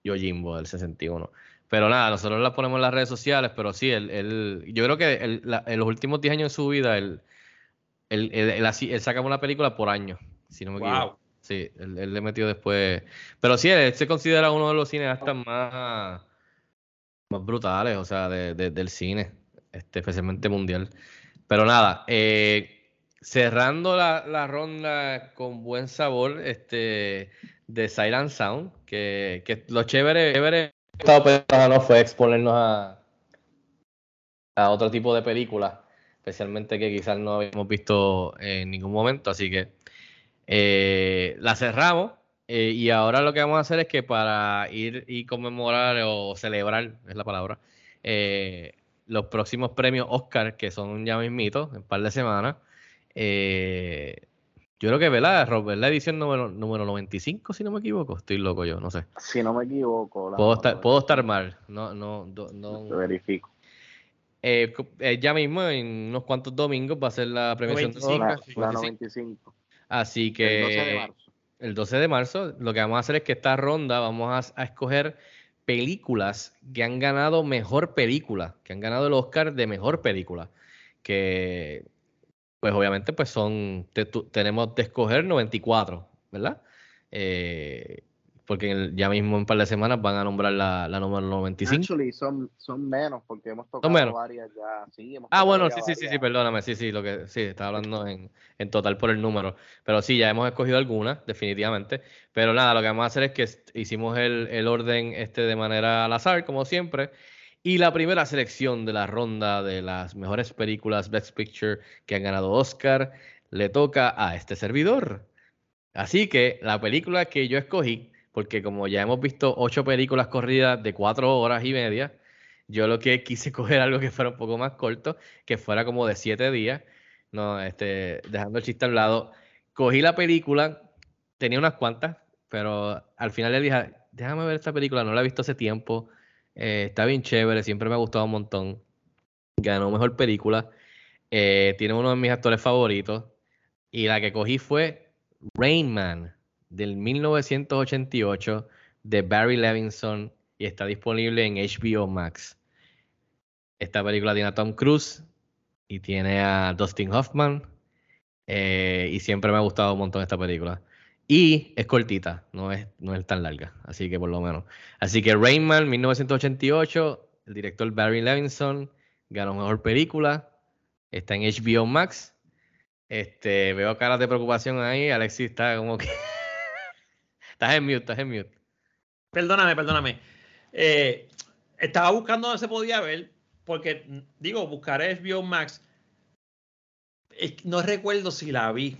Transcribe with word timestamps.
Yojimbo 0.03 0.57
del 0.57 0.65
61. 0.65 1.29
Pero 1.69 1.89
nada, 1.89 2.09
nosotros 2.11 2.39
la 2.41 2.53
ponemos 2.53 2.77
en 2.77 2.81
las 2.83 2.93
redes 2.93 3.09
sociales, 3.09 3.51
pero 3.55 3.73
sí, 3.73 3.89
él, 3.91 4.09
él- 4.09 4.63
yo 4.67 4.83
creo 4.83 4.97
que 4.97 5.15
él- 5.15 5.41
la- 5.43 5.63
en 5.67 5.79
los 5.79 5.87
últimos 5.87 6.21
10 6.21 6.31
años 6.33 6.51
de 6.51 6.55
su 6.55 6.67
vida, 6.67 6.97
él, 6.97 7.21
él, 8.09 8.29
él, 8.33 8.49
él 8.51 8.65
así- 8.65 8.91
él 8.93 9.01
saca 9.01 9.21
una 9.21 9.39
película 9.39 9.75
por 9.75 9.89
año, 9.89 10.19
si 10.49 10.63
no 10.65 10.71
me 10.71 10.77
equivoco. 10.79 11.19
Sí, 11.41 11.69
él, 11.79 11.97
él 11.97 12.13
le 12.13 12.21
metió 12.21 12.47
después. 12.47 13.03
Pero 13.39 13.57
sí, 13.57 13.69
él 13.69 13.93
se 13.93 14.07
considera 14.07 14.51
uno 14.51 14.69
de 14.69 14.75
los 14.75 14.89
cineastas 14.89 15.35
más, 15.45 16.21
más 17.29 17.45
brutales, 17.45 17.97
o 17.97 18.05
sea, 18.05 18.29
de- 18.29 18.53
de- 18.53 18.71
del 18.71 18.89
cine, 18.89 19.31
este, 19.71 19.99
especialmente 19.99 20.49
mundial. 20.49 20.89
Pero 21.47 21.65
nada, 21.65 22.03
eh, 22.07 22.89
cerrando 23.21 23.95
la, 23.95 24.25
la 24.27 24.47
ronda 24.47 25.33
con 25.33 25.63
buen 25.63 25.87
sabor, 25.87 26.41
este, 26.41 27.31
de 27.67 27.89
Silent 27.89 28.29
Sound, 28.29 28.71
que, 28.85 29.43
que 29.45 29.65
lo 29.69 29.83
chévere, 29.83 30.33
chévere 30.33 30.74
estaba 30.99 31.23
pensando, 31.23 31.81
fue 31.81 31.99
exponernos 31.99 32.53
a, 32.55 32.99
a 34.55 34.69
otro 34.69 34.89
tipo 34.89 35.13
de 35.13 35.21
películas, 35.21 35.73
especialmente 36.17 36.79
que 36.79 36.91
quizás 36.91 37.17
no 37.17 37.35
habíamos 37.35 37.67
visto 37.67 38.33
en 38.39 38.71
ningún 38.71 38.91
momento, 38.91 39.29
así 39.29 39.49
que 39.51 39.69
eh, 40.47 41.35
la 41.39 41.55
cerramos 41.55 42.13
eh, 42.47 42.71
y 42.71 42.89
ahora 42.91 43.21
lo 43.21 43.33
que 43.33 43.41
vamos 43.41 43.57
a 43.57 43.61
hacer 43.61 43.79
es 43.79 43.87
que 43.87 44.03
para 44.03 44.69
ir 44.71 45.05
y 45.07 45.25
conmemorar 45.25 45.97
o 46.05 46.35
celebrar, 46.35 46.95
es 47.07 47.15
la 47.15 47.23
palabra, 47.23 47.59
eh, 48.03 48.73
los 49.07 49.25
próximos 49.25 49.71
premios 49.71 50.07
Oscar, 50.09 50.57
que 50.57 50.71
son 50.71 51.05
ya 51.05 51.17
mismitos, 51.17 51.71
en 51.71 51.77
un 51.77 51.83
par 51.83 52.01
de 52.01 52.11
semanas, 52.11 52.55
yo 54.85 54.89
creo 54.91 54.99
que, 54.99 55.09
¿verdad, 55.09 55.47
Rob? 55.49 55.71
¿Es 55.71 55.77
la 55.77 55.87
edición 55.87 56.19
número, 56.19 56.49
número 56.49 56.85
95, 56.85 57.53
si 57.53 57.63
no 57.63 57.71
me 57.71 57.79
equivoco? 57.79 58.17
Estoy 58.17 58.37
loco 58.37 58.65
yo, 58.65 58.79
no 58.79 58.91
sé. 58.91 59.05
Si 59.17 59.41
no 59.41 59.53
me 59.53 59.65
equivoco. 59.65 60.29
la- 60.29 60.37
Puedo 60.37 60.53
estar, 60.53 60.79
puedo 60.79 60.99
estar 60.99 61.23
mal, 61.23 61.57
no, 61.67 61.93
no, 61.93 62.25
do- 62.27 62.49
no. 62.53 62.87
Te 62.87 62.95
verifico. 62.95 63.49
Eh, 64.41 64.73
eh, 64.99 65.17
ya 65.19 65.33
mismo, 65.33 65.63
en 65.63 65.87
unos 66.09 66.23
cuantos 66.23 66.55
domingos, 66.55 66.97
va 67.03 67.07
a 67.07 67.11
ser 67.11 67.27
la 67.29 67.55
premiación 67.57 67.91
de 67.93 67.99
95, 67.99 68.23
Oscar. 68.23 68.37
La, 68.37 68.45
sí. 68.45 68.59
la 68.59 68.71
95. 68.71 69.51
95. 69.51 69.53
Así 69.89 70.33
que 70.33 70.55
El 70.57 70.61
12 70.63 70.79
de 70.85 70.95
marzo. 70.99 71.31
el 71.59 71.73
12 71.75 71.97
de 71.97 72.07
marzo, 72.07 72.53
lo 72.59 72.73
que 72.73 72.79
vamos 72.81 72.97
a 72.97 72.99
hacer 72.99 73.15
es 73.17 73.23
que 73.23 73.31
esta 73.31 73.55
ronda 73.55 73.99
vamos 73.99 74.53
a, 74.55 74.61
a 74.61 74.63
escoger 74.65 75.17
películas 75.65 76.55
que 76.73 76.83
han 76.83 76.99
ganado 76.99 77.43
mejor 77.43 77.95
película, 77.95 78.55
que 78.63 78.73
han 78.73 78.79
ganado 78.79 79.07
el 79.07 79.13
Oscar 79.13 79.53
de 79.55 79.65
mejor 79.65 80.01
película, 80.01 80.49
que 81.01 81.85
pues 82.65 82.73
obviamente 82.73 83.13
pues 83.13 83.29
son, 83.29 83.85
te- 83.93 84.05
tu- 84.05 84.23
tenemos 84.23 84.73
de 84.73 84.81
escoger 84.81 85.23
94, 85.23 86.09
¿verdad? 86.31 86.63
Eh, 87.11 88.03
porque 88.47 88.71
en 88.71 88.77
el- 88.79 88.95
ya 88.95 89.07
mismo 89.07 89.35
en 89.35 89.41
un 89.41 89.45
par 89.45 89.59
de 89.59 89.67
semanas 89.67 90.01
van 90.01 90.15
a 90.15 90.23
nombrar 90.23 90.51
la, 90.51 90.87
la 90.87 90.99
número 90.99 91.21
95. 91.27 91.79
Actually, 91.79 92.11
son, 92.11 92.49
son 92.57 92.89
menos 92.89 93.21
porque 93.27 93.51
hemos 93.51 93.69
tocado 93.69 93.93
menos. 93.93 94.15
varias 94.15 94.49
ya. 94.55 94.91
Sí, 94.95 95.15
hemos 95.15 95.29
Ah, 95.31 95.43
bueno, 95.43 95.69
sí, 95.69 95.79
sí, 95.85 95.93
sí, 95.93 96.07
sí, 96.09 96.17
perdóname, 96.17 96.63
sí, 96.63 96.73
sí, 96.73 96.91
lo 96.91 97.03
que 97.03 97.27
sí, 97.27 97.41
estaba 97.41 97.67
hablando 97.77 98.07
en, 98.07 98.31
en 98.57 98.71
total 98.71 98.97
por 98.97 99.11
el 99.11 99.21
número. 99.21 99.55
Pero 99.83 100.01
sí, 100.01 100.17
ya 100.17 100.27
hemos 100.31 100.47
escogido 100.47 100.79
algunas, 100.79 101.23
definitivamente. 101.27 102.01
Pero 102.31 102.51
nada, 102.55 102.73
lo 102.73 102.81
que 102.81 102.87
vamos 102.87 103.03
a 103.03 103.05
hacer 103.05 103.21
es 103.25 103.31
que 103.31 103.79
hicimos 103.79 104.17
el, 104.17 104.47
el 104.49 104.67
orden 104.67 105.13
este 105.13 105.41
de 105.41 105.55
manera 105.55 106.05
al 106.05 106.13
azar, 106.13 106.45
como 106.45 106.65
siempre. 106.65 107.11
Y 107.65 107.79
la 107.79 107.91
primera 107.91 108.27
selección 108.27 108.85
de 108.85 108.93
la 108.93 109.07
ronda 109.07 109.63
de 109.63 109.81
las 109.81 110.15
mejores 110.15 110.53
películas 110.53 111.09
Best 111.09 111.35
Picture 111.35 111.79
que 112.05 112.13
han 112.13 112.21
ganado 112.21 112.51
Oscar 112.51 113.13
le 113.49 113.69
toca 113.69 114.13
a 114.15 114.35
este 114.35 114.55
servidor. 114.55 115.27
Así 115.95 116.27
que 116.27 116.59
la 116.61 116.79
película 116.79 117.25
que 117.25 117.47
yo 117.47 117.57
escogí, 117.57 118.11
porque 118.33 118.61
como 118.61 118.87
ya 118.87 119.01
hemos 119.01 119.19
visto 119.19 119.55
ocho 119.57 119.83
películas 119.83 120.27
corridas 120.27 120.83
de 120.83 120.93
cuatro 120.93 121.39
horas 121.39 121.65
y 121.65 121.73
media, 121.73 122.13
yo 122.67 122.87
lo 122.87 122.99
que 122.99 123.23
quise 123.23 123.51
coger 123.51 123.81
algo 123.81 123.99
que 123.99 124.11
fuera 124.11 124.29
un 124.29 124.37
poco 124.37 124.59
más 124.59 124.73
corto, 124.73 125.17
que 125.45 125.57
fuera 125.57 125.85
como 125.85 126.05
de 126.05 126.15
siete 126.15 126.51
días, 126.51 126.83
no, 127.31 127.59
este, 127.59 128.21
dejando 128.29 128.59
el 128.59 128.63
chiste 128.63 128.85
al 128.85 128.93
lado. 128.93 129.31
Cogí 129.73 130.01
la 130.01 130.13
película, 130.15 130.83
tenía 131.39 131.57
unas 131.57 131.73
cuantas, 131.73 132.17
pero 132.47 133.03
al 133.17 133.31
final 133.31 133.53
le 133.53 133.61
dije, 133.61 133.93
déjame 134.11 134.45
ver 134.45 134.55
esta 134.55 134.71
película, 134.71 135.03
no 135.03 135.13
la 135.13 135.21
he 135.21 135.23
visto 135.23 135.41
hace 135.41 135.55
tiempo, 135.55 136.09
eh, 136.55 136.85
está 136.89 137.05
bien 137.05 137.21
chévere, 137.21 137.63
siempre 137.63 137.89
me 137.89 137.95
ha 137.95 137.97
gustado 137.97 138.25
un 138.25 138.31
montón. 138.31 138.81
Ganó 139.57 139.91
mejor 139.91 140.15
película, 140.15 140.69
eh, 141.31 141.75
tiene 141.77 141.93
uno 141.93 142.09
de 142.09 142.15
mis 142.15 142.31
actores 142.31 142.61
favoritos, 142.61 143.25
y 143.91 144.07
la 144.07 144.19
que 144.21 144.33
cogí 144.33 144.57
fue 144.57 145.11
Rain 145.53 145.93
Man 145.93 146.35
del 146.69 146.97
1988 146.97 148.67
de 149.03 149.21
Barry 149.21 149.57
Levinson 149.57 150.33
y 150.57 150.65
está 150.65 150.85
disponible 150.85 151.45
en 151.45 151.55
HBO 151.55 152.07
Max. 152.07 152.57
Esta 153.79 154.03
película 154.03 154.33
tiene 154.33 154.49
a 154.49 154.55
Tom 154.55 154.73
Cruise 154.73 155.23
y 155.87 155.99
tiene 155.99 156.39
a 156.39 156.73
Dustin 156.73 157.13
Hoffman 157.13 157.63
eh, 158.47 159.09
y 159.11 159.19
siempre 159.19 159.51
me 159.51 159.57
ha 159.57 159.61
gustado 159.61 159.93
un 159.93 159.99
montón 159.99 160.21
esta 160.21 160.37
película. 160.37 160.81
Y 161.27 161.73
es 161.75 161.87
cortita, 161.87 162.43
no 162.51 162.71
es, 162.71 162.87
no 162.99 163.15
es 163.15 163.25
tan 163.25 163.41
larga, 163.41 163.73
así 163.83 164.09
que 164.09 164.19
por 164.19 164.29
lo 164.29 164.41
menos. 164.41 164.63
Así 164.99 165.23
que 165.23 165.35
Rain 165.35 165.65
Man 165.65 165.89
1988, 165.89 167.29
el 167.47 167.53
director 167.53 167.89
Barry 167.91 168.21
Levinson 168.21 168.91
ganó 169.29 169.55
mejor 169.55 169.81
película, 169.81 170.51
está 171.11 171.35
en 171.35 171.41
HBO 171.41 171.85
Max. 171.87 172.33
Este, 173.09 173.73
veo 173.73 173.97
caras 173.97 174.19
de 174.19 174.27
preocupación 174.27 174.79
ahí. 174.79 175.09
Alexis 175.09 175.49
está 175.49 175.77
como 175.77 175.97
que. 175.97 176.07
estás 177.51 177.73
en 177.75 177.83
mute, 177.83 177.97
estás 177.97 178.19
en 178.19 178.29
mute. 178.29 178.51
Perdóname, 179.31 179.75
perdóname. 179.75 180.19
Eh, 180.71 181.27
estaba 181.77 182.11
buscando 182.11 182.47
dónde 182.47 182.59
se 182.59 182.67
podía 182.67 183.01
ver, 183.01 183.31
porque, 183.63 184.23
digo, 184.39 184.67
buscaré 184.67 185.19
HBO 185.21 185.41
Max. 185.41 185.81
No 187.63 187.81
recuerdo 187.81 188.31
si 188.31 188.51
la 188.51 188.71
vi. 188.71 188.97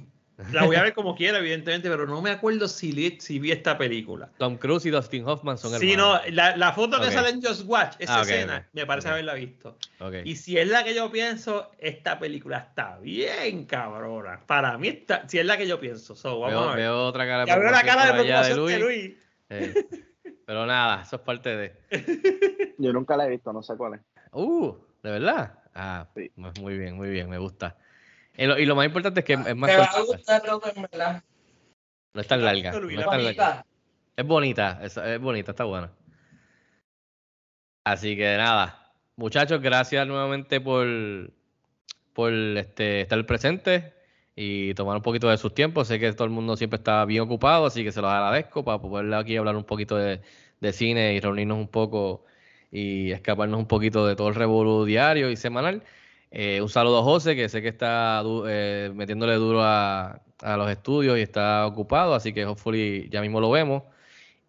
La 0.51 0.65
voy 0.65 0.75
a 0.75 0.81
ver 0.81 0.93
como 0.93 1.15
quiera, 1.15 1.38
evidentemente, 1.38 1.89
pero 1.89 2.05
no 2.05 2.21
me 2.21 2.29
acuerdo 2.29 2.67
si, 2.67 2.91
li- 2.91 3.17
si 3.21 3.39
vi 3.39 3.51
esta 3.51 3.77
película. 3.77 4.29
Tom 4.38 4.57
Cruise 4.57 4.86
y 4.86 4.89
Dustin 4.89 5.25
Hoffman 5.25 5.57
son 5.57 5.79
Sí, 5.79 5.95
no, 5.95 6.15
hermanos. 6.15 6.33
la, 6.36 6.57
la 6.57 6.73
foto 6.73 6.99
que 6.99 7.09
sale 7.11 7.29
en 7.29 7.41
Just 7.41 7.63
Watch, 7.65 7.95
esa 7.99 8.19
Ah, 8.19 8.21
escena, 8.23 8.67
me 8.73 8.86
parece 8.86 9.07
haberla 9.07 9.33
visto. 9.33 9.77
Y 10.25 10.36
si 10.36 10.57
es 10.57 10.67
la 10.67 10.83
que 10.83 10.93
yo 10.93 11.09
pienso, 11.11 11.71
esta 11.77 12.19
película 12.19 12.57
está 12.57 12.97
bien 12.99 13.65
cabrona. 13.65 14.41
Para 14.45 14.77
mí, 14.77 14.89
está, 14.89 15.27
si 15.29 15.39
es 15.39 15.45
la 15.45 15.57
que 15.57 15.67
yo 15.67 15.79
pienso. 15.79 16.15
So, 16.15 16.39
vamos 16.41 16.51
Veo, 16.59 16.63
a 16.63 16.67
ver. 16.75 16.75
veo 16.83 17.05
otra 17.05 17.25
cara 17.25 17.39
de 17.41 17.47
Ya 17.47 17.57
veo 17.57 17.71
la 17.71 17.83
cara 17.83 18.05
de 18.05 18.11
allá 18.11 18.41
preocupación 18.41 18.67
de 18.67 18.79
Luis. 18.79 19.13
Eh, 19.49 19.88
pero 20.45 20.65
nada, 20.65 21.01
eso 21.03 21.15
es 21.15 21.21
parte 21.21 21.55
de. 21.55 22.75
Yo 22.77 22.91
nunca 22.91 23.15
la 23.15 23.25
he 23.25 23.29
visto, 23.29 23.53
no 23.53 23.63
sé 23.63 23.75
cuál 23.77 23.93
es. 23.95 24.01
Uh, 24.33 24.73
¿de 25.01 25.11
verdad? 25.11 25.59
Ah, 25.73 26.07
Sí. 26.13 26.29
pues 26.36 26.59
muy 26.59 26.77
bien, 26.77 26.95
muy 26.97 27.09
bien, 27.09 27.29
me 27.29 27.38
gusta. 27.38 27.77
Y 28.38 28.45
lo, 28.45 28.59
y 28.59 28.65
lo 28.65 28.75
más 28.75 28.86
importante 28.86 29.21
es 29.21 29.25
que 29.25 29.33
es 29.33 29.55
más 29.55 29.69
Me 29.69 29.77
va 29.77 29.86
a 29.86 30.01
gustar, 30.01 30.43
Robert, 30.45 30.75
en 30.75 30.81
verdad. 30.83 31.23
no 32.13 32.21
es 32.21 32.27
tan 32.27 32.43
larga. 32.43 32.71
no 32.71 32.89
es 32.89 32.95
la 32.95 33.05
tan 33.05 33.23
larga. 33.23 33.45
Bonita. 33.45 33.65
Es 34.17 34.25
bonita, 34.25 34.79
es, 34.81 34.97
es 34.97 35.19
bonita, 35.19 35.51
está 35.51 35.63
buena. 35.65 35.91
Así 37.86 38.15
que 38.15 38.36
nada, 38.38 38.93
muchachos, 39.15 39.61
gracias 39.61 40.07
nuevamente 40.07 40.59
por, 40.59 40.88
por 42.13 42.33
este, 42.33 43.01
estar 43.01 43.23
presentes 43.25 43.93
y 44.36 44.73
tomar 44.73 44.97
un 44.97 45.03
poquito 45.03 45.29
de 45.29 45.38
sus 45.38 45.53
tiempos. 45.53 45.88
Sé 45.88 45.99
que 45.99 46.11
todo 46.13 46.25
el 46.25 46.31
mundo 46.31 46.57
siempre 46.57 46.77
está 46.77 47.05
bien 47.05 47.23
ocupado, 47.23 47.65
así 47.65 47.83
que 47.83 47.91
se 47.91 48.01
los 48.01 48.09
agradezco 48.09 48.63
para 48.63 48.79
poder 48.79 49.13
aquí 49.13 49.38
hablar 49.38 49.55
un 49.55 49.65
poquito 49.65 49.97
de, 49.97 50.21
de 50.61 50.73
cine 50.73 51.13
y 51.13 51.19
reunirnos 51.19 51.57
un 51.57 51.67
poco 51.67 52.25
y 52.71 53.11
escaparnos 53.11 53.59
un 53.59 53.67
poquito 53.67 54.05
de 54.07 54.15
todo 54.15 54.29
el 54.29 54.36
revolú 54.36 54.86
diario 54.86 55.29
y 55.29 55.36
semanal. 55.38 55.83
Eh, 56.32 56.61
un 56.61 56.69
saludo 56.69 56.99
a 56.99 57.03
José, 57.03 57.36
que 57.36 57.47
sé 57.49 57.61
que 57.61 57.69
está 57.69 58.21
eh, 58.47 58.91
metiéndole 58.93 59.36
duro 59.36 59.61
a, 59.63 60.21
los 60.57 60.69
estudios 60.69 61.17
y 61.17 61.21
está 61.21 61.65
ocupado, 61.65 62.13
así 62.13 62.34
que 62.34 62.45
hopefully 62.45 63.07
ya 63.09 63.21
mismo 63.21 63.39
lo 63.39 63.49
vemos. 63.51 63.84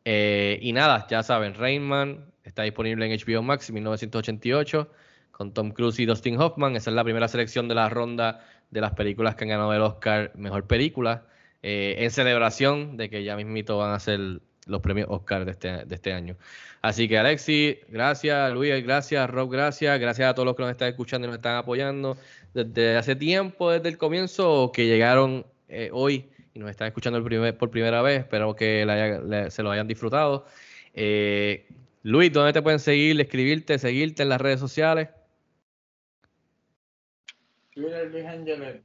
Eh, 0.05 0.59
y 0.63 0.73
nada, 0.73 1.07
ya 1.09 1.23
saben, 1.23 1.55
Rainman 1.55 2.33
está 2.45 2.63
disponible 2.63 3.07
en 3.07 3.19
HBO 3.19 3.43
Max 3.43 3.71
1988 3.71 4.91
con 5.31 5.53
Tom 5.53 5.71
Cruise 5.71 5.99
y 6.01 6.07
Dustin 6.07 6.41
Hoffman. 6.41 6.77
Esa 6.77 6.91
es 6.91 6.97
la 6.97 7.05
primera 7.05 7.29
selección 7.29 7.69
de 7.69 7.75
la 7.77 7.89
ronda 7.89 8.45
de 8.71 8.81
las 8.81 8.93
películas 8.93 9.37
que 9.37 9.45
han 9.45 9.51
ganado 9.51 9.73
el 9.73 9.83
Oscar 9.83 10.33
Mejor 10.35 10.67
Película, 10.67 11.27
en 11.63 12.11
celebración 12.11 12.97
de 12.97 13.11
que 13.11 13.25
ya 13.25 13.37
mismito 13.37 13.79
van 13.79 13.93
a 13.93 13.99
ser 13.99 14.41
los 14.67 14.81
premios 14.81 15.09
Oscar 15.11 15.45
de 15.45 15.53
este, 15.53 15.85
de 15.85 15.95
este 15.95 16.13
año. 16.13 16.37
Así 16.83 17.09
que 17.09 17.19
Alexi, 17.19 17.79
gracias, 17.89 18.53
Luis, 18.53 18.85
gracias, 18.85 19.29
Rob, 19.31 19.51
gracias, 19.51 19.99
gracias 19.99 20.29
a 20.29 20.35
todos 20.35 20.47
los 20.47 20.55
que 20.57 20.63
nos 20.63 20.71
están 20.73 20.89
escuchando 20.89 21.27
y 21.27 21.31
nos 21.31 21.37
están 21.39 21.57
apoyando 21.57 22.17
desde 22.53 22.97
hace 22.97 23.17
tiempo, 23.17 23.71
desde 23.71 23.89
el 23.89 23.99
comienzo, 23.99 24.71
que 24.73 24.87
llegaron 24.87 25.47
eh, 25.69 25.91
hoy 25.93 26.29
y 26.55 26.59
nos 26.59 26.71
están 26.71 26.89
escuchando 26.89 27.19
el 27.19 27.25
primer, 27.25 27.57
por 27.57 27.71
primera 27.71 28.03
vez. 28.03 28.21
Espero 28.21 28.55
que 28.55 28.85
la- 28.85 29.21
la- 29.21 29.51
se 29.51 29.63
lo 29.63 29.71
hayan 29.71 29.87
disfrutado. 29.89 30.47
Eh, 30.95 31.67
Luis, 32.03 32.33
¿dónde 32.33 32.53
te 32.53 32.63
pueden 32.63 32.79
seguir, 32.79 33.21
escribirte, 33.21 33.79
seguirte 33.79 34.23
en 34.23 34.29
las 34.29 34.41
redes 34.41 34.61
sociales? 34.61 35.09
Twitter, 37.75 38.11
Luis. 38.11 38.81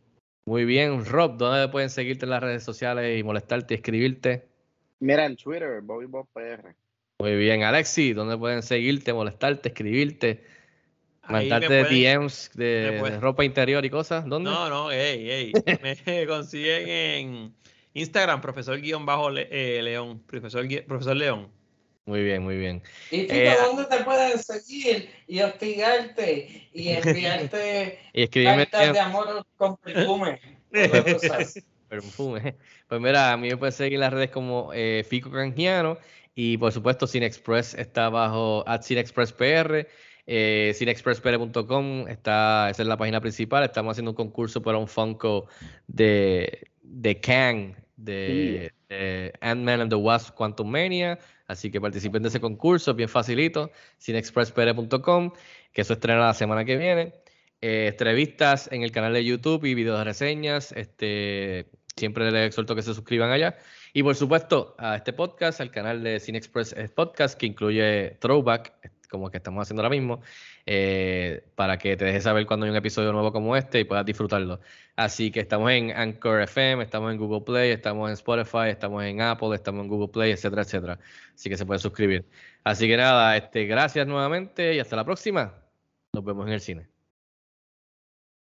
Muy 0.46 0.66
bien, 0.66 1.06
Rob, 1.06 1.38
¿dónde 1.38 1.70
pueden 1.70 1.90
seguirte 1.90 2.26
en 2.26 2.32
las 2.32 2.42
redes 2.42 2.64
sociales 2.64 3.20
y 3.20 3.24
molestarte 3.24 3.74
y 3.74 3.78
escribirte? 3.78 4.51
Mira, 5.02 5.26
en 5.26 5.36
Twitter, 5.36 5.82
Bobby 5.82 6.06
Bob 6.06 6.28
PR. 6.32 6.76
Muy 7.20 7.36
bien, 7.36 7.64
Alexi, 7.64 8.14
¿dónde 8.14 8.38
pueden 8.38 8.62
seguirte, 8.62 9.14
molestarte, 9.14 9.70
escribirte, 9.70 10.44
mandarte 11.28 11.68
pueden- 11.68 12.22
DMs 12.22 12.52
de, 12.54 13.18
ropa 13.20 13.44
interior 13.44 13.84
y 13.84 13.90
cosas? 13.90 14.26
¿Dónde? 14.28 14.50
No, 14.52 14.70
no, 14.70 14.92
ey, 14.92 15.30
ey. 15.30 15.54
Me 16.06 16.26
consiguen 16.28 16.88
en 16.88 17.56
Instagram, 17.96 18.42
profesor 18.42 18.80
guion 18.80 19.06
bajo 19.06 19.32
Le- 19.32 19.48
eh, 19.52 19.82
León. 19.82 20.22
Profesor, 20.28 20.66
profesor 20.86 21.16
León. 21.16 21.50
Muy 22.06 22.24
bien, 22.24 22.44
muy 22.44 22.58
bien. 22.58 22.84
¿Y 23.10 23.22
Tito, 23.22 23.34
Eh, 23.34 23.56
dónde 23.64 23.86
te 23.86 24.04
pueden 24.04 24.38
seguir 24.38 25.10
y 25.28 25.42
hostigarte 25.42 26.70
y 26.74 26.90
enviarte 26.90 28.00
Y 28.14 28.24
escribirme 28.24 28.68
cartas 28.68 28.94
de 28.94 29.00
amor 29.00 29.46
con 29.58 29.78
perfume? 29.78 30.40
Perfume. 31.90 32.56
Pues 32.92 33.00
mira, 33.00 33.32
a 33.32 33.38
mí 33.38 33.48
me 33.48 33.56
pueden 33.56 33.72
seguir 33.72 33.94
en 33.94 34.00
las 34.02 34.12
redes 34.12 34.32
como 34.32 34.72
eh, 34.74 35.06
Fico 35.08 35.32
Canjiano 35.32 35.98
y 36.36 36.58
por 36.58 36.74
supuesto 36.74 37.08
Cinexpress 37.08 37.74
está 37.76 38.10
bajo 38.10 38.66
at 38.68 38.82
CinexpressPR. 38.84 39.88
Eh, 40.28 40.74
cinexpresspr.com 40.76 42.10
está, 42.10 42.70
esa 42.70 42.82
es 42.82 42.88
la 42.90 42.98
página 42.98 43.22
principal. 43.22 43.64
Estamos 43.64 43.92
haciendo 43.94 44.12
un 44.12 44.16
concurso 44.18 44.62
para 44.62 44.78
un 44.78 44.90
Funko 44.90 45.48
de, 45.88 46.68
de 46.84 47.22
Kang, 47.22 47.76
de, 47.96 48.74
de 48.90 49.32
Ant-Man 49.40 49.80
and 49.80 49.90
the 49.90 49.96
Wasp 49.96 50.36
Quantum 50.36 50.70
Mania. 50.70 51.18
Así 51.48 51.72
que 51.72 51.80
participen 51.80 52.22
de 52.24 52.28
ese 52.28 52.42
concurso, 52.42 52.94
bien 52.94 53.08
facilito. 53.08 53.72
Cinexpresspr.com, 54.02 55.32
que 55.72 55.82
eso 55.82 55.94
estrena 55.94 56.20
la 56.20 56.34
semana 56.34 56.66
que 56.66 56.76
viene. 56.76 57.14
Eh, 57.62 57.90
entrevistas 57.90 58.68
en 58.72 58.82
el 58.82 58.92
canal 58.92 59.14
de 59.14 59.24
YouTube 59.24 59.66
y 59.66 59.76
videos 59.76 60.00
de 60.00 60.04
reseñas. 60.04 60.72
Este, 60.72 61.68
siempre 61.96 62.32
les 62.32 62.48
exhorto 62.48 62.76
que 62.76 62.82
se 62.82 62.94
suscriban 62.94 63.32
allá. 63.32 63.58
Y 63.94 64.04
por 64.04 64.16
supuesto, 64.16 64.76
a 64.78 64.96
este 64.96 65.14
podcast, 65.14 65.62
al 65.62 65.72
canal 65.72 66.04
de 66.04 66.20
Cine 66.20 66.38
Express 66.38 66.74
eh, 66.74 66.90
Podcast, 66.90 67.38
que 67.38 67.46
incluye 67.46 68.18
Throwback, 68.20 68.74
como 69.10 69.28
el 69.28 69.32
que 69.32 69.38
estamos 69.38 69.62
haciendo 69.62 69.82
ahora 69.82 69.90
mismo, 69.90 70.22
eh, 70.66 71.44
para 71.56 71.78
que 71.78 71.98
te 71.98 72.06
dejes 72.06 72.24
saber 72.24 72.46
cuando 72.46 72.66
hay 72.66 72.70
un 72.70 72.78
episodio 72.78 73.12
nuevo 73.12 73.34
como 73.34 73.56
este 73.58 73.82
y 73.82 73.84
puedas 73.84 74.06
disfrutarlo. 74.06 74.62
Así 74.96 75.32
que 75.32 75.42
estamos 75.42 75.70
en 75.72 75.92
Anchor 75.92 76.42
FM, 76.42 76.84
estamos 76.84 77.12
en 77.12 77.18
Google 77.18 77.42
Play, 77.42 77.72
estamos 77.72 78.10
en 78.10 78.14
Spotify, 78.14 78.70
estamos 78.70 79.04
en 79.04 79.22
Apple, 79.22 79.54
estamos 79.54 79.84
en 79.84 79.90
Google 79.90 80.08
Play, 80.08 80.32
etcétera, 80.32 80.62
etcétera. 80.62 81.00
Así 81.36 81.50
que 81.50 81.58
se 81.58 81.66
puede 81.66 81.80
suscribir. 81.80 82.26
Así 82.64 82.88
que 82.88 82.96
nada, 82.98 83.36
este, 83.36 83.66
gracias 83.66 84.08
nuevamente 84.08 84.76
y 84.76 84.80
hasta 84.80 84.96
la 84.96 85.04
próxima. 85.04 85.54
Nos 86.14 86.24
vemos 86.24 86.48
en 86.48 86.54
el 86.54 86.62
cine. 86.62 87.01